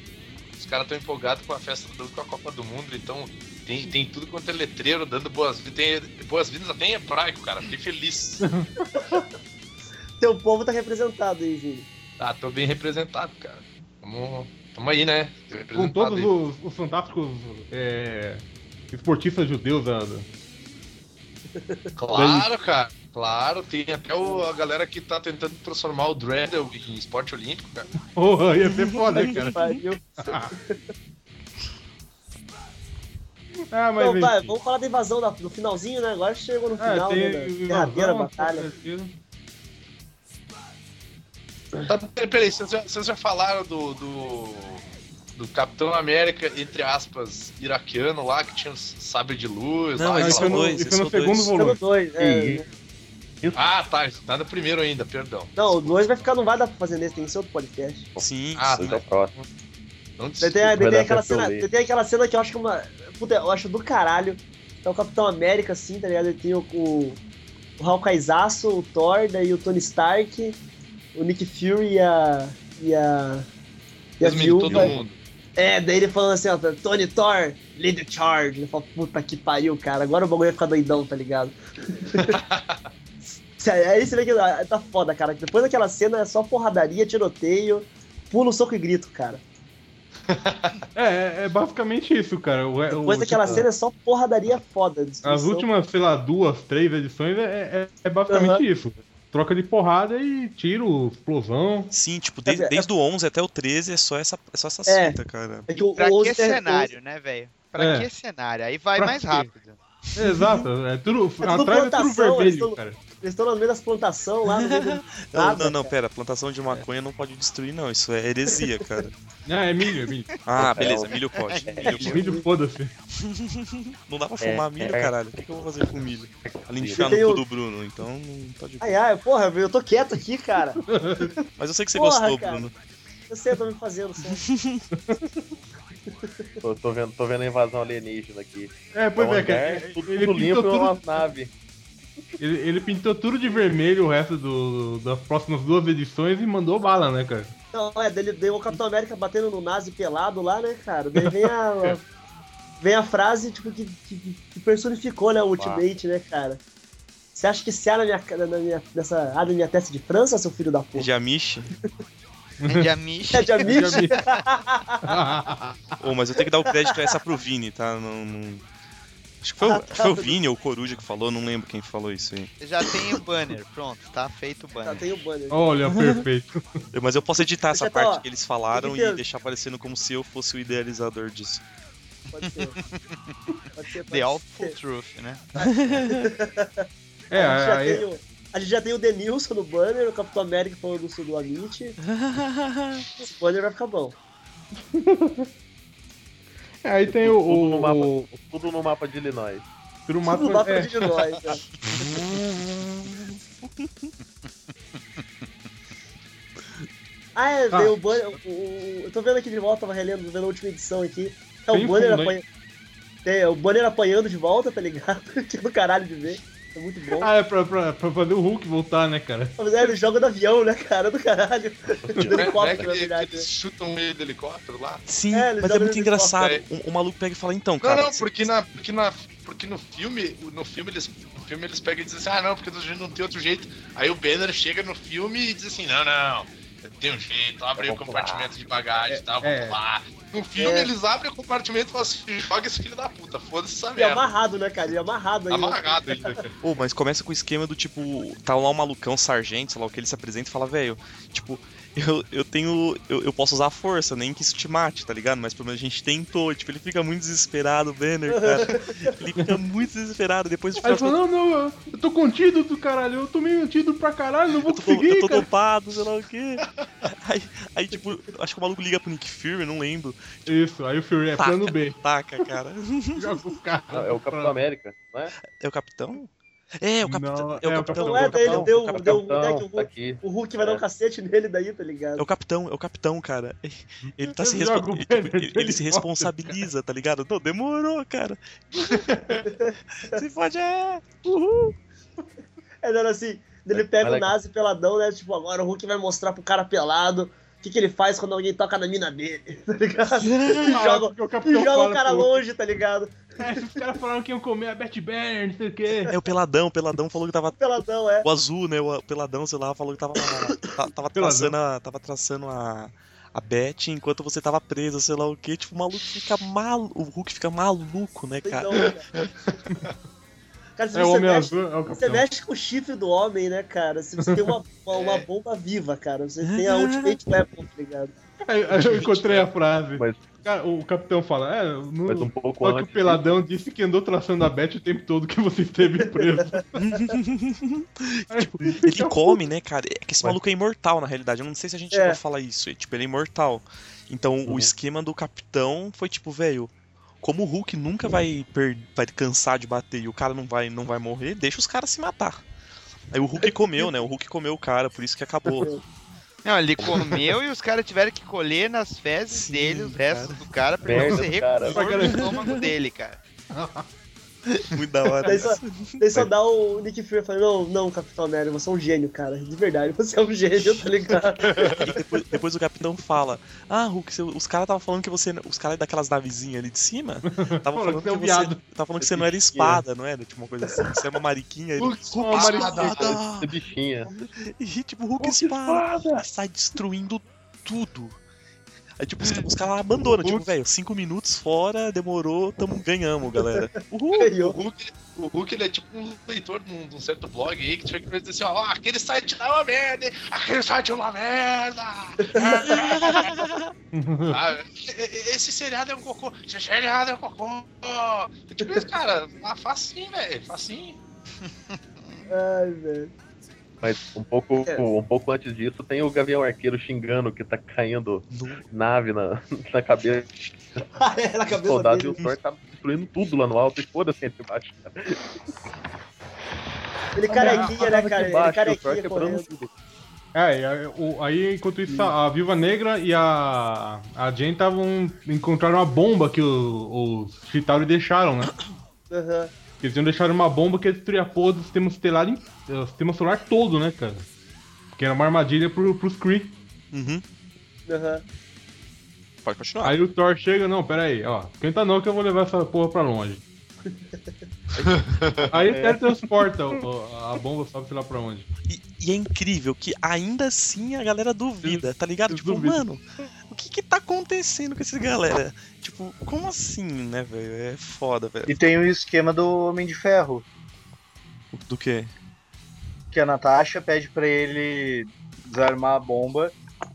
[0.59, 3.25] Os caras estão empolgados com a festa do com a Copa do Mundo, então
[3.65, 5.73] tem, tem tudo quanto é letreiro dando boas-vindas.
[5.73, 7.61] Tem boas-vindas até em hebraico, cara.
[7.61, 8.39] Fiquei feliz.
[10.19, 11.85] Teu povo tá representado aí, Vini.
[12.19, 13.57] Ah, tô bem representado, cara.
[14.01, 14.45] Tamo,
[14.75, 15.31] tamo aí, né?
[15.73, 16.25] Com todos aí.
[16.25, 17.29] os, os fantásticos
[17.71, 18.35] é,
[18.91, 20.05] esportistas judeus da-
[21.95, 22.89] Claro, cara.
[23.19, 27.69] Claro, tem até o- a galera que tá tentando transformar o Dreddle em esporte olímpico,
[27.75, 27.85] cara.
[28.13, 29.51] Porra, ia ser foda, cara.
[33.71, 34.47] Ah, mas Então, enfim.
[34.47, 36.13] vamos falar da invasão da- no finalzinho, né?
[36.13, 37.45] Agora chegou no É, final, tem né?
[37.45, 38.71] Derradeira batalha.
[41.87, 44.55] Tá, peraí, peraí, vocês já, vocês já falaram do, do.
[45.35, 49.99] do Capitão América, entre aspas, iraquiano lá, que tinha um sabre de luz.
[49.99, 50.49] Não, lá, e foi tal.
[50.49, 51.45] no- Isso foi no foi segundo dois.
[51.47, 51.75] volume.
[51.75, 52.65] dois, é.
[53.55, 55.47] Ah, tá, isso tá no primeiro ainda, perdão.
[55.55, 57.51] Não, o 2 vai ficar, não vai dar pra fazer nesse, tem que ser outro
[57.53, 58.11] podcast.
[58.17, 58.83] Sim, Ah, sim.
[58.85, 59.43] Esse é o próximo.
[60.17, 62.83] Não tem, tem dar aquela cena, tem aquela cena que eu acho que é uma.
[63.17, 64.35] Puta, eu acho do caralho.
[64.83, 66.27] É o Capitão América, assim, tá ligado?
[66.27, 67.13] Ele tem o, o,
[67.79, 70.53] o Hawkeyezaço, o Thor, daí o Tony Stark,
[71.15, 72.49] o Nick Fury e a.
[72.81, 73.39] e a.
[74.19, 74.87] e a Resumindo, todo viúva.
[74.87, 75.09] mundo.
[75.55, 78.59] É, daí ele falando assim, ó, Tony Thor, lead the charge.
[78.59, 81.51] Ele fala, puta que pariu, cara, agora o bagulho vai ficar doidão, tá ligado?
[83.67, 85.33] Aí você vê que ah, tá foda, cara.
[85.33, 87.85] Depois daquela cena é só porradaria, tiroteio,
[88.31, 89.39] pulo, soco e grito, cara.
[90.95, 92.67] É, é, é basicamente isso, cara.
[92.67, 95.07] O, o- Depois daquela tipo, cena é só porradaria foda.
[95.23, 98.61] As últimas, sei lá, duas, três edições é, é, é basicamente Aham.
[98.63, 98.93] isso.
[99.31, 101.85] Troca de porrada e tiro, explosão.
[101.89, 104.57] Sim, tipo, desde, É, é- desde o 11 até o 13 é só essa, é
[104.57, 105.07] só essa É.
[105.07, 105.63] cinta, cara.
[105.67, 107.49] É que o, Pra o que 11 tem- cenário, né, velho?
[107.71, 107.99] Pra É.
[107.99, 108.65] que cenário?
[108.65, 109.27] Aí vai Pra mais quê?
[109.27, 109.71] rápido.
[110.17, 111.29] Exato, é tudo.
[111.29, 112.93] tudo atrás é tudo vermelho, cara.
[113.21, 114.89] Eles estão no meio das plantações lá, no meio do
[115.33, 115.89] Não, nada, não, não, cara.
[115.89, 117.91] pera, plantação de maconha não pode destruir, não.
[117.91, 119.09] Isso é heresia, cara.
[119.51, 120.25] Ah, é milho, é milho.
[120.45, 121.65] Ah, beleza, milho pode.
[121.65, 122.13] Milho pode.
[122.13, 122.87] Milho, foda-se.
[124.07, 125.01] Não dá pra fumar É, milho, é.
[125.01, 125.29] caralho.
[125.29, 126.29] O que que eu vou fazer com milho?
[126.67, 128.77] Além de enfiar Tem no cu do Bruno, então não pode.
[128.79, 130.75] Ai, ai, porra, eu tô quieto aqui, cara.
[131.57, 132.51] Mas eu sei que você Porra, gostou, cara.
[132.51, 132.71] Bruno.
[133.27, 134.81] Eu sei, eu tô me fazendo, certo?
[136.61, 138.69] Tô, tô vendo, tô vendo a invasão alienígena aqui.
[138.93, 139.91] É, pois É um é, cara.
[139.93, 141.49] tudo, Ele tudo limpo pintou e uma tudo, nave.
[142.39, 146.79] Ele, ele pintou tudo de vermelho o resto do, das próximas duas edições e mandou
[146.79, 147.45] bala, né, cara?
[147.73, 151.09] Não, é, dele deu o Capitão América batendo no nazi pelado lá, né, cara?
[151.09, 151.97] Daí vem a.
[152.81, 154.15] vem a frase, tipo, que, que,
[154.53, 156.57] que personificou, né, o Ultimate, né, cara?
[157.33, 159.99] Você acha que se há na minha, na minha, nessa, há na minha testa de
[159.99, 161.03] França, seu filho da puta?
[161.03, 161.59] De Amish.
[162.59, 163.33] De Amish.
[163.33, 163.93] É de Amish?
[166.03, 167.95] Ô, mas eu tenho que dar o crédito essa pro Vini, tá?
[167.95, 168.59] Não, não-
[169.41, 169.95] Acho que foi, o- Ah, tá.
[169.95, 172.47] foi o Vini ou o Coruja que falou, não lembro quem falou isso aí.
[172.67, 174.95] Já tem o banner, pronto, tá feito o Já banner.
[174.97, 175.47] tem o banner.
[175.53, 176.61] Olha, perfeito.
[177.01, 179.95] Mas eu posso editar essa Já tá, parte que eles falaram e deixar parecendo como
[179.95, 181.61] se eu fosse o idealizador disso.
[182.29, 182.69] Pode ser.
[183.75, 184.69] Pode ser, pode The Awful.
[184.75, 185.37] Truth, né?
[187.31, 188.19] É, a, gente já aí, tem o,
[188.51, 191.37] a gente já tem o Denilson no banner, o Capitão América falando do sul do
[191.37, 191.95] Amit.
[193.19, 194.11] Esse banner vai ficar bom.
[196.83, 197.39] aí tem o.
[197.39, 199.61] Tudo, o, no mapa, o tudo no mapa de Illinois.
[200.05, 201.59] Tudo Mato- no mapa é, de nós, né?
[207.35, 207.77] Ah, é, Ah.
[207.77, 208.27] veio o banner.
[208.27, 211.31] o- o- eu tô vendo aqui de volta, tava relendo, vendo a última edição aqui.
[211.67, 212.43] É o banner apanhando.
[213.23, 215.21] Tem, o banner apanhando de volta, tá ligado?
[215.47, 216.39] que é do caralho de ver.
[216.75, 217.19] É muito bom.
[217.23, 219.51] Ah, é pra, pra, pra fazer o Hulk voltar, né, cara?
[219.57, 221.09] Mas é, ele joga do avião, né, cara?
[221.09, 221.71] Do caralho.
[221.71, 223.29] Do Não é- não é helicóptero, que na ele- verdade.
[223.33, 224.99] eles chutam meio do helicóptero lá?
[225.05, 226.63] Sim, É, mas é muito engraçado.
[226.69, 228.03] O, o maluco pega e fala, então, Não, cara.
[228.03, 229.13] não, porque na, porque na,
[229.43, 232.55] porque no filme, no filme eles, no filme eles pegam e dizem assim, ah não,
[232.55, 233.67] porque a gente não tem outro jeito.
[233.95, 236.45] Aí o Banner chega no filme e diz assim, não, não,
[236.99, 239.59] tem um jeito, abre aí o compartimento de bagagem e tal, é.
[239.59, 240.01] vamos lá.
[240.31, 240.81] No filme É.
[240.81, 243.89] eles abrem o compartimento e falam assim, joga esse filho da puta, foda-se essa E
[243.89, 244.13] é merda.
[244.13, 244.87] amarrado, né, cara?
[244.87, 245.55] Ele é amarrado aí.
[245.55, 246.51] Amarrado ainda, cara.
[246.61, 248.01] Pô, mas começa com o esquema do tipo,
[248.45, 250.97] tá lá um malucão, sargento, sei lá o que ele se apresenta e fala, velho,
[251.33, 251.59] tipo,
[251.99, 252.95] eu, eu tenho.
[253.07, 255.39] Eu, eu posso usar a força, nem que isso te mate, tá ligado?
[255.39, 256.53] Mas pelo menos a gente tentou.
[256.53, 258.81] Tipo, ele fica muito desesperado, o Banner, cara.
[259.19, 260.49] Ele fica muito desesperado.
[260.49, 263.67] Depois tipo, Aí ele falou, não, não, eu, tô contido do caralho, eu tomei um
[263.67, 265.41] tiro pra caralho, não vou eu tô, conseguir, eu tô cara.
[265.41, 266.55] dopado, sei lá o quê.
[267.27, 267.41] Aí,
[267.75, 270.15] aí, tipo, acho que o maluco liga pro Nick Fury, não lembro.
[270.45, 271.51] Isso, aí o Fury é Taca.
[271.51, 271.93] plano B.
[272.01, 272.73] Taca, cara.
[273.19, 273.83] Joga os caras.
[273.91, 275.29] Não, é o Capitão América, não é?
[275.59, 276.29] É o capitão?
[276.81, 277.35] É, o capitão.
[277.47, 278.07] Não, é o é o capitão.
[278.07, 279.81] Não é é o dele, capitão, deu, é o deu, né, que o, Hulk, tá
[279.81, 280.17] aqui.
[280.21, 280.79] o Hulk vai dar um É.
[280.79, 282.19] cacete nele daí, tá ligado?
[282.19, 283.55] É o capitão, é o capitão, cara.
[284.17, 284.75] Ele tá se respo-
[285.09, 287.25] ele, ele- ele se responsabiliza, tá ligado?
[287.27, 288.37] Não, demorou, cara.
[290.19, 291.01] Se pode é.
[291.25, 291.73] Uhul.
[292.81, 295.11] É, dando assim, ele pega o é Nazi peladão, né?
[295.11, 297.23] Tipo, agora o Hulk vai mostrar pro cara pelado
[297.57, 300.23] o que, que ele faz quando alguém toca na mina dele, tá ligado?
[300.25, 303.09] E joga, o e joga o cara pro- longe, tá ligado?
[303.39, 306.05] É, esses caras falaram que iam comer a Betty Banner, não sei o quê.
[306.11, 307.51] É o peladão, o peladão falou que tava.
[307.51, 308.21] Peladão, é.
[308.25, 308.79] O azul, né?
[308.81, 310.13] O peladão, sei lá, falou que tava.
[310.13, 311.79] ta- Tava traçando a.
[311.79, 312.89] Tava traçando a.
[313.31, 315.55] A Beth enquanto você tava preso, sei lá o que.
[315.55, 316.99] Tipo, o maluco fica maluco.
[316.99, 318.67] O Hulk fica maluco, né, cara?
[320.75, 320.89] Cara.
[320.89, 322.11] Se É o você Homem mexe, Azul, é o você capitão.
[322.11, 324.01] mexe com o chifre do homem, né, cara?
[324.01, 325.19] Se você tem uma, uma, uma É.
[325.19, 326.27] bomba viva, cara.
[326.27, 328.09] Você tem a Ultimate Weapon, tá ligado?
[328.47, 329.97] Aí, aí eu encontrei a frase.
[329.97, 332.93] Mas Cara, o capitão fala, é, no, Mas um pouco só que o antes.
[332.93, 336.39] Peladão disse que andou traçando a Beth o tempo todo que você esteve preso.
[338.39, 339.85] tipo, ele come, né, cara?
[339.87, 341.41] É que esse Mas- maluco é imortal, na realidade.
[341.41, 342.11] Eu não sei se a gente É.
[342.11, 342.69] a falar isso.
[342.69, 343.61] é, Tipo, ele é imortal.
[344.09, 344.53] Então, Uhum.
[344.53, 346.69] o esquema do capitão foi tipo, velho,
[347.21, 348.77] como o Hulk nunca vai, per...
[348.95, 351.89] vai cansar de bater e o cara não vai, não vai morrer, deixa os caras
[351.89, 352.41] se matar.
[353.11, 353.99] Aí o Hulk comeu, né?
[353.99, 355.81] O Hulk comeu o cara, por isso que acabou.
[356.43, 360.35] Não, ele comeu e os caras tiveram que colher nas fezes Sim, dele os restos
[360.37, 363.19] do cara pra não ser recurso no estômago dele, cara.
[364.75, 365.27] Muito da hora.
[365.27, 365.55] Daí só,
[365.99, 369.09] daí só dá o Nick Fury falando, não, não, Capitão América, você é um gênio,
[369.09, 369.37] cara.
[369.37, 371.37] De verdade, você é um gênio, tá ligado?
[371.87, 373.39] E depois, depois o capitão fala:
[373.69, 375.33] Ah, Hulk, os caras estavam falando que você.
[375.47, 377.21] Os caras daquelas navezinhas ali de cima
[377.51, 378.61] estavam Falando falando que você é que você.
[378.75, 380.23] Tava falando que você não era espada, não era?
[380.23, 381.73] Tipo uma coisa assim, você é uma mariquinha.
[381.73, 383.47] Ele, Hulk, Hulk, uma espada!
[383.47, 384.07] bichinha.
[384.59, 386.21] E tipo, Hulk espada!
[386.21, 387.21] E sai destruindo
[387.63, 388.09] tudo.
[388.99, 393.71] Aí tipo, os, os caras abandonam, tipo, velho, cinco minutos fora, demorou, tamo, ganhamos, galera.
[393.89, 394.11] Uhul!
[394.47, 394.51] O.
[394.51, 397.77] Hulk, o Hulk ele é tipo um leitor de um, de um certo blog aí
[397.77, 400.11] que chega e dizer assim: ó, aquele site lá é uma merda, hein?
[400.29, 401.83] aquele site é uma merda.
[404.35, 404.55] Ah,
[405.33, 407.63] esse seriado é um cocô, esse seriado é um cocô.
[408.55, 410.95] Tipo, esse cara, ah, facinho, velho, facinho.
[412.29, 413.11] Ai, velho.
[413.81, 414.77] Mas um pouco, É.
[414.79, 418.21] um pouco antes disso tem o Gavião Arqueiro xingando que tá caindo
[418.71, 419.41] nave na,
[419.73, 420.27] na cabeça
[420.99, 422.23] Ah, é, na do cabeça soldado e o dele.
[422.23, 424.71] Thor tá destruindo tudo lá no alto e foda-se entre baixo.
[427.17, 428.21] Ele carequinha, né, cara?
[428.27, 429.43] Ele o Thor carequinha quebrando correndo.
[429.45, 429.69] tudo.
[430.31, 435.09] É, aí, o- enquanto isso, a a Viúva Negra e a, a Jane estavam.
[435.27, 438.47] encontraram uma bomba que o- os Chitauri deixaram, né?
[439.11, 439.49] Aham.
[439.81, 442.85] Eles iam deixar uma bomba que ia destruir a porra do sistema estelar, eh, o
[442.85, 444.15] sistema solar todo, né, cara?
[444.97, 446.51] Que era uma armadilha pro, pros Kree.
[446.91, 447.21] Uhum.
[447.89, 448.21] Aham.
[449.43, 449.89] Pode continuar.
[449.89, 452.63] Aí o Thor chega, não, pera aí, ó, esquenta não que eu vou levar essa
[452.65, 453.37] porra pra longe.
[455.51, 458.45] Aí ele teletransporta o- a bomba, sabe sei lá pra onde.
[458.69, 462.31] E, e é incrível que ainda assim a galera duvida, tá ligado?
[462.31, 462.77] Eles Tipo, duvidam.
[462.77, 463.01] mano,
[463.49, 465.53] o que que tá acontecendo com essa galera?
[465.81, 467.53] Tipo, como assim, né, velho?
[467.73, 468.45] É foda, velho.
[468.49, 470.43] E tem o esquema do Homem de Ferro,
[471.67, 472.05] Do que?
[473.11, 475.07] que a Natasha pede pra ele
[475.45, 476.51] desarmar a bomba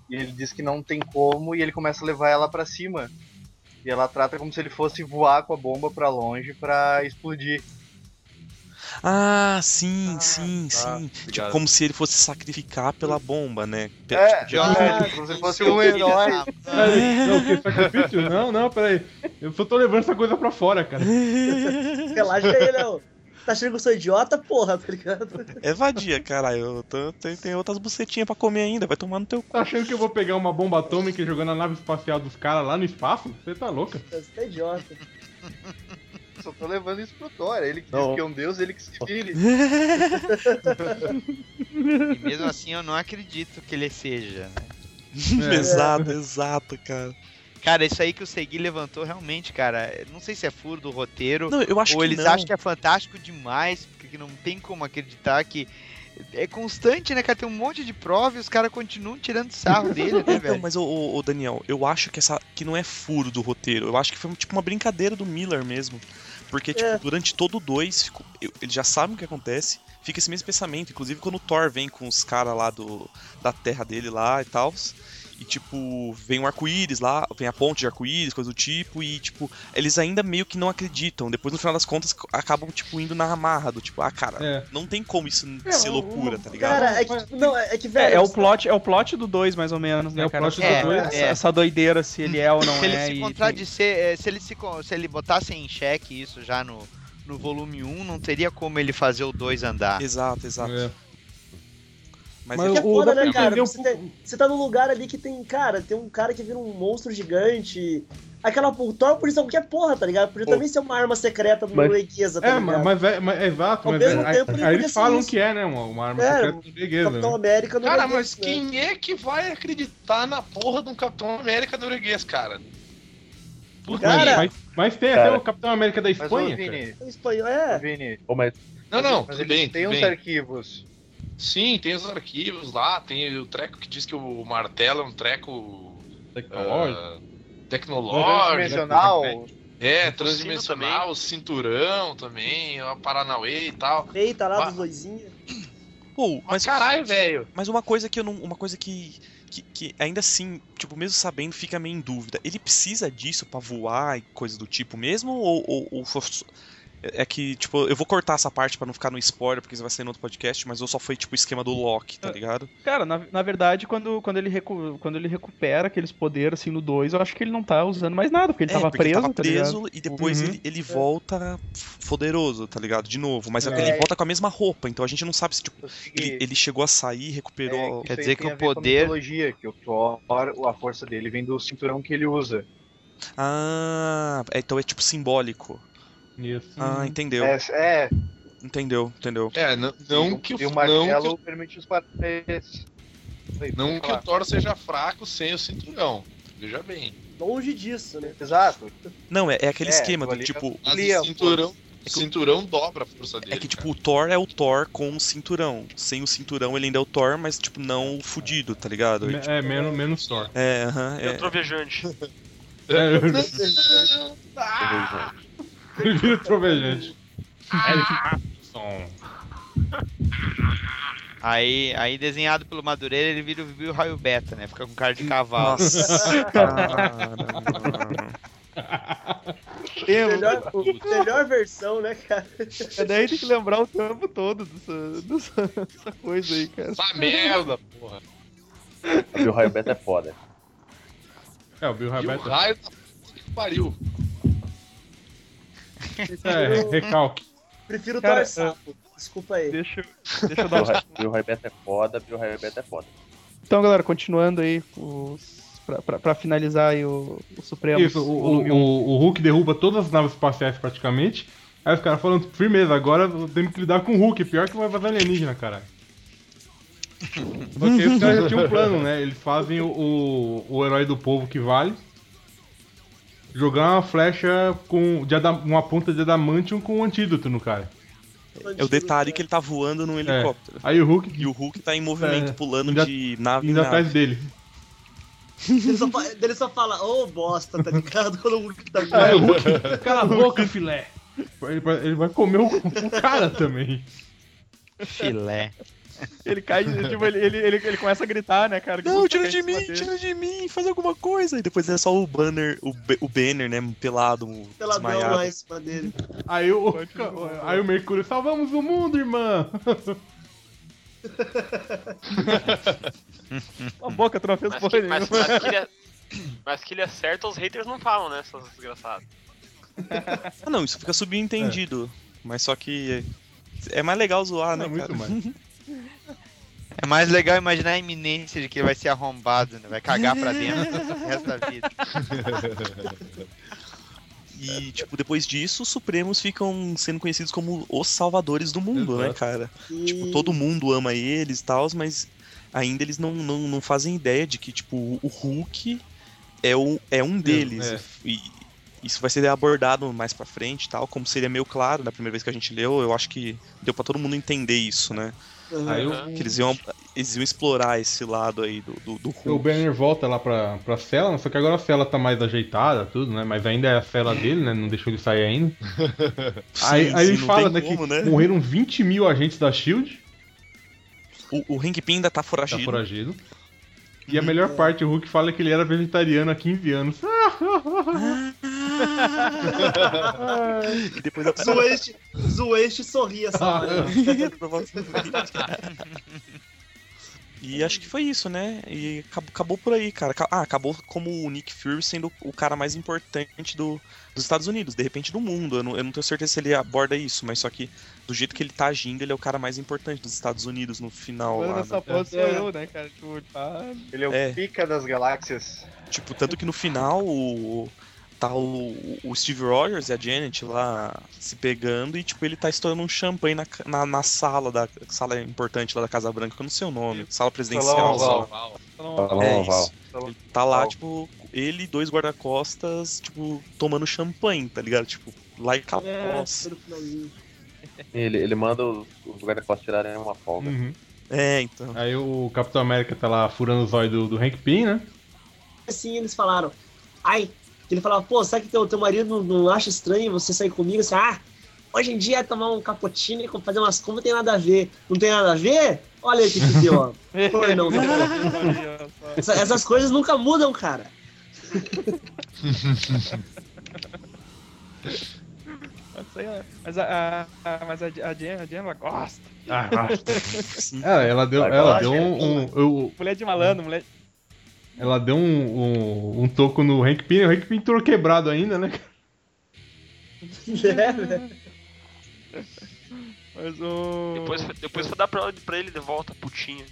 [0.08, 3.10] e ele diz que não tem como e ele começa a levar ela pra cima.
[3.84, 7.62] E ela trata como se ele fosse voar com a bomba pra longe pra explodir.
[9.02, 11.08] Ah, sim, sim, tá, sim.
[11.08, 11.52] Tipo, obrigado.
[11.52, 13.90] como se ele fosse sacrificar pela bomba, né?
[14.06, 16.30] Pe- É, tipo, de- é, como se ele fosse um herói.
[17.28, 18.22] Não, que sacrifício?
[18.30, 19.04] Não, não, peraí.
[19.40, 21.04] Eu só tô levando essa coisa pra fora, cara.
[21.04, 23.02] Relaxa aí, Léo.
[23.44, 25.28] Tá achando que eu sou idiota, porra, tá ligado?
[25.62, 26.76] É vadia, caralho.
[26.78, 29.50] Eu tô- tem, tem outras bucetinhas pra comer ainda, vai tomar no teu cu.
[29.52, 32.36] Tá achando que eu vou pegar uma bomba atômica e jogar na nave espacial dos
[32.36, 33.34] caras lá no espaço?
[33.44, 34.00] Você tá louca?
[34.10, 34.96] Você tá idiota.
[36.42, 37.58] Só tô levando isso pro Thor.
[37.62, 38.06] Ele que Não.
[38.08, 39.34] diz que é um deus, ele que se vire.
[42.14, 45.50] E mesmo assim eu não acredito que ele seja, né?
[45.50, 45.54] É.
[45.54, 47.14] exato, exato, cara.
[47.64, 50.04] Cara, isso aí que o Segui levantou realmente, cara.
[50.12, 51.48] Não sei se é furo do roteiro.
[51.48, 52.30] Não, eu acho ou que eles não.
[52.30, 55.66] acham que é fantástico demais, porque não tem como acreditar que.
[56.32, 57.34] É constante, né, cara?
[57.34, 60.60] Tem um monte de prova e os caras continuam tirando sarro dele, né, velho?
[60.60, 63.86] mas ô, ô, ô, Daniel, eu acho que essa que não é furo do roteiro.
[63.86, 66.00] Eu acho que foi tipo uma brincadeira do Miller mesmo.
[66.50, 66.98] Porque, tipo, É.
[66.98, 68.12] durante todo o 2,
[68.62, 69.80] eles já sabem o que acontece.
[70.04, 70.90] Fica esse mesmo pensamento.
[70.90, 73.10] Inclusive quando o Thor vem com os caras lá do,
[73.42, 74.72] da terra dele lá e tal.
[75.40, 79.18] E, tipo, vem um arco-íris lá, vem a ponte de arco-íris, coisa do tipo, e,
[79.18, 81.30] tipo, eles ainda meio que não acreditam.
[81.30, 84.64] Depois, no final das contas, acabam, tipo, indo na amarra do tipo, ah, cara, É.
[84.70, 86.70] não tem como isso É, ser o- loucura, tá ligado?
[86.80, 88.14] Cara, é que, não, é que, É, velho.
[88.14, 90.44] é o plot, é o plot do 2, mais ou menos, né, É o cara?
[90.44, 91.02] plot do É, dois.
[91.06, 91.20] Essa, é.
[91.22, 93.06] essa doideira, se ele é ou não se ele é.
[93.06, 96.78] se e contradizer, eh, se ele se, se ele botasse em xeque isso já no,
[97.26, 100.00] no volume 1, não teria como ele fazer o 2 andar.
[100.00, 100.72] Exato, exato.
[100.72, 100.90] É.
[102.44, 103.54] Mas, Mas é Que é o- foda, né, cara?
[103.62, 106.42] um Você, tem- você tá num lugar ali que tem, cara, tem um cara que
[106.42, 108.04] vira um monstro gigante.
[108.42, 110.30] Aquela Thor podia ser qualquer porra, tá ligado?
[110.32, 112.84] Podia também ser uma arma secreta norueguesa, tá É, ligado?
[112.84, 115.18] mas, mas é, mas é exato, mas mesmo é, tempo, aí, ele aí eles falam
[115.20, 115.30] isso.
[115.30, 115.64] que é, né?
[115.64, 117.36] Uma, uma arma É, secreta norueguesa, Capitão né?
[117.36, 121.78] América não Cara, mas quem é que vai acreditar na porra de um Capitão América
[121.78, 122.60] norueguês, cara?
[124.00, 125.28] Cara, Mas, mas tem Cara.
[125.28, 126.76] até o Capitão América da Mas, ô, Espanha, cara.
[126.76, 127.78] Vini, O espanhol, é.
[127.78, 128.54] Vini, Ô, mas
[128.90, 130.04] Não, não, mas bem, tudo uns bem.
[130.04, 130.86] arquivos.
[131.36, 135.12] Sim, tem os arquivos lá, tem o treco que diz que o martelo é um
[135.12, 135.98] treco
[136.32, 136.98] Tecnológico.
[137.00, 137.20] ah,
[137.68, 138.52] tecnológico.
[138.52, 139.46] Transdimensional.
[139.78, 144.08] É, transdimensional, cinturão também, a Paranauê e tal.
[144.10, 145.32] Feita lá Mas- dos doizinhos.
[146.14, 147.48] Pô, Mas mas, caralho, velho.
[147.52, 148.34] mas uma coisa que eu não.
[148.40, 149.16] Uma coisa que.
[149.50, 152.40] que, que ainda assim, tipo, mesmo sabendo, fica meio em dúvida.
[152.44, 155.32] Ele precisa disso pra voar e coisa do tipo mesmo?
[155.32, 156.04] Ou, ou, ou
[157.12, 159.82] é que, tipo, eu vou cortar essa parte pra não ficar no spoiler, porque isso
[159.82, 162.28] vai ser no outro podcast, mas eu só foi, tipo, o esquema do Loki, tá
[162.28, 162.32] É.
[162.32, 162.68] ligado?
[162.82, 166.80] Cara, na, na verdade, quando, quando, ele recu- quando ele recupera aqueles poderes assim no
[166.80, 168.98] 2, eu acho que ele não tá usando mais nada, porque ele É, tava porque
[168.98, 169.14] preso.
[169.18, 169.90] ele tava tá preso ligado?
[169.92, 170.48] e depois Uhum.
[170.48, 171.60] ele, ele volta
[172.08, 173.08] poderoso, tá ligado?
[173.08, 173.50] De novo.
[173.50, 173.72] Mas é.
[173.72, 173.88] que É.
[173.88, 175.86] ele volta com a mesma roupa, então a gente não sabe se, tipo,
[176.16, 177.96] ele, ele chegou a sair, É, recuperou.
[177.98, 179.08] isso Quer dizer que o poder-
[179.60, 180.20] que o Thor,
[180.68, 182.64] a força dele vem do cinturão que ele usa.
[183.36, 185.80] Ah, é, então é tipo simbólico.
[186.36, 186.80] Isso.
[186.80, 187.44] Ah, entendeu.
[187.44, 188.10] É, é
[188.62, 189.50] Entendeu, entendeu.
[189.56, 192.86] É, não, não e, que o e o não martelo que, permite os parês.
[193.60, 196.24] o- não que o Thor seja fraco sem o cinturão.
[196.56, 197.14] Veja bem.
[197.38, 198.34] Longe disso, né?
[198.40, 198.86] Exato.
[199.30, 200.78] Não, é, é aquele É, esquema do tipo.
[200.84, 201.70] Mas Lia, o cinturão,
[202.06, 203.56] o cinturão dobra a força dele.
[203.56, 203.90] É que, tipo, cara.
[203.90, 205.86] o Thor é o Thor com o cinturão.
[205.96, 209.26] Sem o cinturão ele ainda é o Thor, mas, tipo, não o fudido, tá ligado?
[209.26, 210.50] Me- É, menos, menos Thor.
[210.54, 211.36] É, aham, É é.
[211.38, 212.02] trovejante.
[212.88, 212.94] É,
[214.56, 215.32] Ah!
[215.98, 217.16] Ele vira trovejante.
[218.62, 219.06] Som.
[221.42, 224.66] Aí, aí desenhado pelo Madureira, ele vira o Viu Raio Beta, né?
[224.66, 225.70] Fica com cara de cavalo.
[225.72, 227.18] Nossa, cara.
[230.08, 230.72] Melhor,
[231.04, 232.46] melhor versão, né, cara?
[232.98, 236.92] É daí tem que lembrar o tempo todo dessa, dessa, dessa coisa aí, cara.
[236.92, 238.20] Essa merda, porra.
[239.46, 240.34] O raio beta é foda.
[241.80, 242.48] É, o Bill E o Rabbit.
[242.48, 242.96] raio puta
[243.34, 243.94] que pariu.
[246.44, 247.44] É, recalque.
[247.86, 248.96] Prefiro o Cara, Thor Sapo.
[249.16, 249.70] Desculpa aí.
[249.70, 252.80] Deixa, eu- deixa eu dar o raio- o raio beta é foda, o raio beta
[252.80, 253.06] é foda.
[253.62, 255.80] Então, galera, continuando aí, os...
[255.86, 258.00] pra, pra, pra finalizar aí o, o Supremo.
[258.00, 261.48] Isso, o, o, o, o Hulk derruba todas as naves espaciais praticamente.
[261.84, 264.44] Aí os caras falam, firmeza, agora temos que lidar com o Hulk.
[264.46, 265.84] Pior que vai fazer alienígena, caralho.
[267.20, 269.20] Só que os caras já tinham um plano, né?
[269.22, 271.94] Eles fazem o, o, o herói do povo que vale.
[273.54, 277.88] Jogar uma flecha com de uma ponta de adamantium com um antídoto no cara.
[278.76, 280.78] É o detalhe que ele tá voando num helicóptero.
[280.82, 283.70] Aí o Hulk E o Hulk tá em movimento, É, pulando ainda- de nave em
[283.70, 283.88] indo nave.
[283.88, 284.38] atrás dele.
[285.68, 286.08] Ele só,
[286.42, 288.36] ele só fala, ô bosta, tá ligado?
[288.42, 291.08] Quando o Hulk tá Aí o Hulk, cala a boca, filé.
[291.62, 294.04] Ele vai, ele vai comer o, o cara também.
[295.00, 295.72] Filé.
[296.44, 299.02] Ele cai, tipo, ele, ele, ele, ele começa a gritar, né, cara?
[299.02, 301.58] Não, tira de mim, tira de mim, faz alguma coisa.
[301.58, 304.46] E depois é só o banner, o, o banner, né, pelado,
[304.78, 305.34] Peladão desmaiado.
[305.36, 306.12] lá em cima dele.
[306.46, 306.94] Aí o,
[307.62, 309.68] aí o Mercúrio, salvamos o mundo, irmã!
[313.98, 315.20] Cala a boca, tu não fez Mas porra que, nenhuma.
[315.20, 315.88] mas, mas que ele é,
[316.64, 319.26] mas que ele acerta, os haters não falam, né, seus desgraçados.
[320.66, 322.10] Ah, não, isso fica subentendido.
[322.42, 323.24] Mas só que
[323.90, 325.18] é mais legal zoar, né, Não, muito cara?
[325.18, 325.44] mais.
[326.96, 329.88] É mais legal imaginar a iminência de que ele vai ser arrombado, né?
[329.88, 331.90] Vai cagar pra dentro o resto da vida.
[334.60, 339.32] E, tipo, depois disso, os Supremos ficam sendo conhecidos como os salvadores do mundo, né,
[339.32, 339.70] cara?
[339.90, 340.04] E...
[340.04, 342.28] Tipo, todo mundo ama eles e tal, mas
[342.72, 346.00] ainda eles não, não, não fazem ideia de que, tipo, o Hulk
[346.62, 347.84] é, o, é um deles.
[347.84, 348.00] é.
[348.24, 348.40] E
[349.02, 352.32] isso vai ser abordado mais pra frente e tal, como seria meio claro da primeira
[352.32, 355.32] vez que a gente leu, eu acho que deu pra todo mundo entender isso, né?
[355.86, 356.76] Aí o, Que eles iam,
[357.14, 359.58] eles iam explorar esse lado aí do, do, do o Hulk.
[359.58, 363.32] Banner volta lá pra, pra cela, só que agora a cela tá mais ajeitada, tudo,
[363.32, 363.44] né?
[363.44, 364.74] Mas ainda é a cela dele, né?
[364.74, 365.76] Não deixou ele sair ainda.
[366.80, 368.22] aí Sim, aí sim, ele fala né, como, que né?
[368.22, 370.18] morreram 20 mil agentes da SHIELD,
[371.50, 372.84] O, o Hank Pym ainda tá tá foragido.
[372.84, 373.34] foragido.
[374.26, 377.20] E a melhor parte, o Hulk fala que ele era vegetariano há 15 anos.
[381.16, 382.16] E depois a Zueste,
[382.48, 383.80] Zueste sorria só.
[383.82, 384.04] né?
[387.62, 388.82] E acho que foi isso, né?
[388.86, 390.34] E acabou, acabou por aí, cara.
[390.34, 393.98] Ca- Ah, acabou como o Nick Fury sendo o cara mais importante do,
[394.34, 395.78] dos Estados Unidos, de repente do mundo.
[395.78, 397.88] Eu não, eu não tenho certeza se ele aborda isso, mas só que
[398.28, 401.00] do jeito que ele tá agindo, ele é o cara mais importante dos Estados Unidos
[401.00, 401.60] no final.
[401.60, 402.24] Lá, essa né?
[402.24, 402.58] sou É.
[402.58, 403.08] eu, né, cara?
[403.08, 403.82] Tipo, tá...
[404.12, 404.52] Ele é o É.
[404.52, 405.86] pica das galáxias.
[406.10, 407.88] Tipo, tanto que no final o,
[408.48, 412.68] tá o, o Steve Rogers e a Janet lá se pegando e, tipo, ele tá
[412.68, 416.62] estourando um champanhe na, na, na sala da sala importante lá da Casa Branca, que
[416.62, 418.18] eu não sei o nome, sala presidencial.
[418.18, 418.80] Salão oval.
[418.96, 419.82] Salão É oval.
[419.82, 419.92] isso.
[420.14, 425.06] Ele tá lá, tipo, ele e dois guarda-costas, tipo, tomando champanhe, tá ligado?
[425.06, 427.32] Tipo, lá pelo finalzinho.
[428.12, 430.70] Ele, ele manda os, os guarda-costas tirarem uma folga.
[430.70, 430.92] Uhum.
[431.30, 431.90] É, então.
[431.94, 435.00] Aí o Capitão América tá lá furando os olhos do, do Hank Pym, né?
[435.86, 436.70] Assim eles falaram,
[437.22, 437.50] ai,
[437.90, 441.00] ele falava, pô, será que teu, teu marido não, não acha estranho você sair comigo?
[441.00, 441.40] Assim, ah,
[441.94, 444.90] hoje em dia tomar um cappuccino e fazer umas compras não tem nada a ver.
[445.08, 446.02] Não tem nada a ver?
[446.22, 447.12] Olha aí o que que deu, ó.
[447.50, 447.88] Foi não.
[449.36, 451.12] Essa- essas coisas nunca mudam, cara.
[456.14, 456.46] Mas, aí,
[456.84, 459.50] mas a, a, a- mas a, a, Jen, a Jen, ela gosta.
[459.68, 459.88] Ah,
[461.02, 464.04] ela, ela deu, ela lá, deu um, um- eu- Mulher de malandro, mulher.
[464.98, 467.44] Ela deu um, um, um toco no Hank Pym.
[467.44, 468.92] O Hank Pym entrou quebrado ainda, né?
[470.84, 471.50] É, né?
[473.54, 474.34] Mas o.
[474.34, 476.84] Depois, depois foi dar pra, pra ele de volta putinha.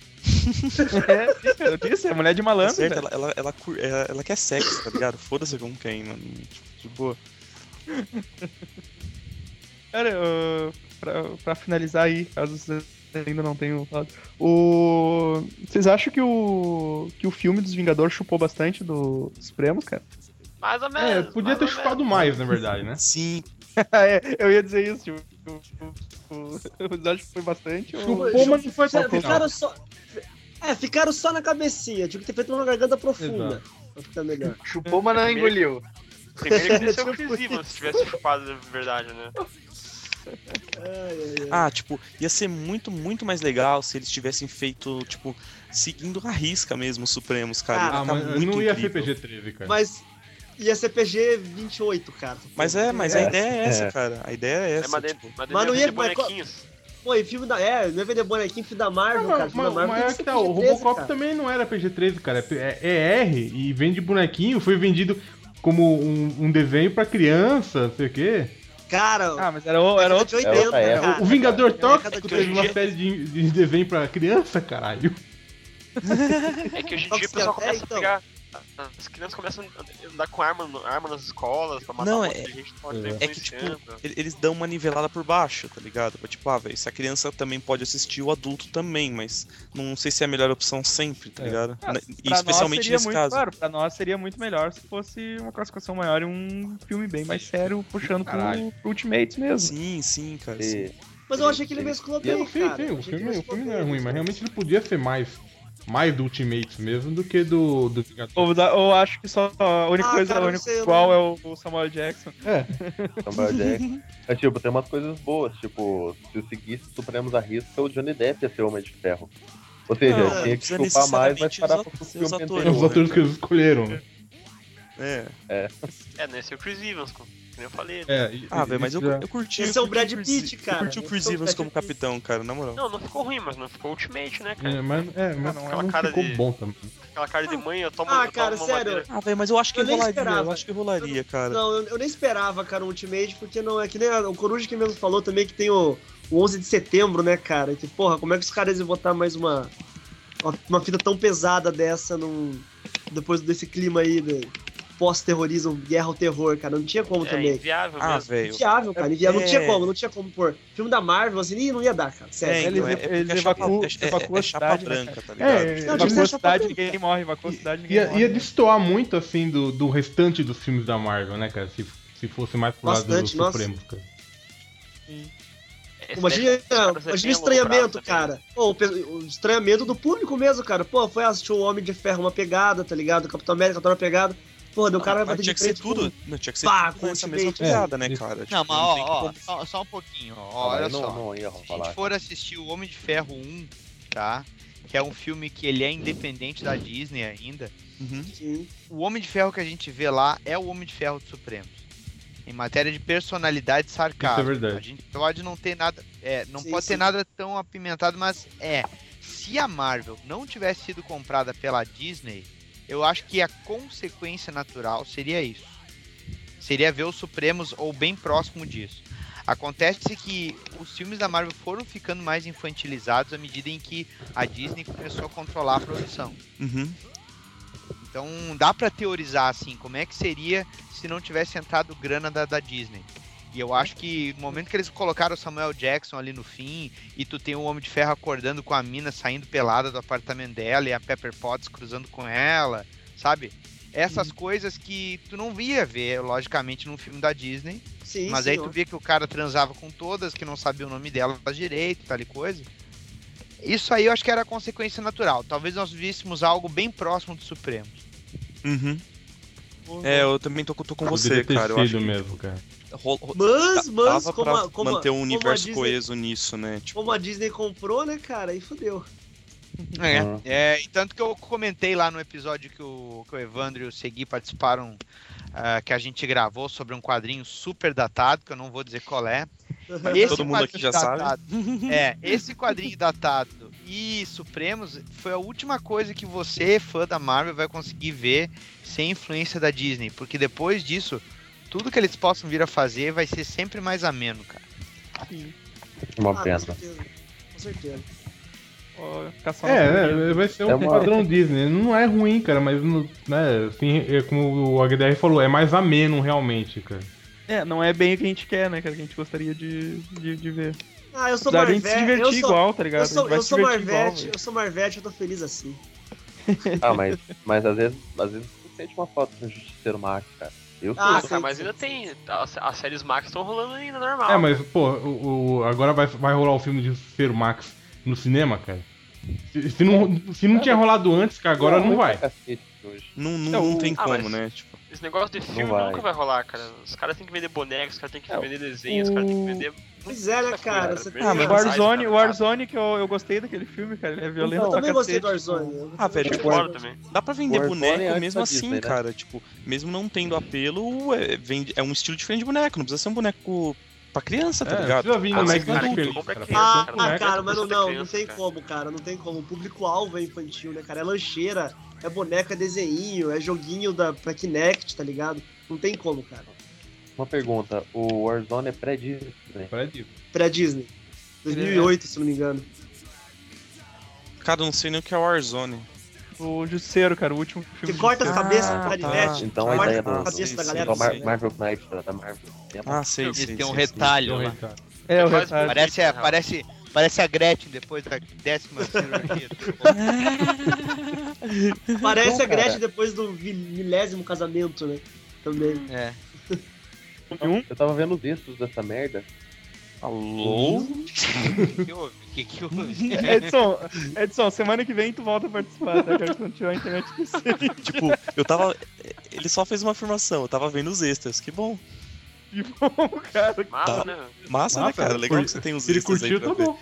[1.09, 2.75] É, eu disse, é mulher de malandro.
[2.75, 3.09] certo, velho.
[3.13, 5.19] ela, ela, ela, ela, ela quer sexo, tá ligado?
[5.19, 6.23] Foda-se com quem, mano.
[6.79, 7.17] Tipo, de boa.
[9.91, 14.09] Cara, eu- pra, pra finalizar aí, caso vocês ainda não tenham falado.
[14.39, 15.43] O...
[15.67, 20.03] Vocês acham que o, que o filme dos Vingadores chupou bastante do Supremos, cara?
[20.61, 21.33] Mais ou É, menos.
[21.35, 22.95] podia mais ter ou chupado mais, na verdade, né?
[22.97, 23.43] Sim,
[23.93, 25.21] é, eu ia dizer isso, tipo.
[26.31, 26.59] o- o-
[26.89, 27.97] Vocês acham que foi bastante?
[27.97, 29.23] ou- Chupou, mas não foi até final.
[29.23, 29.75] Ficaram só.
[30.61, 32.07] É, ficaram só na cabecinha.
[32.07, 33.47] Tinha que ter feito uma garganta profunda.
[33.47, 33.71] Exato.
[33.95, 34.55] Pra ficar melhor.
[34.65, 35.83] Chupou, mas não engoliu.
[36.37, 39.31] Primeiro que Tipo Chris Evans se tivesse chupado de verdade, né?
[41.51, 45.37] Ah, tipo, ia ser muito, muito mais legal se eles tivessem feito, tipo,
[45.71, 47.79] seguindo a risca mesmo os Supremos, cara.
[47.83, 49.05] Ia Ah, ficar mas muito não ia incrível.
[49.05, 49.69] ser PG-13, cara.
[49.69, 50.03] Mas
[50.59, 52.39] ia ser PG 28, cara.
[52.57, 53.93] Mas é, mas a É, ideia é essa, é.
[53.93, 54.21] cara.
[54.25, 54.89] A ideia é É, essa.
[54.89, 56.73] mas, de- tipo, mas, Mas não ia ia- mas bonequinhos.
[57.05, 57.61] Pô, e filme da.
[57.61, 59.43] É, não é vender bonequinho, filme da Marvel, Não, cara.
[59.45, 61.07] mas, Filme da mas, Marvel tem mas é que tá, o PG-13, Robocop cara.
[61.09, 62.47] também não era PG-13, cara.
[62.51, 65.21] É, é R e vende bonequinho, foi vendido
[65.61, 68.47] como um, um desenho pra criança, não sei o quê.
[68.93, 70.39] Cara, Ah, mas era, o- era outro.
[70.39, 71.09] É outra época.
[71.13, 71.23] cara.
[71.23, 72.73] o Vingador É Tóxico teve uma 80.
[72.75, 75.15] série de, de desenho pra criança, caralho.
[76.75, 77.97] É que hoje em dia o pessoal é, começa então.
[77.97, 78.23] a pegar.
[78.99, 82.35] As crianças começam a andar com arma, arma nas escolas pra matar Não, um é-
[82.35, 82.75] gente
[83.21, 83.25] é.
[83.25, 83.57] É que, tipo,
[84.03, 86.19] eles dão uma nivelada por baixo, tá ligado?
[86.19, 89.95] Pra, Tipo, ah, velho, se a criança também pode assistir, o adulto também, mas não
[89.97, 91.47] sei se é a melhor opção sempre, tá É.
[91.47, 91.79] ligado?
[91.83, 93.31] Na- E especialmente nesse muito, caso.
[93.31, 97.25] Claro, pra nós seria muito melhor se fosse uma classificação maior e um filme bem
[97.25, 99.77] mais sério, puxando pro, pro Ultimates mesmo.
[99.77, 100.63] Sim, sim, cara.
[100.63, 100.85] sim.
[100.87, 100.95] E-
[101.29, 102.77] Mas eu achei que ele mesclou bem, Não, sim, cara.
[102.77, 104.83] sim, Eu o filme, o mesclou filme não é bem, ruim, mas realmente ele podia
[104.83, 105.29] ser mais,
[105.87, 108.33] mais do Ultimates mesmo do que do, do Vingador.
[108.37, 110.83] Ou, da- ou acho que só a única Ah, coisa, cara, a única sei, eu
[110.83, 112.33] igual não- é o, o Samuel Jackson.
[112.45, 112.65] É,
[113.25, 114.01] Samuel Jackson.
[114.29, 118.15] Mas, tipo, tem umas coisas boas, tipo, se eu seguisse Supremos à risca, o Johnny
[118.15, 119.29] Depp ia ser o Homem de Ferro.
[119.89, 122.51] Ou seja, Não, tinha que chupar mais, mas parar os pro atores- filme os atores,
[122.53, 122.77] anterior.
[122.77, 124.01] os atores que eles escolheram, né?
[124.99, 125.25] É.
[126.19, 127.13] É, nesse é o Chris Evans,
[127.63, 128.05] como eu falei.
[128.09, 129.63] É, e- Ah, velho, mas eu, já- eu curti.
[129.63, 130.79] Esse eu é o Brad Pitt, cara.
[130.79, 132.75] Eu curti o Chris é Evans Brad como capitão, cara, na moral.
[132.75, 134.75] Não, não ficou ruim, mas não ficou Ultimate, né, cara?
[134.77, 136.77] É, mas, é, mas não, não, aquela cara ficou de- bom também.
[137.11, 138.79] Aquela cara de mãe, eu tomo, Ah, eu tomo cara, uma sério.
[138.93, 139.05] madeira.
[139.09, 140.15] Ah, velho, mas eu acho que Eu nem rolaria.
[140.19, 140.53] Eu esperava.
[140.53, 141.55] acho que rolaria, cara.
[141.55, 144.35] Não, eu, eu nem esperava, cara, um Ultimate, porque não é que nem a- o
[144.35, 145.97] Coruja que mesmo falou também que tem o,
[146.31, 147.75] o 11 de setembro, né, cara?
[147.75, 149.69] Que, porra, como é que os caras iam botar mais uma,
[150.43, 152.59] uma, uma fita tão pesada dessa num,
[153.11, 154.41] depois desse clima aí de
[154.99, 156.77] pós-terrorismo, guerra ao terror, cara?
[156.77, 157.55] Não tinha como É também.
[157.55, 158.29] inviável Ah, mesmo.
[158.31, 158.55] velho.
[158.55, 159.13] Inviável, cara.
[159.13, 159.41] Inviável.
[159.41, 159.67] Não tinha É.
[159.67, 160.57] como, não tinha como pôr.
[160.75, 162.31] Filme da Marvel, assim, não ia dar, cara.
[162.33, 162.55] Sério.
[162.55, 164.85] É, Eles- então, é, é eles é chapa, evacuam- é, é- é a chapa cidade,
[164.89, 165.87] né, branca, tá É, ligado?
[165.87, 168.21] Não, tinha que a cidade, ninguém morre, evacuou a cidade, ninguém Ia, morre.
[168.21, 171.69] ia destoar muito, assim, do, do restante dos filmes da Marvel, né, cara?
[171.69, 171.85] Se,
[172.19, 173.53] se fosse mais pro lado dos Bastante, nossa.
[173.59, 174.03] Supremos, cara.
[176.09, 176.63] Esse Imagina, é
[177.07, 178.41] imagina o estranhamento, cara.
[178.55, 180.85] Pô, o, o estranhamento do público mesmo, cara.
[180.85, 183.29] Pô, foi assistir o Homem de Ferro uma pegada, tá ligado?
[183.29, 184.37] Capitão América tá uma pegada.
[184.75, 186.11] Pô, daí o cara vai tinha que ser tudo.
[186.11, 187.59] com- Não, tinha que ser Pá, com mesma Ultimate.
[187.59, 188.47] pegada, né, cara?
[188.51, 190.69] Não, Tipo, mas ó, tem ó, como- só, só um pouquinho, ó.
[190.71, 191.13] Olha não, só.
[191.13, 193.67] não ia Se a gente for assistir o Homem de Ferro 1,
[194.11, 194.45] tá?
[194.89, 197.71] Que é um filme que ele é independente da Disney ainda.
[198.01, 198.67] Uhum.
[198.91, 201.29] O Homem de Ferro que a gente vê lá é o Homem de Ferro dos
[201.29, 201.69] Supremos.
[202.47, 204.41] Em matéria de personalidade e sarcasmo.
[204.43, 204.77] Isso é verdade.
[204.77, 206.05] A gente pode não ter nada.
[206.21, 206.99] É, não Sim, pode ter sim.
[206.99, 208.83] nada tão apimentado, mas é.
[209.21, 212.45] Se a Marvel não tivesse sido comprada pela Disney,
[212.93, 215.65] eu acho que a consequência natural seria isso.
[216.61, 219.03] Seria ver os Supremos ou bem próximo disso.
[219.47, 224.45] Acontece que os filmes da Marvel foram ficando mais infantilizados à medida em que a
[224.45, 226.37] Disney começou a controlar a produção.
[226.61, 226.93] Uhum.
[228.03, 228.29] Então
[228.59, 232.61] dá pra teorizar assim, como é que seria se não tivesse entrado grana da, da
[232.61, 233.03] Disney.
[233.55, 236.91] E eu acho que no momento que eles colocaram o Samuel Jackson ali no fim,
[237.17, 240.55] e tu tem o Homem de Ferro acordando com a mina saindo pelada do apartamento
[240.55, 243.53] dela e a Pepper Potts cruzando com ela, sabe?
[243.93, 247.83] Essas coisas que tu não via ver, logicamente, num filme da Disney.
[248.03, 250.87] Sim, mas sim, aí tu via que o cara transava com todas, que não sabia
[250.87, 252.63] o nome delas direito, tal e coisa.
[253.63, 255.45] Isso aí eu acho que era a consequência natural.
[255.45, 257.87] Talvez nós víssemos algo bem próximo do Supremo.
[258.65, 258.99] Uhum.
[260.03, 261.73] É, eu também tô, tô com você, Poderia ter cara.
[261.73, 262.59] Eu acho que mesmo, cara.
[263.37, 266.81] Mas, mas, dava como pra a, como, manter um como universo Disney- coeso nisso, né?
[266.85, 268.53] Tipo, como a Disney comprou, né, cara?
[268.53, 269.05] Aí fodeu.
[270.01, 270.41] É, Ah.
[270.45, 273.87] é, e tanto que eu comentei lá no episódio que o, que o Evandro e
[273.87, 274.97] o Segui participaram,
[275.55, 279.01] ah, que a gente gravou sobre um quadrinho super datado, que eu não vou dizer
[279.01, 279.47] qual é.
[280.15, 281.19] Esse Todo mundo aqui já sabe.
[281.19, 281.43] datado-
[281.91, 287.55] É, esse quadrinho datado e Supremos foi a última coisa que você, fã da Marvel,
[287.55, 288.51] vai conseguir ver
[288.85, 291.21] sem influência da Disney, porque depois disso,
[291.73, 294.63] tudo que eles possam vir a fazer vai ser sempre mais ameno, cara.
[296.19, 296.59] Uma Ah, com pena.
[296.59, 296.97] certeza.
[297.55, 297.99] Com certeza.
[299.39, 301.67] Ficar só na É, é, vai ser um É uma- padrão Disney.
[301.71, 302.81] Não é ruim, cara, mas
[303.27, 307.01] né, assim, é como o HDR falou, é mais ameno realmente, cara.
[307.49, 308.83] É, não é bem o que a gente quer, né?
[308.83, 310.77] cara, Que a gente gostaria de, de, de ver.
[311.15, 311.89] Ah, eu sou Marvete.
[311.89, 313.01] se divertir eu sou, igual, tá ligado?
[313.03, 314.31] Eu sou, vai eu sou igual, Marvete, velho.
[314.35, 315.75] eu sou Marvete, eu tô feliz assim.
[316.83, 320.53] Ah, mas, mas às vezes, às vezes você sente uma falta do Justiceiro Max, cara.
[320.83, 321.23] Eu Ah.
[321.31, 322.11] Ah, mas ainda tem.
[322.29, 324.31] As, as séries Max estão rolando ainda normal.
[324.33, 328.17] É, mas, pô, o, o- agora vai, vai rolar o filme de Ser Max no
[328.17, 328.81] cinema, cara.
[329.53, 332.17] Se, se não, se não tinha rolado antes, cara, agora não vai.
[332.17, 333.05] Cacete hoje.
[333.17, 334.51] Não, não, É, não tem Ah, como, né?
[334.55, 335.87] Tipo, Esse negócio de filme vai.
[335.91, 336.63] nunca vai rolar, cara.
[336.85, 339.29] Os caras têm que vender bonecos, os caras têm que É, vender desenhos, os caras
[339.29, 339.73] têm que vender.
[340.05, 340.97] Pois é, né, cara?
[340.97, 344.15] Você Ah, mas o Warzone, o Warzone que eu, eu gostei daquele filme, cara.
[344.15, 345.67] Ele é violento Eu pra também gostei do Warzone.
[345.67, 346.73] tipo, eu Ah, velho, Warzone.
[346.73, 346.95] também.
[347.13, 348.81] Dá pra vender Warzone boneco é mesmo assim, Disney, né?
[348.81, 349.13] cara.
[349.13, 352.79] Tipo, mesmo não tendo apelo, é, vende, é um estilo diferente de boneco.
[352.79, 353.77] Não precisa ser um boneco
[354.13, 355.05] pra criança, tá É, ligado?
[355.05, 356.85] precisa vir Ah, no mas Max cara, criança, Ah,
[357.19, 358.91] cara, ah, é mas não, não, não tem como, cara.
[358.91, 359.39] Não tem como.
[359.39, 361.01] O público-alvo é infantil, né, cara?
[361.01, 361.73] É lancheira,
[362.03, 365.43] é boneco, é desenho, é joguinho da, pra Kinect, tá ligado?
[365.69, 366.45] Não tem como, cara.
[367.17, 369.35] Uma pergunta, o Warzone é pré-Disney?
[369.71, 370.07] Prédio.
[370.33, 370.87] Pré-Disney.
[371.45, 372.65] 2008, se não me engano.
[374.41, 375.81] Cara, eu não sei nem o que é Warzone.
[376.39, 378.01] O Justiceiro, cara, o último Que filme.
[378.01, 378.83] corta as Ah, cabeças tá.
[378.83, 380.93] com canivete, Então a corta ideia a do, cabeça da galera.
[380.93, 381.21] do Mar-.
[381.21, 382.39] Marvel Knight da, Marvel.
[382.87, 383.55] Ah, sei, sei.
[383.55, 384.55] tem um retalho lá.
[385.07, 385.67] É, o retalho.
[385.69, 389.49] Parece, a, parece, parece a Gretchen depois da décima cirurgia.
[392.01, 392.79] Parece Não, a Gretchen cara.
[392.79, 394.99] depois do milésimo casamento, né?
[395.43, 395.75] Também.
[395.91, 396.13] É.
[397.69, 399.25] Eu tava vendo os textos dessa merda.
[400.03, 400.79] Alô?
[400.79, 402.15] O que, que houve?
[402.15, 403.15] O que, que houve?
[403.15, 403.79] Edson,
[404.21, 406.19] Edson, semana que vem tu volta a participar, tá?
[406.41, 407.07] Não tiver a internet.
[407.83, 408.77] Tipo, eu tava.
[409.31, 411.39] Ele só fez uma afirmação, eu tava vendo os extras.
[411.39, 411.79] Que bom.
[412.53, 413.67] Que bom, cara.
[413.71, 414.05] Massa, Tá.
[414.05, 414.17] né?
[414.49, 415.17] Massa, né, Massa, cara?
[415.17, 416.79] Legal curti- que você tem os Se ele curtiu, tá bom.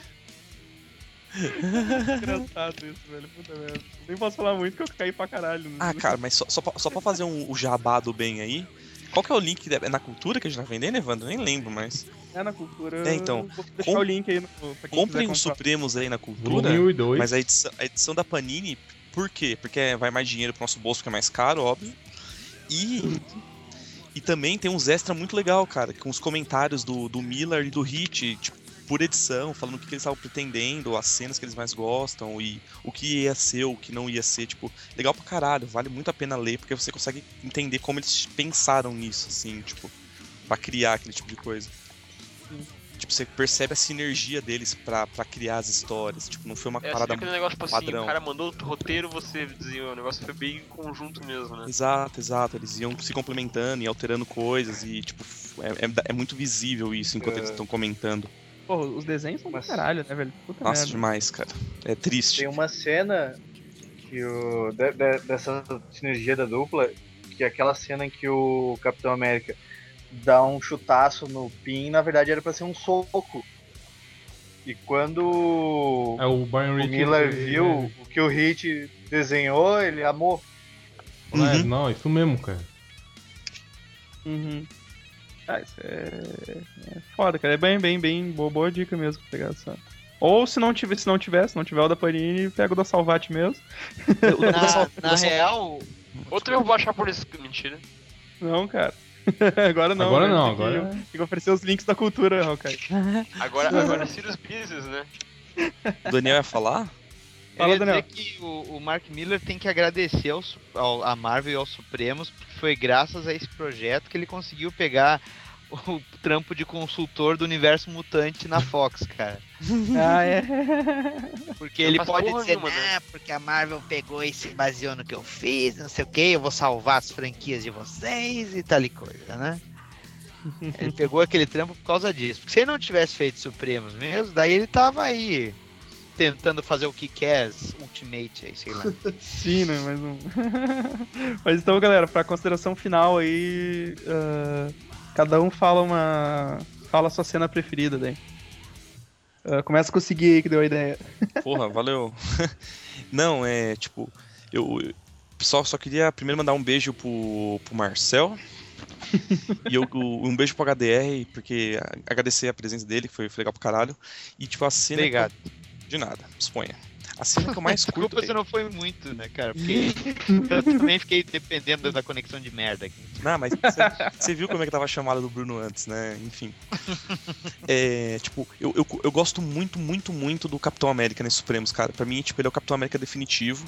[2.17, 3.29] Engraçado isso, velho.
[3.29, 3.81] Puta merda.
[4.09, 5.69] Nem posso falar muito que eu caí pra caralho.
[5.71, 5.77] né?
[5.79, 8.67] Ah, cara, mas só, só, pra, só pra fazer um, o jabá do bem aí.
[9.13, 9.69] Qual que é o link?
[9.73, 11.27] É na cultura que a gente tá vendendo, Evandro?
[11.29, 12.07] Nem lembro, mas.
[12.35, 13.09] É na cultura.
[13.09, 15.41] É, então, Vou deixar com- o link aí no, pra quem Comprem os.
[15.41, 16.69] Supremos aí na cultura.
[16.69, 17.19] Volume 1 e 2.
[17.19, 18.79] Mas a edição, a edição da Panini,
[19.13, 19.59] por quê?
[19.61, 21.93] Porque vai mais dinheiro pro nosso bolso, que é mais caro, óbvio.
[22.69, 23.21] E.
[24.15, 27.71] E também tem uns extra muito legal, cara, com os comentários do, do Miller e
[27.71, 28.59] do Hit, tipo,
[28.89, 32.41] por edição, falando o que, que eles estavam pretendendo, as cenas que eles mais gostam
[32.41, 35.89] e o que ia ser, o que não ia ser, tipo, legal pra caralho, vale
[35.89, 39.89] muito a pena ler, porque você consegue entender como eles pensaram nisso, assim, tipo,
[40.49, 41.71] pra criar aquele tipo de coisa.
[43.01, 46.81] Tipo, você percebe a sinergia deles pra, pra criar as histórias, tipo, não foi uma
[46.83, 48.03] É, parada aquele negócio, tipo assim, padrão.
[48.03, 49.93] o cara mandou o roteiro, você desenhou.
[49.93, 51.65] O negócio foi bem em conjunto mesmo, né?
[51.67, 52.57] Exato, exato.
[52.57, 55.25] Eles iam se complementando e alterando coisas e, tipo,
[55.63, 57.39] é, é- é muito visível isso enquanto É.
[57.39, 58.29] eles estão comentando.
[58.67, 60.33] Pô, os desenhos são do Mas- caralho, né, velho?
[60.47, 60.93] Puta Nossa, merda.
[60.93, 61.49] demais, cara.
[61.85, 62.41] É triste.
[62.41, 63.35] Tem uma cena
[64.09, 66.89] que o, de- de- dessa sinergia da dupla,
[67.37, 69.57] que é aquela cena em que o Capitão América
[70.11, 73.45] dá um chutaço no Pin, na verdade era pra ser um soco.
[74.67, 76.89] E quando É o Brian o.
[76.89, 80.43] Miller ele- viu o que o Hit desenhou, ele amou.
[81.33, 81.65] É, Uhum.
[81.65, 82.59] Não, isso mesmo, cara.
[84.27, 84.67] Uhum.
[85.49, 86.57] Ah, isso é...
[86.97, 87.55] é foda, cara.
[87.55, 89.77] É bem, bem, bem boa, boa dica mesmo pra pegar essa.
[90.21, 92.77] Ou se não tiver, se não tiver, se não tiver o da Panini, pega o
[92.77, 93.57] da Salvati mesmo.
[95.03, 95.79] Na, na real,
[96.31, 97.27] Outro eu vou baixar por isso.
[97.41, 97.79] Mentira.
[98.41, 98.93] Não, cara.
[99.69, 100.07] agora não.
[100.07, 100.35] Agora né?
[100.35, 102.79] não, Tem que- agora- Tem que oferecer os links da cultura, Hawkeye.
[103.41, 105.05] Agora, agora é Sirius Business, né?
[106.07, 106.83] O Daniel ia falar?
[107.53, 108.03] eu Fala, ia dizer Daniel.
[108.05, 110.43] que o, o Mark Miller tem que agradecer ao,
[110.75, 114.73] ao, a Marvel e aos Supremos, porque foi graças a esse projeto que ele conseguiu
[114.73, 115.21] pegar
[115.71, 119.41] o trampo de consultor do universo mutante na Fox, cara.
[119.97, 120.43] ah, é.
[121.59, 122.97] Porque Não ele pode dizer, nenhuma, né?
[122.97, 126.09] ah, porque a Marvel pegou e se baseou no que eu fiz, não sei o
[126.09, 129.61] que, eu vou salvar as franquias de vocês e tal e coisa, né?
[130.81, 132.41] ele pegou aquele trampo por causa disso.
[132.41, 135.55] Porque se ele não tivesse feito Supremos mesmo, daí ele tava aí
[136.17, 138.85] tentando fazer o que quer, Ultimate aí, sei lá.
[139.21, 139.79] Sim, né?
[139.85, 140.19] Mas não.
[141.45, 143.95] Mas então, galera, pra consideração final aí.
[144.07, 144.90] ah,
[145.21, 146.59] cada um fala uma.
[146.91, 148.17] Fala a sua cena preferida daí.
[149.45, 150.99] Ah, começa com o Segui aí que deu a ideia.
[151.45, 152.13] Porra, valeu.
[153.13, 154.11] Não, é tipo,
[154.53, 154.81] eu
[155.39, 158.39] só, só queria primeiro mandar um beijo pro, pro Marcel.
[159.71, 163.29] e eu, o- um beijo pro HDR, porque a- agradecer a presença dele, que foi,
[163.29, 163.95] foi legal pro caralho.
[164.39, 165.03] E tipo, a cena.
[165.03, 165.33] que eu- Obrigado.
[165.87, 166.75] de nada, exponha.
[167.21, 168.01] A cena que eu mais curto.
[168.17, 169.53] Desculpa se não foi muito, né, cara?
[169.55, 169.93] Porque
[170.51, 172.97] eu também fiquei dependendo da conexão de merda aqui.
[173.23, 173.81] Não, mas você-
[174.19, 176.17] você viu como é que tava a chamada do Bruno antes, né?
[176.25, 176.53] Enfim.
[177.69, 181.93] É, tipo, eu, eu, eu gosto muito, muito, muito do Capitão América nesse Supremos, cara.
[181.93, 183.65] Pra mim, tipo, ele é o Capitão América definitivo.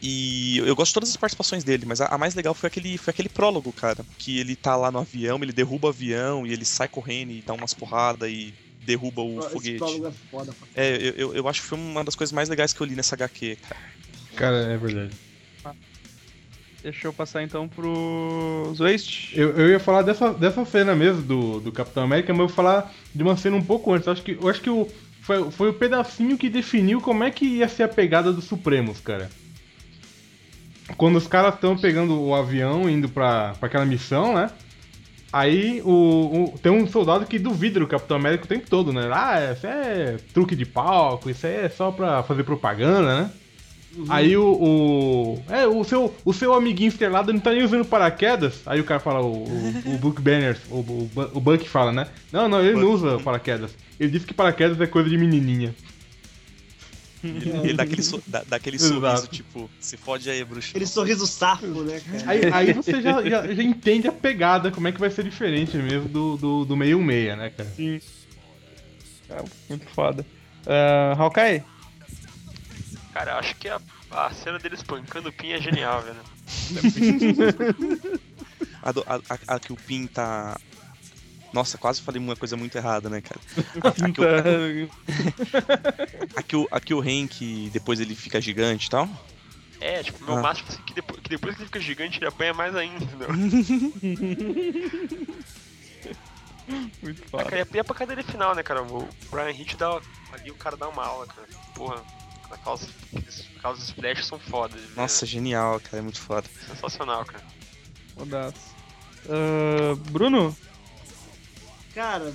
[0.00, 2.96] E eu gosto de todas as participações dele, mas a, a mais legal foi aquele,
[2.98, 4.04] foi aquele prólogo, cara.
[4.18, 7.42] Que ele tá lá no avião, ele derruba o avião e ele sai correndo e
[7.42, 8.54] dá umas porradas e
[8.84, 10.06] derruba o Esse foguete.
[10.06, 10.54] é foda.
[10.74, 12.94] É, eu, eu, eu acho que foi uma das coisas mais legais que eu li
[12.94, 13.80] nessa HQ, cara.
[14.36, 15.12] Cara, é verdade.
[16.82, 19.32] Deixa eu passar então pro Waste.
[19.34, 22.54] Eu, eu ia falar dessa, dessa cena mesmo do, do Capitão América, mas eu vou
[22.54, 24.06] falar de uma cena um pouco antes.
[24.06, 24.86] Eu acho que, eu acho que o,
[25.22, 29.00] foi, foi o pedacinho que definiu como é que ia ser a pegada dos Supremos,
[29.00, 29.30] cara.
[30.98, 34.50] Quando os caras estão pegando o avião, indo pra, pra aquela missão, né?
[35.36, 35.88] Aí o,
[36.54, 39.10] o- tem um soldado que duvida do Capitão América o tempo todo, né?
[39.12, 43.30] Ah, isso é truque de palco, isso é só pra fazer propaganda, né?
[44.08, 45.42] Aí o, o.
[45.48, 48.60] É, o seu, o seu amiguinho estrelado não tá nem usando paraquedas.
[48.66, 52.06] Aí o cara fala, o, o, o Book Banner, o, o, o Buck fala, né?
[52.32, 53.72] Não, não, ele não usa paraquedas.
[53.98, 55.74] Ele disse que paraquedas é coisa de menininha.
[57.34, 60.68] Ele, ele dá aquele, so- dá, dá aquele sorriso, tipo, se fode aí, bruxo.
[60.70, 62.24] Aquele sorriso safo, né, cara?
[62.30, 65.74] Aí, aí você já, já, já entende a pegada, como é que vai ser diferente
[65.78, 67.68] mesmo do, do, do meio meia, né, cara?
[67.74, 67.98] Sim.
[69.26, 70.24] Cara, muito foda.
[70.66, 71.62] Uh, Hawkeye?
[73.14, 73.80] Cara, eu acho que a,
[74.10, 76.20] a cena dele espancando o Pin é genial, velho.
[78.82, 80.60] A, do- a, a- a que o Pin tá.
[81.54, 83.40] Nossa, quase falei uma coisa muito errada, né, cara?
[83.80, 84.24] A, a que, o,
[86.36, 89.08] a, que o, a que o Hank depois ele fica gigante e tal.
[89.80, 90.42] É, tipo, meu Ah.
[90.42, 93.28] máximo assim, que, depois, que depois que ele fica gigante, ele apanha mais ainda, entendeu?
[97.02, 97.44] Muito Ah, foda.
[97.44, 98.82] cara, e a- e a pancadaria final, né, cara?
[98.82, 100.00] O Brian Hitch dá.
[100.32, 101.46] Ali o cara dá uma aula, cara.
[101.74, 102.02] Porra,
[102.50, 104.80] aquelas, aqueles- aquelas splashes são fodas.
[104.80, 104.88] né?
[104.96, 106.48] Nossa, genial, cara, é muito foda.
[106.66, 107.44] Sensacional, cara.
[108.16, 108.74] Fodaço.
[109.26, 110.56] Uh, Bruno?
[111.94, 112.32] Cara,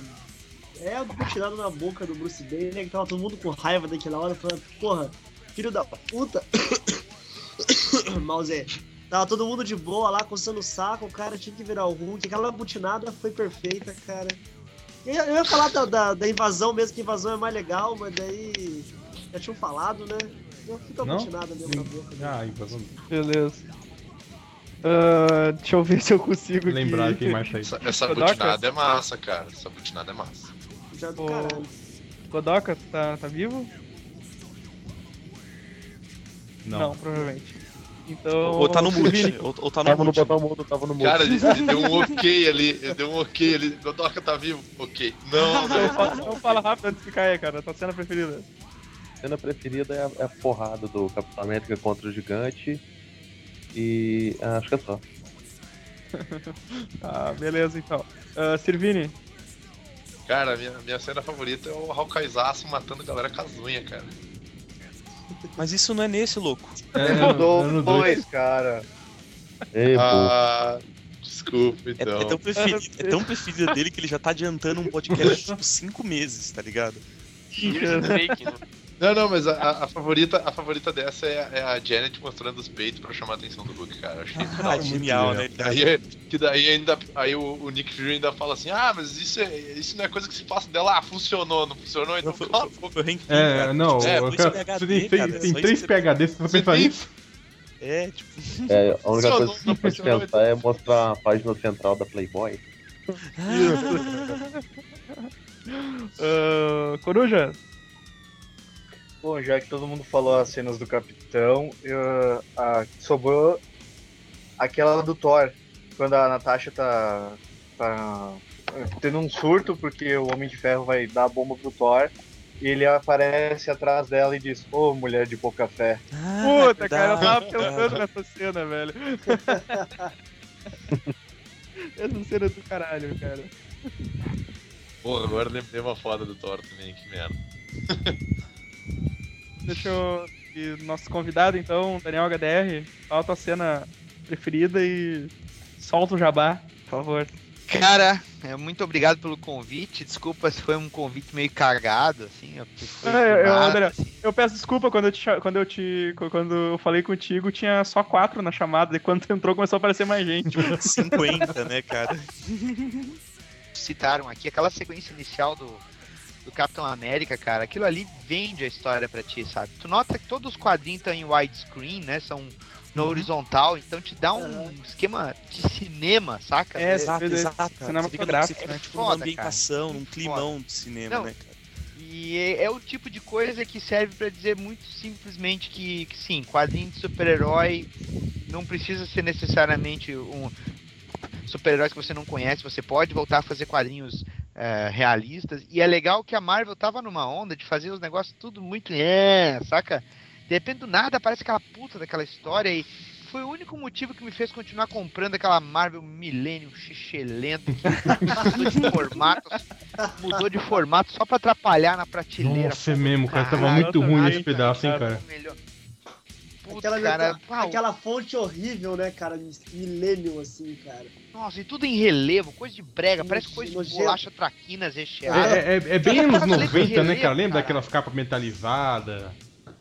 [0.80, 2.84] é a butinada na boca do Bruce Banner, né?
[2.84, 5.10] Que tava todo mundo com raiva daquela hora, falando, porra,
[5.54, 6.42] filho da puta.
[8.22, 8.66] Mouse,
[9.10, 11.92] tava todo mundo de boa lá, coçando o saco, o cara tinha que virar o
[11.92, 12.26] Hulk.
[12.26, 14.28] Aquela butinada foi perfeita, cara.
[15.04, 17.54] Eu ia, eu ia falar da, da, da invasão mesmo, que a invasão é mais
[17.54, 18.84] legal, mas daí
[19.32, 20.18] já tinham falado, né?
[20.68, 21.16] Eu fico a Não?
[21.16, 22.14] butinada mesmo na boca.
[22.16, 22.28] né?
[22.28, 22.80] Ah, invasão.
[23.08, 23.54] Beleza.
[24.80, 27.20] Uh, deixa eu ver se eu consigo Lembrar aqui.
[27.20, 27.62] quem mais tá aí.
[27.62, 29.46] Essa, essa butinada é massa, cara.
[29.52, 30.54] Essa butinada é massa.
[30.98, 31.62] Já do caralho.
[32.30, 33.66] Godoka, tá, tá vivo?
[36.64, 36.94] Não.
[36.94, 37.70] provavelmente.
[38.08, 38.52] Então.
[38.52, 40.20] Ou tá no mute, ou, ou tá no Tava no mute.
[40.20, 41.04] botão mudo, tava no mudo.
[41.04, 42.68] Cara, ele, ele deu um ok ali.
[42.82, 43.70] Ele deu um ok ali.
[43.82, 44.60] Godoka tá vivo?
[44.78, 45.14] Ok.
[45.30, 45.88] Não, não.
[45.90, 47.62] fala, então fala rápido antes de ficar aí, cara.
[47.62, 48.42] Tua cena preferida.
[49.20, 52.80] cena preferida é a, é a porrada do Capitão América contra o gigante.
[53.74, 55.00] E ah, acho que é só.
[57.02, 58.04] Ah, beleza então.
[58.36, 59.10] Uh, Sirvini.
[60.26, 64.04] Cara, minha, minha cena favorita é o Hawkeyezaço matando a galera com as unhas, cara.
[65.56, 66.68] Mas isso não é nesse, louco.
[66.94, 68.24] É, Mudou no- no dois.
[68.26, 68.82] cara.
[69.72, 69.96] Ei.
[69.98, 70.78] Ah,
[71.22, 72.20] desculpa, É, então.
[72.22, 75.62] é tão preferido, é tão preferido dele que ele já tá adiantando um podcast tipo
[75.64, 76.96] cinco meses, tá ligado?
[77.56, 78.52] Years fake, né?
[79.00, 82.58] Não, não, mas a, a- favorita, a favorita dessa é, a- é a Janet mostrando
[82.58, 84.16] os peitos pra chamar a atenção do Hulk, cara.
[84.16, 85.48] Eu achei Ah, genial, né?
[85.64, 85.98] Aí, é-
[86.28, 86.98] que daí ainda.
[87.14, 90.08] Aí o, o Nick Fury ainda fala assim: Ah, mas isso, é, isso não é
[90.08, 90.98] coisa que se passa dela.
[90.98, 93.72] Ah, funcionou, não funcionou, então foi, cala foi, foi o Hank Pym, É, cara.
[93.72, 96.76] não, dois quero- PhD, você tem, cara, tem isso três PHD, você vai Você pensar
[96.76, 97.08] nisso?
[97.80, 98.30] É, tipo.
[98.68, 102.60] É, a única coisa que você pode pensar é mostrar a página central da Playboy.
[106.18, 107.50] Uh, Coruja.
[109.22, 113.60] Bom, já que todo mundo falou as cenas do Capitão, eu- a- sobrou
[114.58, 115.52] aquela do Thor,
[115.96, 117.38] quando a Natasha tá,
[117.76, 118.38] tá
[119.00, 122.10] tendo um surto porque o Homem de Ferro vai dar a bomba pro Thor
[122.60, 126.00] e ele aparece atrás dela e diz: Ô mulher de pouca fé.
[126.12, 128.92] Ah, Puta, cara, eu tava pensando nessa cena, velho.
[131.96, 133.44] Essa cena é do caralho, cara.
[135.02, 137.34] Pô, agora lembrei uma foda do Thor também, que merda.
[139.62, 140.26] Deixa eu.
[140.54, 143.86] E nosso convidado, então, Daniel HDR, fala a tua cena
[144.26, 145.28] preferida e
[145.78, 147.26] solta o jabá, por favor.
[147.68, 150.04] Cara, é, muito obrigado pelo convite.
[150.04, 152.54] Desculpa se foi um convite meio cagado, assim.
[152.76, 154.12] foi É, eu, André, assim.
[154.20, 156.12] eu peço desculpa quando eu, te, quando eu te.
[156.16, 159.78] Quando eu falei contigo, tinha só quatro na chamada, e quando tu entrou começou a
[159.78, 160.58] aparecer mais gente.
[160.82, 162.18] 50, né, cara?
[163.72, 165.66] citaram aqui, aquela sequência inicial do,
[166.44, 169.72] do Capitão América, cara, aquilo ali vende a história pra ti, sabe?
[169.78, 172.20] Tu nota que todos os quadrinhos estão em widescreen, né?
[172.20, 172.54] São
[172.94, 176.80] no horizontal, então te dá um esquema de cinema, saca?
[176.80, 177.74] É, exato, você- exato.
[177.76, 177.86] cara.
[177.86, 178.78] cinematográfico, Você fica, né?
[178.80, 181.56] tipo, Foda, numa ambientação, num climão de cinema, Não, né, cara?
[181.96, 186.16] E é, é o tipo de coisa que serve pra dizer muito simplesmente que, que
[186.18, 187.86] sim, quadrinho de super-herói
[188.48, 190.50] não precisa ser necessariamente um
[191.46, 194.24] super-heróis que você não conhece, você pode voltar a fazer quadrinhos
[194.60, 195.66] é, realistas.
[195.70, 198.92] E é legal que a Marvel tava numa onda de fazer os negócios tudo muito.
[198.92, 200.04] É, saca?
[200.46, 202.84] De repente do nada aparece aquela puta daquela história e
[203.30, 208.70] foi o único motivo que me fez continuar comprando aquela Marvel Millennium xixelento que mudou
[208.70, 209.48] de formato,
[210.20, 212.68] mudou de formato só pra atrapalhar na prateleira.
[212.68, 213.48] Nossa, é mesmo, cara.
[213.48, 215.22] Tava muito ruim esse pedaço, hein, cara.
[215.26, 215.56] Melhor.
[216.70, 219.38] Puta, Aquela, cara, aquela, fonte horrível, né, cara?
[219.72, 221.06] Millennium, assim, cara.
[221.32, 223.98] Nossa, e tudo em relevo, coisa de brega, parece coisa de nojento.
[223.98, 225.56] bolacha traquinas recheada.
[225.56, 227.34] É, é- é bem anos Aquelas letras 90, né, relevo, cara?
[227.34, 227.62] Lembra cara.
[227.62, 229.32] daquelas capas metalizadas?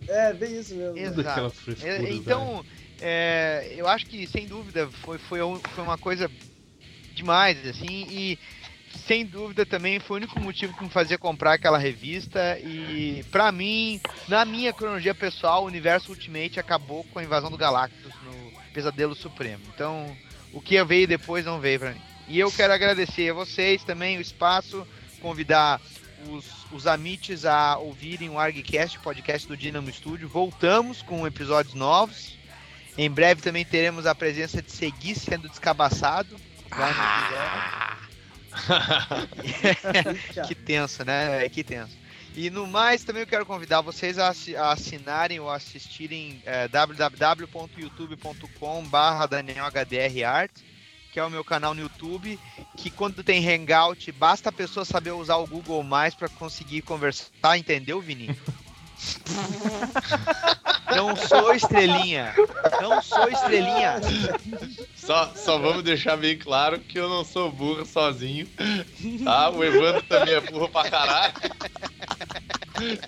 [0.08, 0.98] É, bem isso mesmo.
[0.98, 1.54] Exato.
[1.84, 2.66] É, então,
[3.00, 5.40] é, eu acho que sem dúvida foi, foi,
[5.74, 6.30] foi uma coisa
[7.14, 8.40] demais, assim, e
[9.06, 12.58] sem dúvida também foi o único motivo que me fazia comprar aquela revista.
[12.60, 17.58] E pra mim, na minha cronologia pessoal, o universo Ultimate acabou com a invasão do
[17.58, 19.64] Galactus no Pesadelo Supremo.
[19.74, 20.16] Então,
[20.54, 22.02] o que veio depois não veio pra mim.
[22.28, 24.88] E eu quero agradecer a vocês também o espaço,
[25.22, 25.82] convidar
[26.28, 30.28] os, os amites a ouvirem o ArgCast, podcast do Dynamo Studio.
[30.28, 32.38] Voltamos com episódios novos.
[32.98, 36.36] Em breve também teremos a presença de Segui sendo descabaçado.
[36.70, 37.99] No episódio.
[40.48, 41.46] que tenso, né?
[41.46, 41.98] É, Que tenso.
[42.36, 46.68] E no mais, também eu quero convidar vocês a, assi- a assinarem ou assistirem é,
[46.68, 50.52] www.youtube.com/barra DanielHDRArt,
[51.12, 52.40] que é o meu canal no YouTube.
[52.78, 57.58] Que quando tem Hangout, basta a pessoa saber usar o Google Mais para conseguir conversar,
[57.58, 58.30] entendeu, Vini?
[60.96, 62.34] Não sou estrelinha.
[62.82, 63.96] Não sou estrelinha.
[65.10, 68.48] Só, só vamos deixar bem claro que eu não sou burro sozinho,
[69.26, 69.50] tá?
[69.50, 71.34] O Evandro também é burro pra caralho.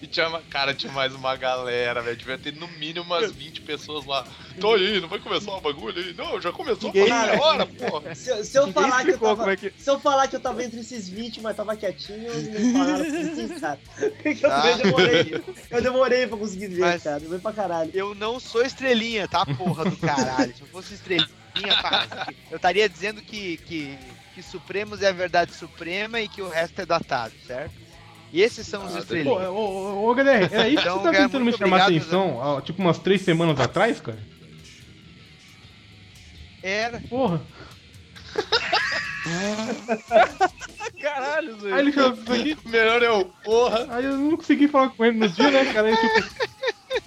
[0.02, 2.18] E tinha, uma- cara, tinha mais uma galera, velho.
[2.18, 4.26] Devia ter no mínimo umas 20 pessoas lá.
[4.60, 6.12] Tô aí, não vai começar o bagulho aí?
[6.16, 8.16] Não, já começou Ninguém- meia hora, porra.
[8.16, 9.54] Se, se eu falar que eu tava.
[9.54, 12.74] é que- Se eu falar que eu tava entre esses 20, mas tava quietinho, não
[12.74, 13.80] falaram assim, cara.
[14.26, 14.72] Eu, Tá.
[14.72, 15.44] eu demorei.
[15.70, 17.20] Eu demorei pra conseguir ver, Mas- cara.
[17.20, 17.92] Demorei pra caralho.
[17.94, 20.52] Eu não sou estrelinha, tá, porra do caralho.
[20.56, 21.30] Se eu fosse estrelinha,
[21.82, 23.98] pá, eu estaria dizendo que, que,
[24.34, 27.74] que Supremos é a verdade suprema e que o resto é datado, certo?
[28.34, 29.48] E esses são os Pô, estrelinhas.
[29.50, 32.58] ô, ô, ô, galera, é isso Então, que você tá tentando me chamar a atenção,
[32.58, 34.20] há, tipo umas três semanas atrás, cara?
[36.64, 37.02] Era.
[37.10, 37.42] Porra.
[41.02, 41.74] Caralho, Zé.
[41.74, 43.88] Aí ele falou isso aqui, O melhor é o porra.
[43.90, 45.88] aí eu não consegui falar com ele no dia, né, cara?
[45.88, 46.36] Aí, tipo,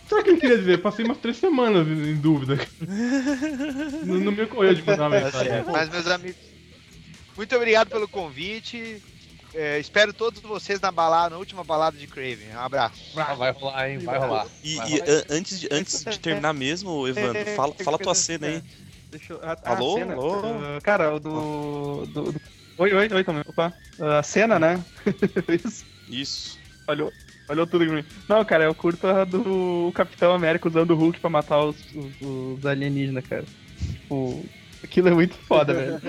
[0.09, 0.79] será que ele queria dizer?
[0.83, 2.57] Passei umas três semanas em dúvida.
[4.05, 5.49] Não, não me ocorreu de mandar uma Tá mensagem.
[5.53, 5.71] certo.
[5.73, 6.37] Mas, meus amigos,
[7.37, 9.03] muito obrigado pelo convite.
[9.55, 12.55] É, espero todos vocês na balada, na última balada de Craven.
[12.55, 13.01] Um abraço.
[13.17, 13.99] Ah, vai rolar, hein?
[13.99, 14.47] Vai rolar.
[14.65, 15.09] E, Vai e, rolar.
[15.11, 18.63] an- antes, de, antes de terminar mesmo, Evandro, fala, fala tua cena aí.
[19.13, 19.41] Deixa eu...
[19.43, 19.95] ah, ah, Alô?
[19.95, 20.13] a cena.
[20.15, 20.41] Alô?
[20.45, 22.41] Ah, cara, o do, do, do-
[22.79, 23.43] Oi, oi, oi também.
[23.47, 23.73] Opa.
[24.01, 24.85] Ah, A cena, né?
[25.65, 25.85] Isso.
[26.09, 26.59] Isso.
[26.89, 27.13] Olhou.
[27.49, 28.05] Olhou tudo em mim.
[28.29, 32.13] Não, cara, eu curto a do Capitão América usando o Hulk pra matar os, os,
[32.59, 33.45] os alienígenas, cara.
[33.79, 34.45] Tipo,
[34.83, 36.01] aquilo é muito foda, velho.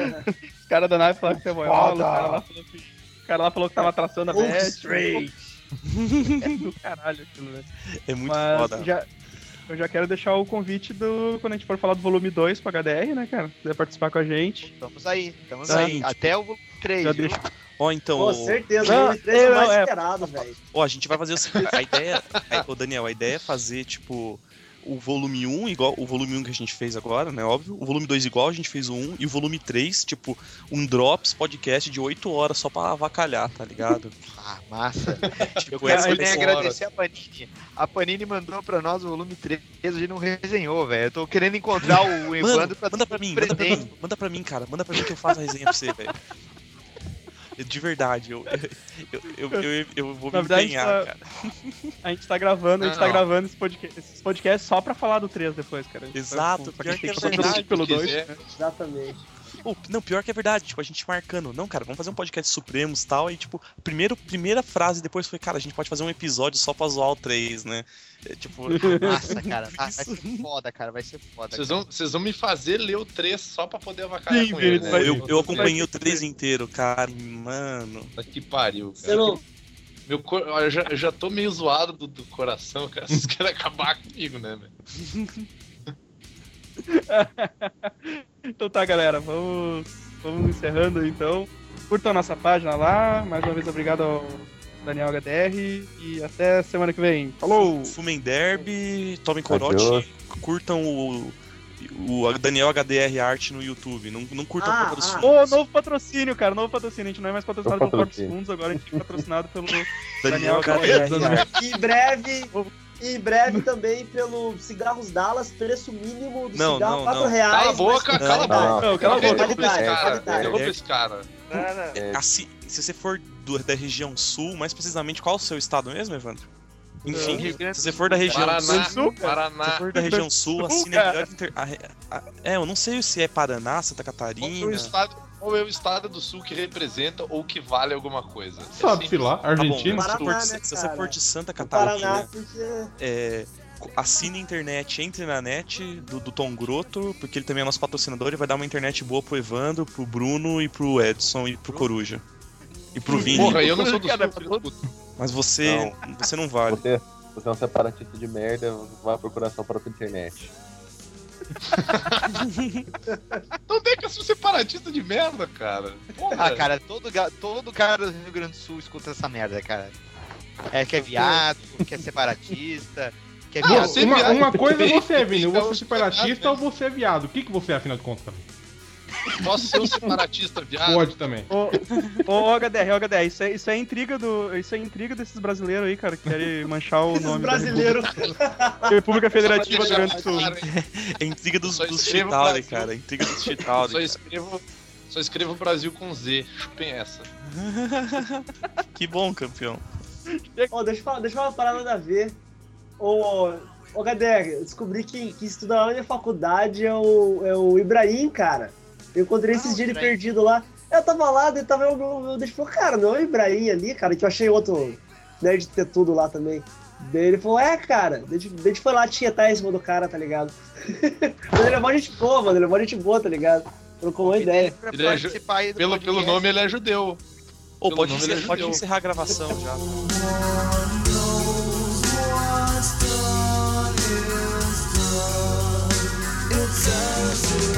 [0.62, 3.44] Os caras da nave falaram que é boiola, o cara lá falou que, o cara
[3.44, 4.68] lá falou que tava traçando a Hulk Beth.
[4.68, 5.34] Straight.
[6.44, 7.66] É do caralho aquilo, velho.
[8.08, 8.84] É muito Mas foda.
[8.86, 9.06] já,
[9.68, 11.38] eu já quero deixar o convite do.
[11.42, 13.48] Quando a gente for falar do volume 2 pro HDR, né, cara?
[13.50, 14.72] Se quiser participar com a gente.
[14.72, 15.80] Estamos aí, estamos Tá.
[15.80, 16.02] aí.
[16.04, 17.04] Até o volume 3.
[17.04, 17.28] Já viu?
[17.28, 17.42] deixa.
[17.78, 18.84] Ó, então, ô, certeza.
[18.84, 20.56] O volume 3 é o mais é- esperado, velho.
[20.74, 23.40] ó, a gente vai fazer o seguinte, a ideia, a- ô Daniel, a ideia é
[23.40, 24.40] fazer, tipo,
[24.88, 27.86] o volume 1 igual, o volume 1 que a gente fez agora, né, óbvio, o
[27.86, 30.38] volume 2 igual a gente fez o 1, e o volume 3, tipo,
[30.72, 34.10] um Drops podcast de 8 horas só pra avacalhar, tá ligado?
[34.48, 35.18] Ah, massa.
[35.56, 37.50] Eu Tipo, quero também vai ser- agradecer a Panini.
[37.76, 41.06] A Panini mandou pra nós o volume 3, a gente não resenhou, velho.
[41.08, 44.16] Eu tô querendo encontrar o Mano, Evandro pra manda pra mim, manda pra mim, manda
[44.18, 46.14] pra mim, cara, manda pra mim que eu faço a resenha pra você, velho.
[47.58, 48.46] De verdade, eu,
[49.38, 51.20] eu, eu, eu, eu, vou me verdade, empenhar, tá- cara.
[52.04, 53.14] A gente tá gravando, a gente tá não.
[53.14, 56.10] gravando esse podcast, esses podcasts só pra falar do 3 depois, cara.
[56.14, 58.06] Exato, Pra pior que é verdade, pelo se 2.
[58.06, 58.38] quiser.
[58.46, 59.35] Exatamente.
[59.90, 61.54] Não, pior que é verdade, tipo, a gente marcando.
[61.54, 63.32] Não, cara, vamos fazer um podcast Supremos e tal.
[63.32, 66.74] E, tipo, primeiro, primeira frase depois foi, cara, a gente pode fazer um episódio só
[66.74, 67.86] pra zoar o 3, né?
[68.26, 68.68] É, tipo.
[69.02, 71.56] Nossa, cara, vai, vai ser foda, cara, vai ser foda.
[71.56, 71.82] Vocês cara.
[71.82, 74.80] vão, vocês vão me fazer ler o 3 só pra poder avacalhar Sim, com ele,
[74.80, 75.08] né?
[75.08, 77.12] eu, eu acompanhei o 3 inteiro, cara.
[77.12, 78.06] Mano.
[78.32, 79.18] Que pariu, Você cara.
[79.18, 79.42] não.
[80.08, 80.42] Meu cor...
[80.42, 83.08] eu, já, eu já tô meio zoado do, do coração, cara.
[83.08, 84.72] Vocês querem acabar comigo, né, velho?
[88.48, 89.88] Então tá, galera, vamos,
[90.22, 91.48] vamos encerrando aí, então.
[91.90, 93.24] Curtam a nossa página lá.
[93.28, 94.26] Mais uma vez, obrigado ao
[94.86, 95.86] Daniel HDR.
[96.02, 97.34] E até semana que vem.
[97.40, 97.84] Falou!
[97.86, 99.74] Fumem Derby, tomem Adeus.
[99.84, 101.32] corote, curtam o,
[102.08, 104.10] o Daniel HDR Art no YouTube.
[104.12, 105.20] Não, não curtam Ah, dos ah.
[105.20, 105.52] Fundos.
[105.52, 107.10] Ô, novo patrocínio, cara, novo patrocínio.
[107.10, 108.32] A gente não é mais patrocinado pelo patrocínio.
[108.32, 109.68] Fundos, agora a gente é patrocinado pelo
[110.24, 111.48] Daniel Daniel HDR.
[111.62, 112.50] E em breve.
[113.02, 117.28] Em breve também pelo Cigarros Dallas, preço mínimo do Não, cigarro não, 4 não.
[117.30, 117.52] reais.
[117.52, 118.88] Cala a boca, mas- cala a boca.
[118.88, 119.28] Não, cala a boca.
[119.28, 120.70] Esse Qualidade, cara.
[120.70, 121.22] esse cara.
[122.18, 126.16] Assim, se você for do- da região sul, mais precisamente, qual o seu estado mesmo,
[126.16, 126.48] Evandro?
[127.06, 129.16] Enfim, Grande se você for da região Paraná, sul, cara.
[129.16, 129.72] se Paraná.
[129.78, 131.12] for da região sul, assine a cara.
[131.14, 131.54] melhor inter...
[131.56, 134.74] a- a- É, eu não sei se é Paraná, Santa é, Catarina.
[134.74, 138.62] estado, qual é o estado do sul que representa ou que vale alguma coisa?
[138.62, 139.22] É Sabe-se simples.
[139.22, 140.02] lá, Tá bom, Argentina.
[140.02, 142.88] se, Paraná, né, se você for de Santa Paraná, Catarina, porque.
[143.00, 143.46] é,
[143.96, 147.80] assine a internet, entre na net do, do Tom Grotto, porque ele também é nosso
[147.80, 151.58] patrocinador e vai dar uma internet boa pro Evandro, pro Bruno e pro Edson e
[151.58, 152.22] pro Coruja.
[152.96, 153.38] E pro Vini.
[153.38, 154.62] Porra, eu não sou do Cara, sul.
[155.20, 156.16] Mas você não.
[156.18, 156.78] você não vale.
[156.78, 157.02] Você,
[157.36, 160.50] você é um separatista de merda, vai procurar sua própria internet.
[163.64, 165.94] Então tem que ser um separatista de merda, cara.
[166.16, 166.46] Porra.
[166.46, 167.10] Ah, cara, todo,
[167.40, 169.90] todo cara do Rio Grande do Sul escuta essa merda, cara.
[170.72, 173.14] É que é viado, que é separatista,
[173.52, 174.04] que é Ah, viado.
[174.04, 175.46] uma, uma coisa é você, Vini.
[175.48, 177.26] Ou você é separatista ou você é viado.
[177.26, 178.34] O que, que você é, afinal de contas?
[179.44, 180.94] Posso ser um separatista viado?
[180.94, 181.46] Pode também.
[181.50, 181.70] Ô,
[182.26, 184.56] ô, ô, HDR, ô, HDR, isso é, isso é intriga do.
[184.58, 188.04] Isso é intriga desses brasileiros aí, cara, que querem manchar o Esses nome brasileiros.
[188.04, 190.40] da República, República Federativa do Só Rio pra Grande do Sul.
[191.20, 192.08] É intriga dos, Só dos
[192.70, 192.96] cara.
[192.96, 193.94] Intriga dos Só Chitauri.
[193.94, 194.04] cara.
[194.04, 194.62] escrevo,
[195.10, 196.46] só escrevo Brasil com Z.
[196.58, 197.22] Chupem essa.
[198.94, 199.80] que bom, campeão.
[200.72, 202.32] Ó, deixa eu falar, deixa eu falar uma parada nada a ver.
[202.98, 203.54] Ô,
[203.94, 207.78] ô HDR, eu descobri que, que estuda lá na minha faculdade é o, é o
[207.78, 208.72] Ibrahim, cara.
[209.16, 210.64] Eu encontrei esses Ah, dias ele perdido lá.
[210.92, 213.70] Eu tava lá, daí tava eu, eu, eu, ele falou, cara, não é o Ibrahim
[213.70, 214.94] ali, cara, que eu achei outro
[215.42, 216.62] nerd de ter tudo lá também.
[217.12, 218.24] Daí ele falou, é, cara.
[218.28, 220.52] Daí a gente- daí a gente foi lá tietar em cima do cara, tá ligado?
[221.52, 223.64] Mas ele é mó gente boa, mano, ele é mó gente boa, tá ligado?
[224.00, 224.72] Trocou uma ideia.
[224.80, 227.18] Pra Ele é Pelo, pelo nome, ele é judeu.
[227.82, 228.76] Pelo pode, nome, encerrar- ele é pode judeu.
[228.76, 229.76] encerrar a gravação já.
[237.36, 237.75] Hollow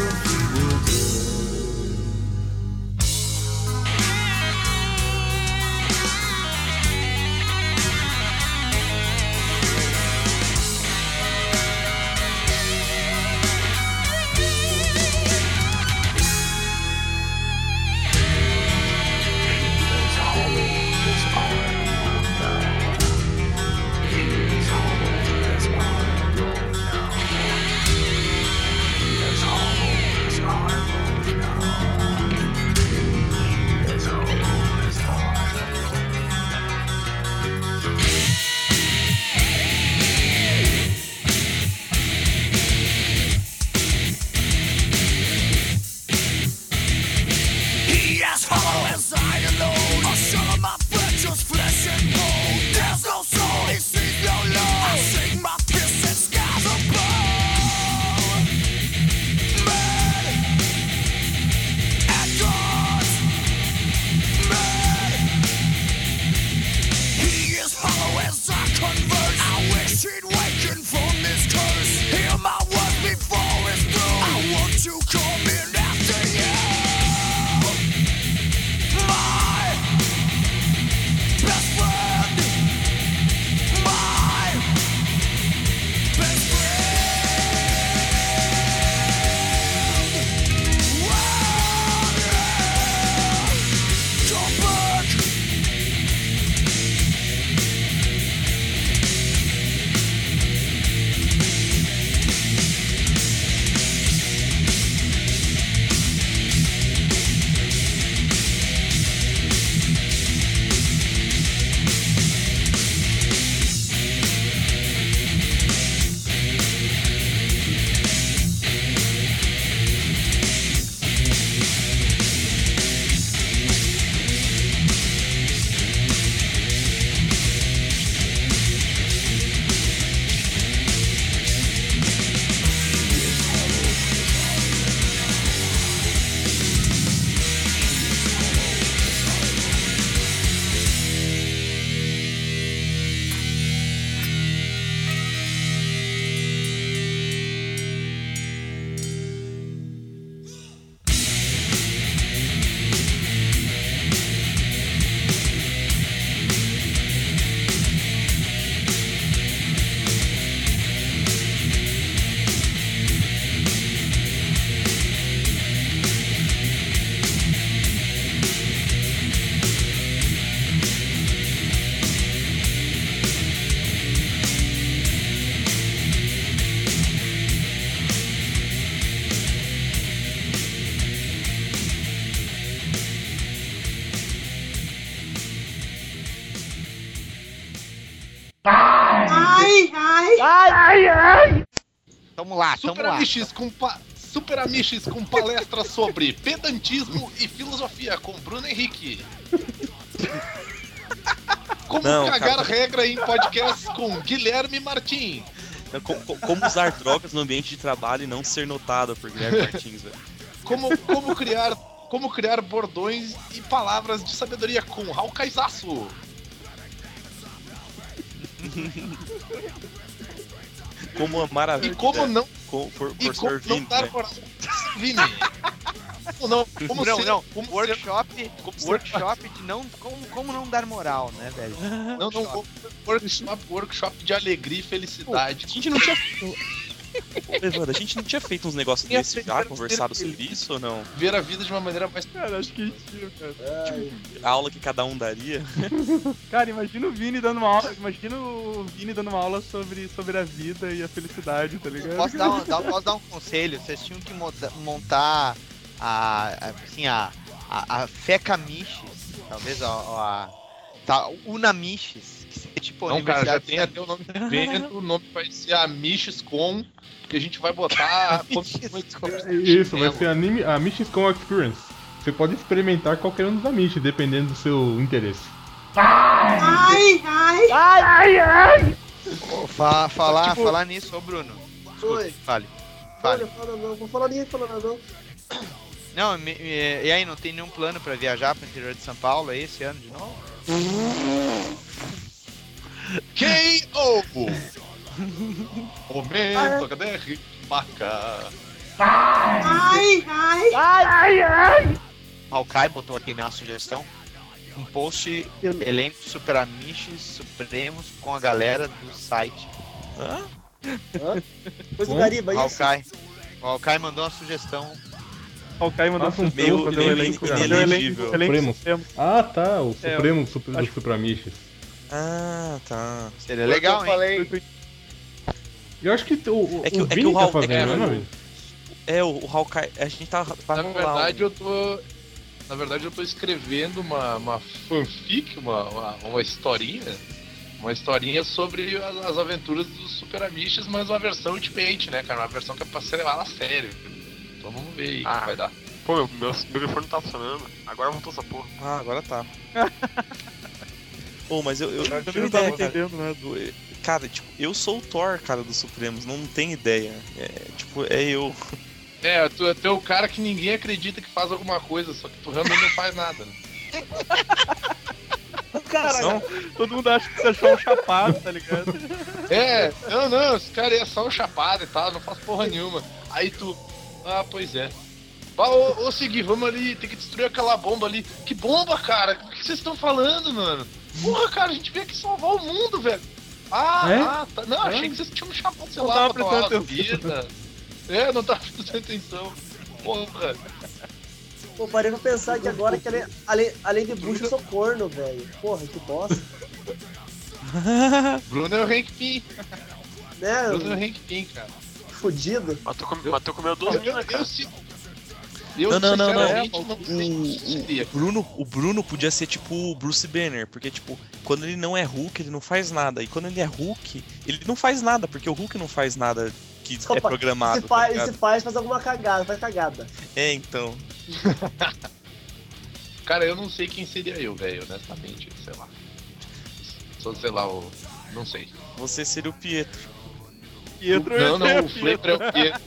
[192.91, 193.15] Super lá.
[193.15, 193.99] Amiches com, pa...
[194.15, 194.59] Super
[195.11, 199.25] com palestra sobre pedantismo e filosofia com Bruno Henrique.
[201.87, 202.63] Como Não, cagar cara.
[202.63, 205.43] regra em podcast com Guilherme Martins.
[206.03, 209.59] Co- co- Como usar drogas no ambiente de trabalho e não ser notado por Guilherme
[209.59, 210.15] Martins, velho.
[210.63, 211.75] Como, como criar
[212.09, 216.07] como criar bordões e palavras de sabedoria com Raul Caisaço.
[221.17, 223.51] Como amar a E vida como não, com- por, por como Sr.
[223.67, 224.09] não Vini, dar né?
[224.13, 224.31] moral.
[224.97, 225.21] Vini.
[226.47, 227.43] Não, como não, ser- não.
[227.53, 231.75] como ser- workshop, como ser- workshop de não como, como não dar moral, né, velho?
[232.19, 232.63] Não, não,
[233.05, 235.65] workshop, workshop de alegria e felicidade.
[235.65, 236.15] A gente não tinha.
[237.61, 240.73] Evandro, a gente não tinha feito uns negócios desses ser já, ser conversado sobre isso
[240.73, 241.03] ou não?
[241.17, 242.25] Ver a vida de uma maneira mais.
[242.25, 243.55] Cara, acho que tinha, cara.
[244.43, 245.63] A aula que cada um daria.
[246.51, 247.93] Cara, imagina o Vini dando uma aula.
[247.93, 252.15] Imagina o Vini dando uma aula sobre, sobre a vida e a felicidade, tá ligado?
[252.17, 253.79] Posso dar um, dar- posso dar um conselho?
[253.79, 255.55] Vocês tinham que monta- montar
[255.99, 257.31] a, a- assim, a,
[257.69, 258.97] a, a Fecamiches,
[259.49, 260.49] talvez a, a
[261.05, 262.36] tá, Unamiches,
[262.79, 265.73] tipo a Não, cara, já tem até o nome do evento, o nome vai ser
[265.73, 266.83] Amiches Com,
[267.29, 268.45] que a gente vai botar.
[269.49, 271.81] Isso, vai ser a, Anime, a Experience.
[272.23, 275.43] Você pode experimentar qualquer um dos Amish, dependendo do seu interesse.
[275.95, 278.97] Ai, ai, ai, ai.
[279.67, 281.53] Fa- falar, Tipo- falar nisso, ô Bruno.
[281.93, 282.33] Desculpe, Oi.
[282.45, 282.65] fale.
[283.21, 283.43] Fale.
[283.43, 284.99] Olha, fala não, vou falar ninguém falando não.
[286.15, 289.15] Não, me- me- e aí, não tem nenhum plano pra viajar pro interior de São
[289.15, 290.35] Paulo aí esse ano de novo?
[293.35, 294.23] K.O.
[296.13, 297.39] Momento, HDR,
[297.69, 298.49] maca.
[298.99, 301.97] Ai, ai, ai, ai.
[302.51, 304.03] Hawkeye botou aqui na sugestão
[304.77, 309.67] um post elenco Super Amiches Supremos com a galera do site.
[310.19, 310.41] Hã?
[310.85, 311.43] Hã?
[311.95, 312.83] Coisa Bom, gariba, isso.
[312.83, 313.03] Hawkeye.
[313.61, 314.91] O Hawkeye mandou uma sugestão.
[315.95, 317.45] Caio mandou Ah, um meio- fazer meio o elenco.
[317.45, 317.47] inelegível.
[317.47, 318.77] fazer o elenco- elenco Supremos.
[318.77, 319.05] supremo.
[319.15, 321.53] Ah, tá, o É, Supremo super, acho- dos Supramiches.
[322.11, 323.31] Ah, tá.
[323.39, 324.11] Seria legal, eu hein?
[324.45, 324.63] falei,
[326.01, 327.85] Eu acho que o, o, É que- o é que Vini o tá fazendo, é
[327.97, 328.27] né, Vini?
[329.07, 329.89] É, o, o Hawkeye.
[329.97, 330.45] A gente tá.
[330.67, 331.99] Na verdade, eu tô.
[332.69, 337.15] Na verdade, eu tô escrevendo uma, uma fanfic, uma, uma, uma historinha.
[337.79, 342.41] Uma historinha sobre as, as aventuras dos Super Amiches, mas uma versão Ultimate, né, cara?
[342.41, 343.89] Uma versão que é pra ser levada a sério.
[344.57, 345.39] Então vamos ver aí o Ah.
[345.39, 345.71] que vai dar.
[346.03, 347.63] Pô, meu, meu microfone não tá funcionando.
[347.85, 348.67] Agora voltou essa porra.
[348.81, 349.45] Ah, agora tá.
[351.47, 353.07] Pô, mas eu, eu Eu não tenho ideia, cara.
[353.09, 353.33] né?
[353.39, 357.13] do- Cara, tipo, eu sou o Thor, cara, dos Supremos, não tem ideia.
[357.37, 358.55] É, tipo, é eu.
[359.21, 362.37] É, tu, tu é o cara que ninguém acredita que faz alguma coisa, só que
[362.43, 363.51] tu realmente não faz nada, né?
[365.89, 366.41] Cara,
[366.75, 368.93] todo mundo acha que você achou um chapado, tá ligado?
[369.49, 372.67] É, não, não, esse cara aí é só um chapado e tal, não faz porra
[372.67, 373.01] nenhuma.
[373.31, 373.75] Aí tu,
[374.25, 374.89] ah, pois é.
[375.57, 378.23] Ah, ô, ô Segui, vamos ali, tem que destruir aquela bomba ali.
[378.45, 379.39] Que bomba, cara?
[379.45, 380.85] O que vocês estão falando, mano?
[381.21, 383.21] Porra, cara, a gente veio aqui salvar o mundo, velho.
[383.71, 384.15] Ah, É?
[384.21, 384.65] ah, tá.
[384.65, 387.47] Não, achei que vocês tinham me chamado, sei Não lá, tava pra tomar uma vida.
[388.07, 389.51] É, não tava prestando atenção.
[390.03, 390.55] Porra.
[391.75, 395.07] Pô, parei pra pensar que agora que além, além, além de bruxo eu sou corno,
[395.09, 395.47] velho.
[395.61, 396.37] Porra, que bosta.
[398.49, 399.43] Bruno é o Hank Pym.
[400.39, 400.67] Né?
[400.69, 401.67] Bruno é o Hank Pym, cara.
[402.09, 402.77] Fudido.
[402.83, 404.45] Mas tu, com- mas tu comeu duas Eu, minas, eu, cara.
[404.45, 404.69] se- eu
[405.77, 407.45] Não, não, não, não.
[407.45, 408.03] se seria.
[408.03, 411.95] O Bruno, o Bruno podia ser tipo o Bruce Banner, porque tipo, quando ele não
[411.95, 413.21] é Hulk, ele não faz nada.
[413.21, 416.51] E quando ele é Hulk, ele não faz nada, porque o Hulk não faz nada
[416.83, 417.75] que é Opa, programado.
[417.75, 420.07] Se tá faz, se faz, faz alguma cagada, faz cagada.
[420.35, 420.97] É, então.
[423.25, 425.87] Cara, eu não sei quem seria eu, velho, honestamente, sei lá.
[427.19, 427.91] Só, sei lá, o.
[428.33, 428.69] Não sei.
[428.97, 430.16] Você seria o Pietro.
[430.99, 432.39] Pietro Não, não, o Pietro.
[432.39, 432.81] Flamer é o Pedro.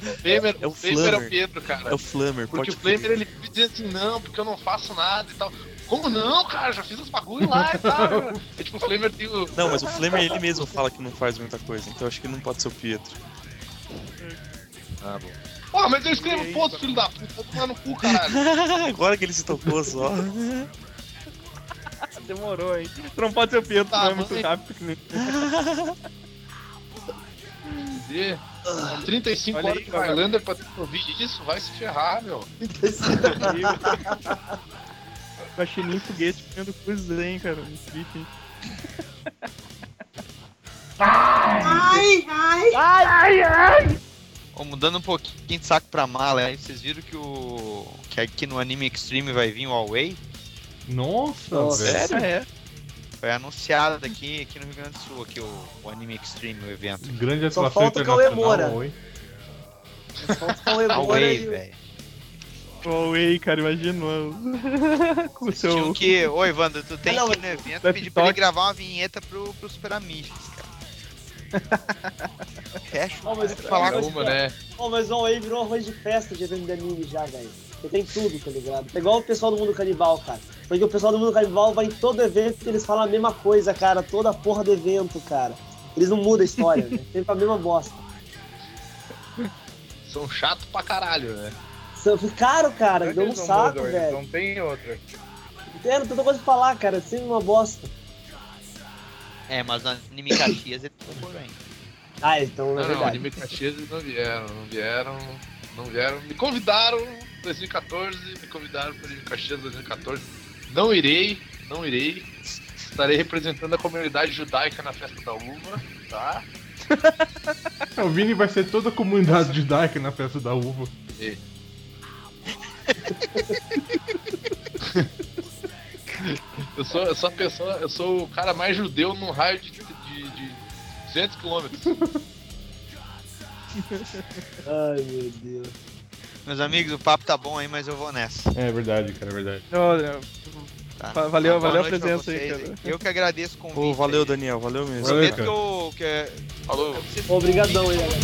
[0.00, 1.30] O Flamer, É o Flamer é o Flamer.
[1.30, 1.90] Pedro, cara.
[1.90, 5.30] É o Flammer, Porque o Flamer ele dizendo assim, não, porque eu não faço nada
[5.30, 5.52] e tal.
[5.86, 6.70] Como não, cara?
[6.72, 8.32] Já fiz os bagulho lá e tal.
[8.58, 9.48] É tipo, o Flamer tem o.
[9.56, 12.28] Não, mas o Flamer ele mesmo fala que não faz muita coisa, então acho que
[12.28, 13.16] não pode ser o Pietro.
[15.02, 15.30] Ah, bom.
[15.70, 18.34] Porra, mas eu escrevo foto, filho da puta, tomar no cu, caralho.
[18.88, 20.12] Agora que ele se tocou só.
[22.26, 22.88] Demorou, hein?
[23.14, 24.96] Tu não pode ser o Pietro, Tá, não é muito rápido que nem.
[28.08, 28.38] Cadê?
[29.04, 29.90] 35 Olha horas aí, de.
[29.90, 32.42] Highlander pra ouvir isso, vai se ferrar, meu.
[35.56, 37.60] Guaxinim foguete comendo hein, cara.
[37.60, 38.26] Um triste, hein?
[40.98, 44.00] Ai, ai, ai, ai.
[44.54, 47.86] Ó, mudando um pouquinho de saco pra mala, aí vocês viram que o.
[48.10, 50.16] que aqui no Anime Extreme vai vir o Huawei?
[50.88, 51.84] Nossa, Nossa.
[51.84, 52.24] velho.
[52.24, 52.46] É.
[53.20, 56.70] Foi anunciado aqui, aqui no Rio Grande do Sul, aqui o, o Anime Extreme, o
[56.70, 57.08] evento.
[57.14, 58.70] Grande Só atuação falta o Cauê internacional.
[58.70, 58.76] Moura.
[58.76, 58.92] Oi.
[60.38, 61.74] Falta o Cauê Moura Away, o- velho.
[62.84, 64.00] Huawei, cara, imagina.
[65.34, 65.92] Com seu.
[65.92, 66.26] que.
[66.28, 68.72] Ô, Evandro, tu tem Ah, não, que ir no evento pedir pra ele gravar uma
[68.72, 70.67] vinheta pro, pro Super Amiches, cara.
[72.84, 73.16] Fecha.
[73.24, 74.52] Ó, mas- falar com Uma, né?
[74.76, 77.50] Pô, mas o Huawei virou arroz de festa de evento de anime já, velho.
[77.80, 78.86] Você tem tudo, tá ligado?
[78.94, 80.40] É igual o pessoal do Mundo Canibal, cara.
[80.66, 83.32] Porque o pessoal do Mundo Canibal vai em todo evento e eles falam a mesma
[83.32, 84.02] coisa, cara.
[84.02, 85.54] Toda porra do evento, cara.
[85.96, 86.98] Eles não mudam a história, né?
[87.12, 87.94] Sempre a mesma bosta.
[90.12, 91.52] São chatos pra caralho, né?
[91.96, 94.12] São- Caro, cara, Não é deu um eles não saco, mudam, velho.
[94.16, 94.98] Não tem outra.
[95.74, 97.00] Entendo, tanta coisa pra falar, cara.
[97.00, 97.88] Sempre uma bosta.
[99.48, 101.46] É, mas no Anime Caxias ele ficou bem.
[102.20, 103.10] Ah, então, Não, na não, verdade.
[103.10, 105.18] Anime Caxias eles não vieram, não vieram,
[105.76, 106.20] não vieram.
[106.22, 110.22] Me convidaram em 2014, me convidaram para Anime Caxias 2014.
[110.72, 112.22] Não irei, não irei.
[112.76, 115.80] Estarei representando a comunidade judaica na festa da uva,
[116.10, 116.42] tá?
[117.96, 120.88] É, O Vini vai ser toda a comunidade judaica na festa da uva.
[126.78, 129.70] Eu sou, eu sou a pessoa, eu sou o cara mais judeu num raio de,
[129.72, 129.82] de,
[130.30, 130.50] de
[131.08, 131.80] 200 quilômetros.
[134.66, 135.68] Ai, meu Deus.
[136.46, 138.48] Meus amigos, o papo tá bom aí, mas eu vou nessa.
[138.56, 139.62] É verdade, cara, é verdade.
[139.72, 140.20] Olha,
[140.98, 141.12] Tá?
[141.12, 142.74] Va- valeu- valeu a presença aí, cara.
[142.84, 143.78] Eu que agradeço o convite.
[143.78, 144.26] Ô, valeu, aí.
[144.26, 145.06] Daniel, valeu mesmo.
[145.06, 145.92] Valeu, Prometo que eu.
[145.96, 146.28] Que,
[146.64, 146.94] Falou.
[146.94, 148.18] eu preciso- Obrigadão aí, galera.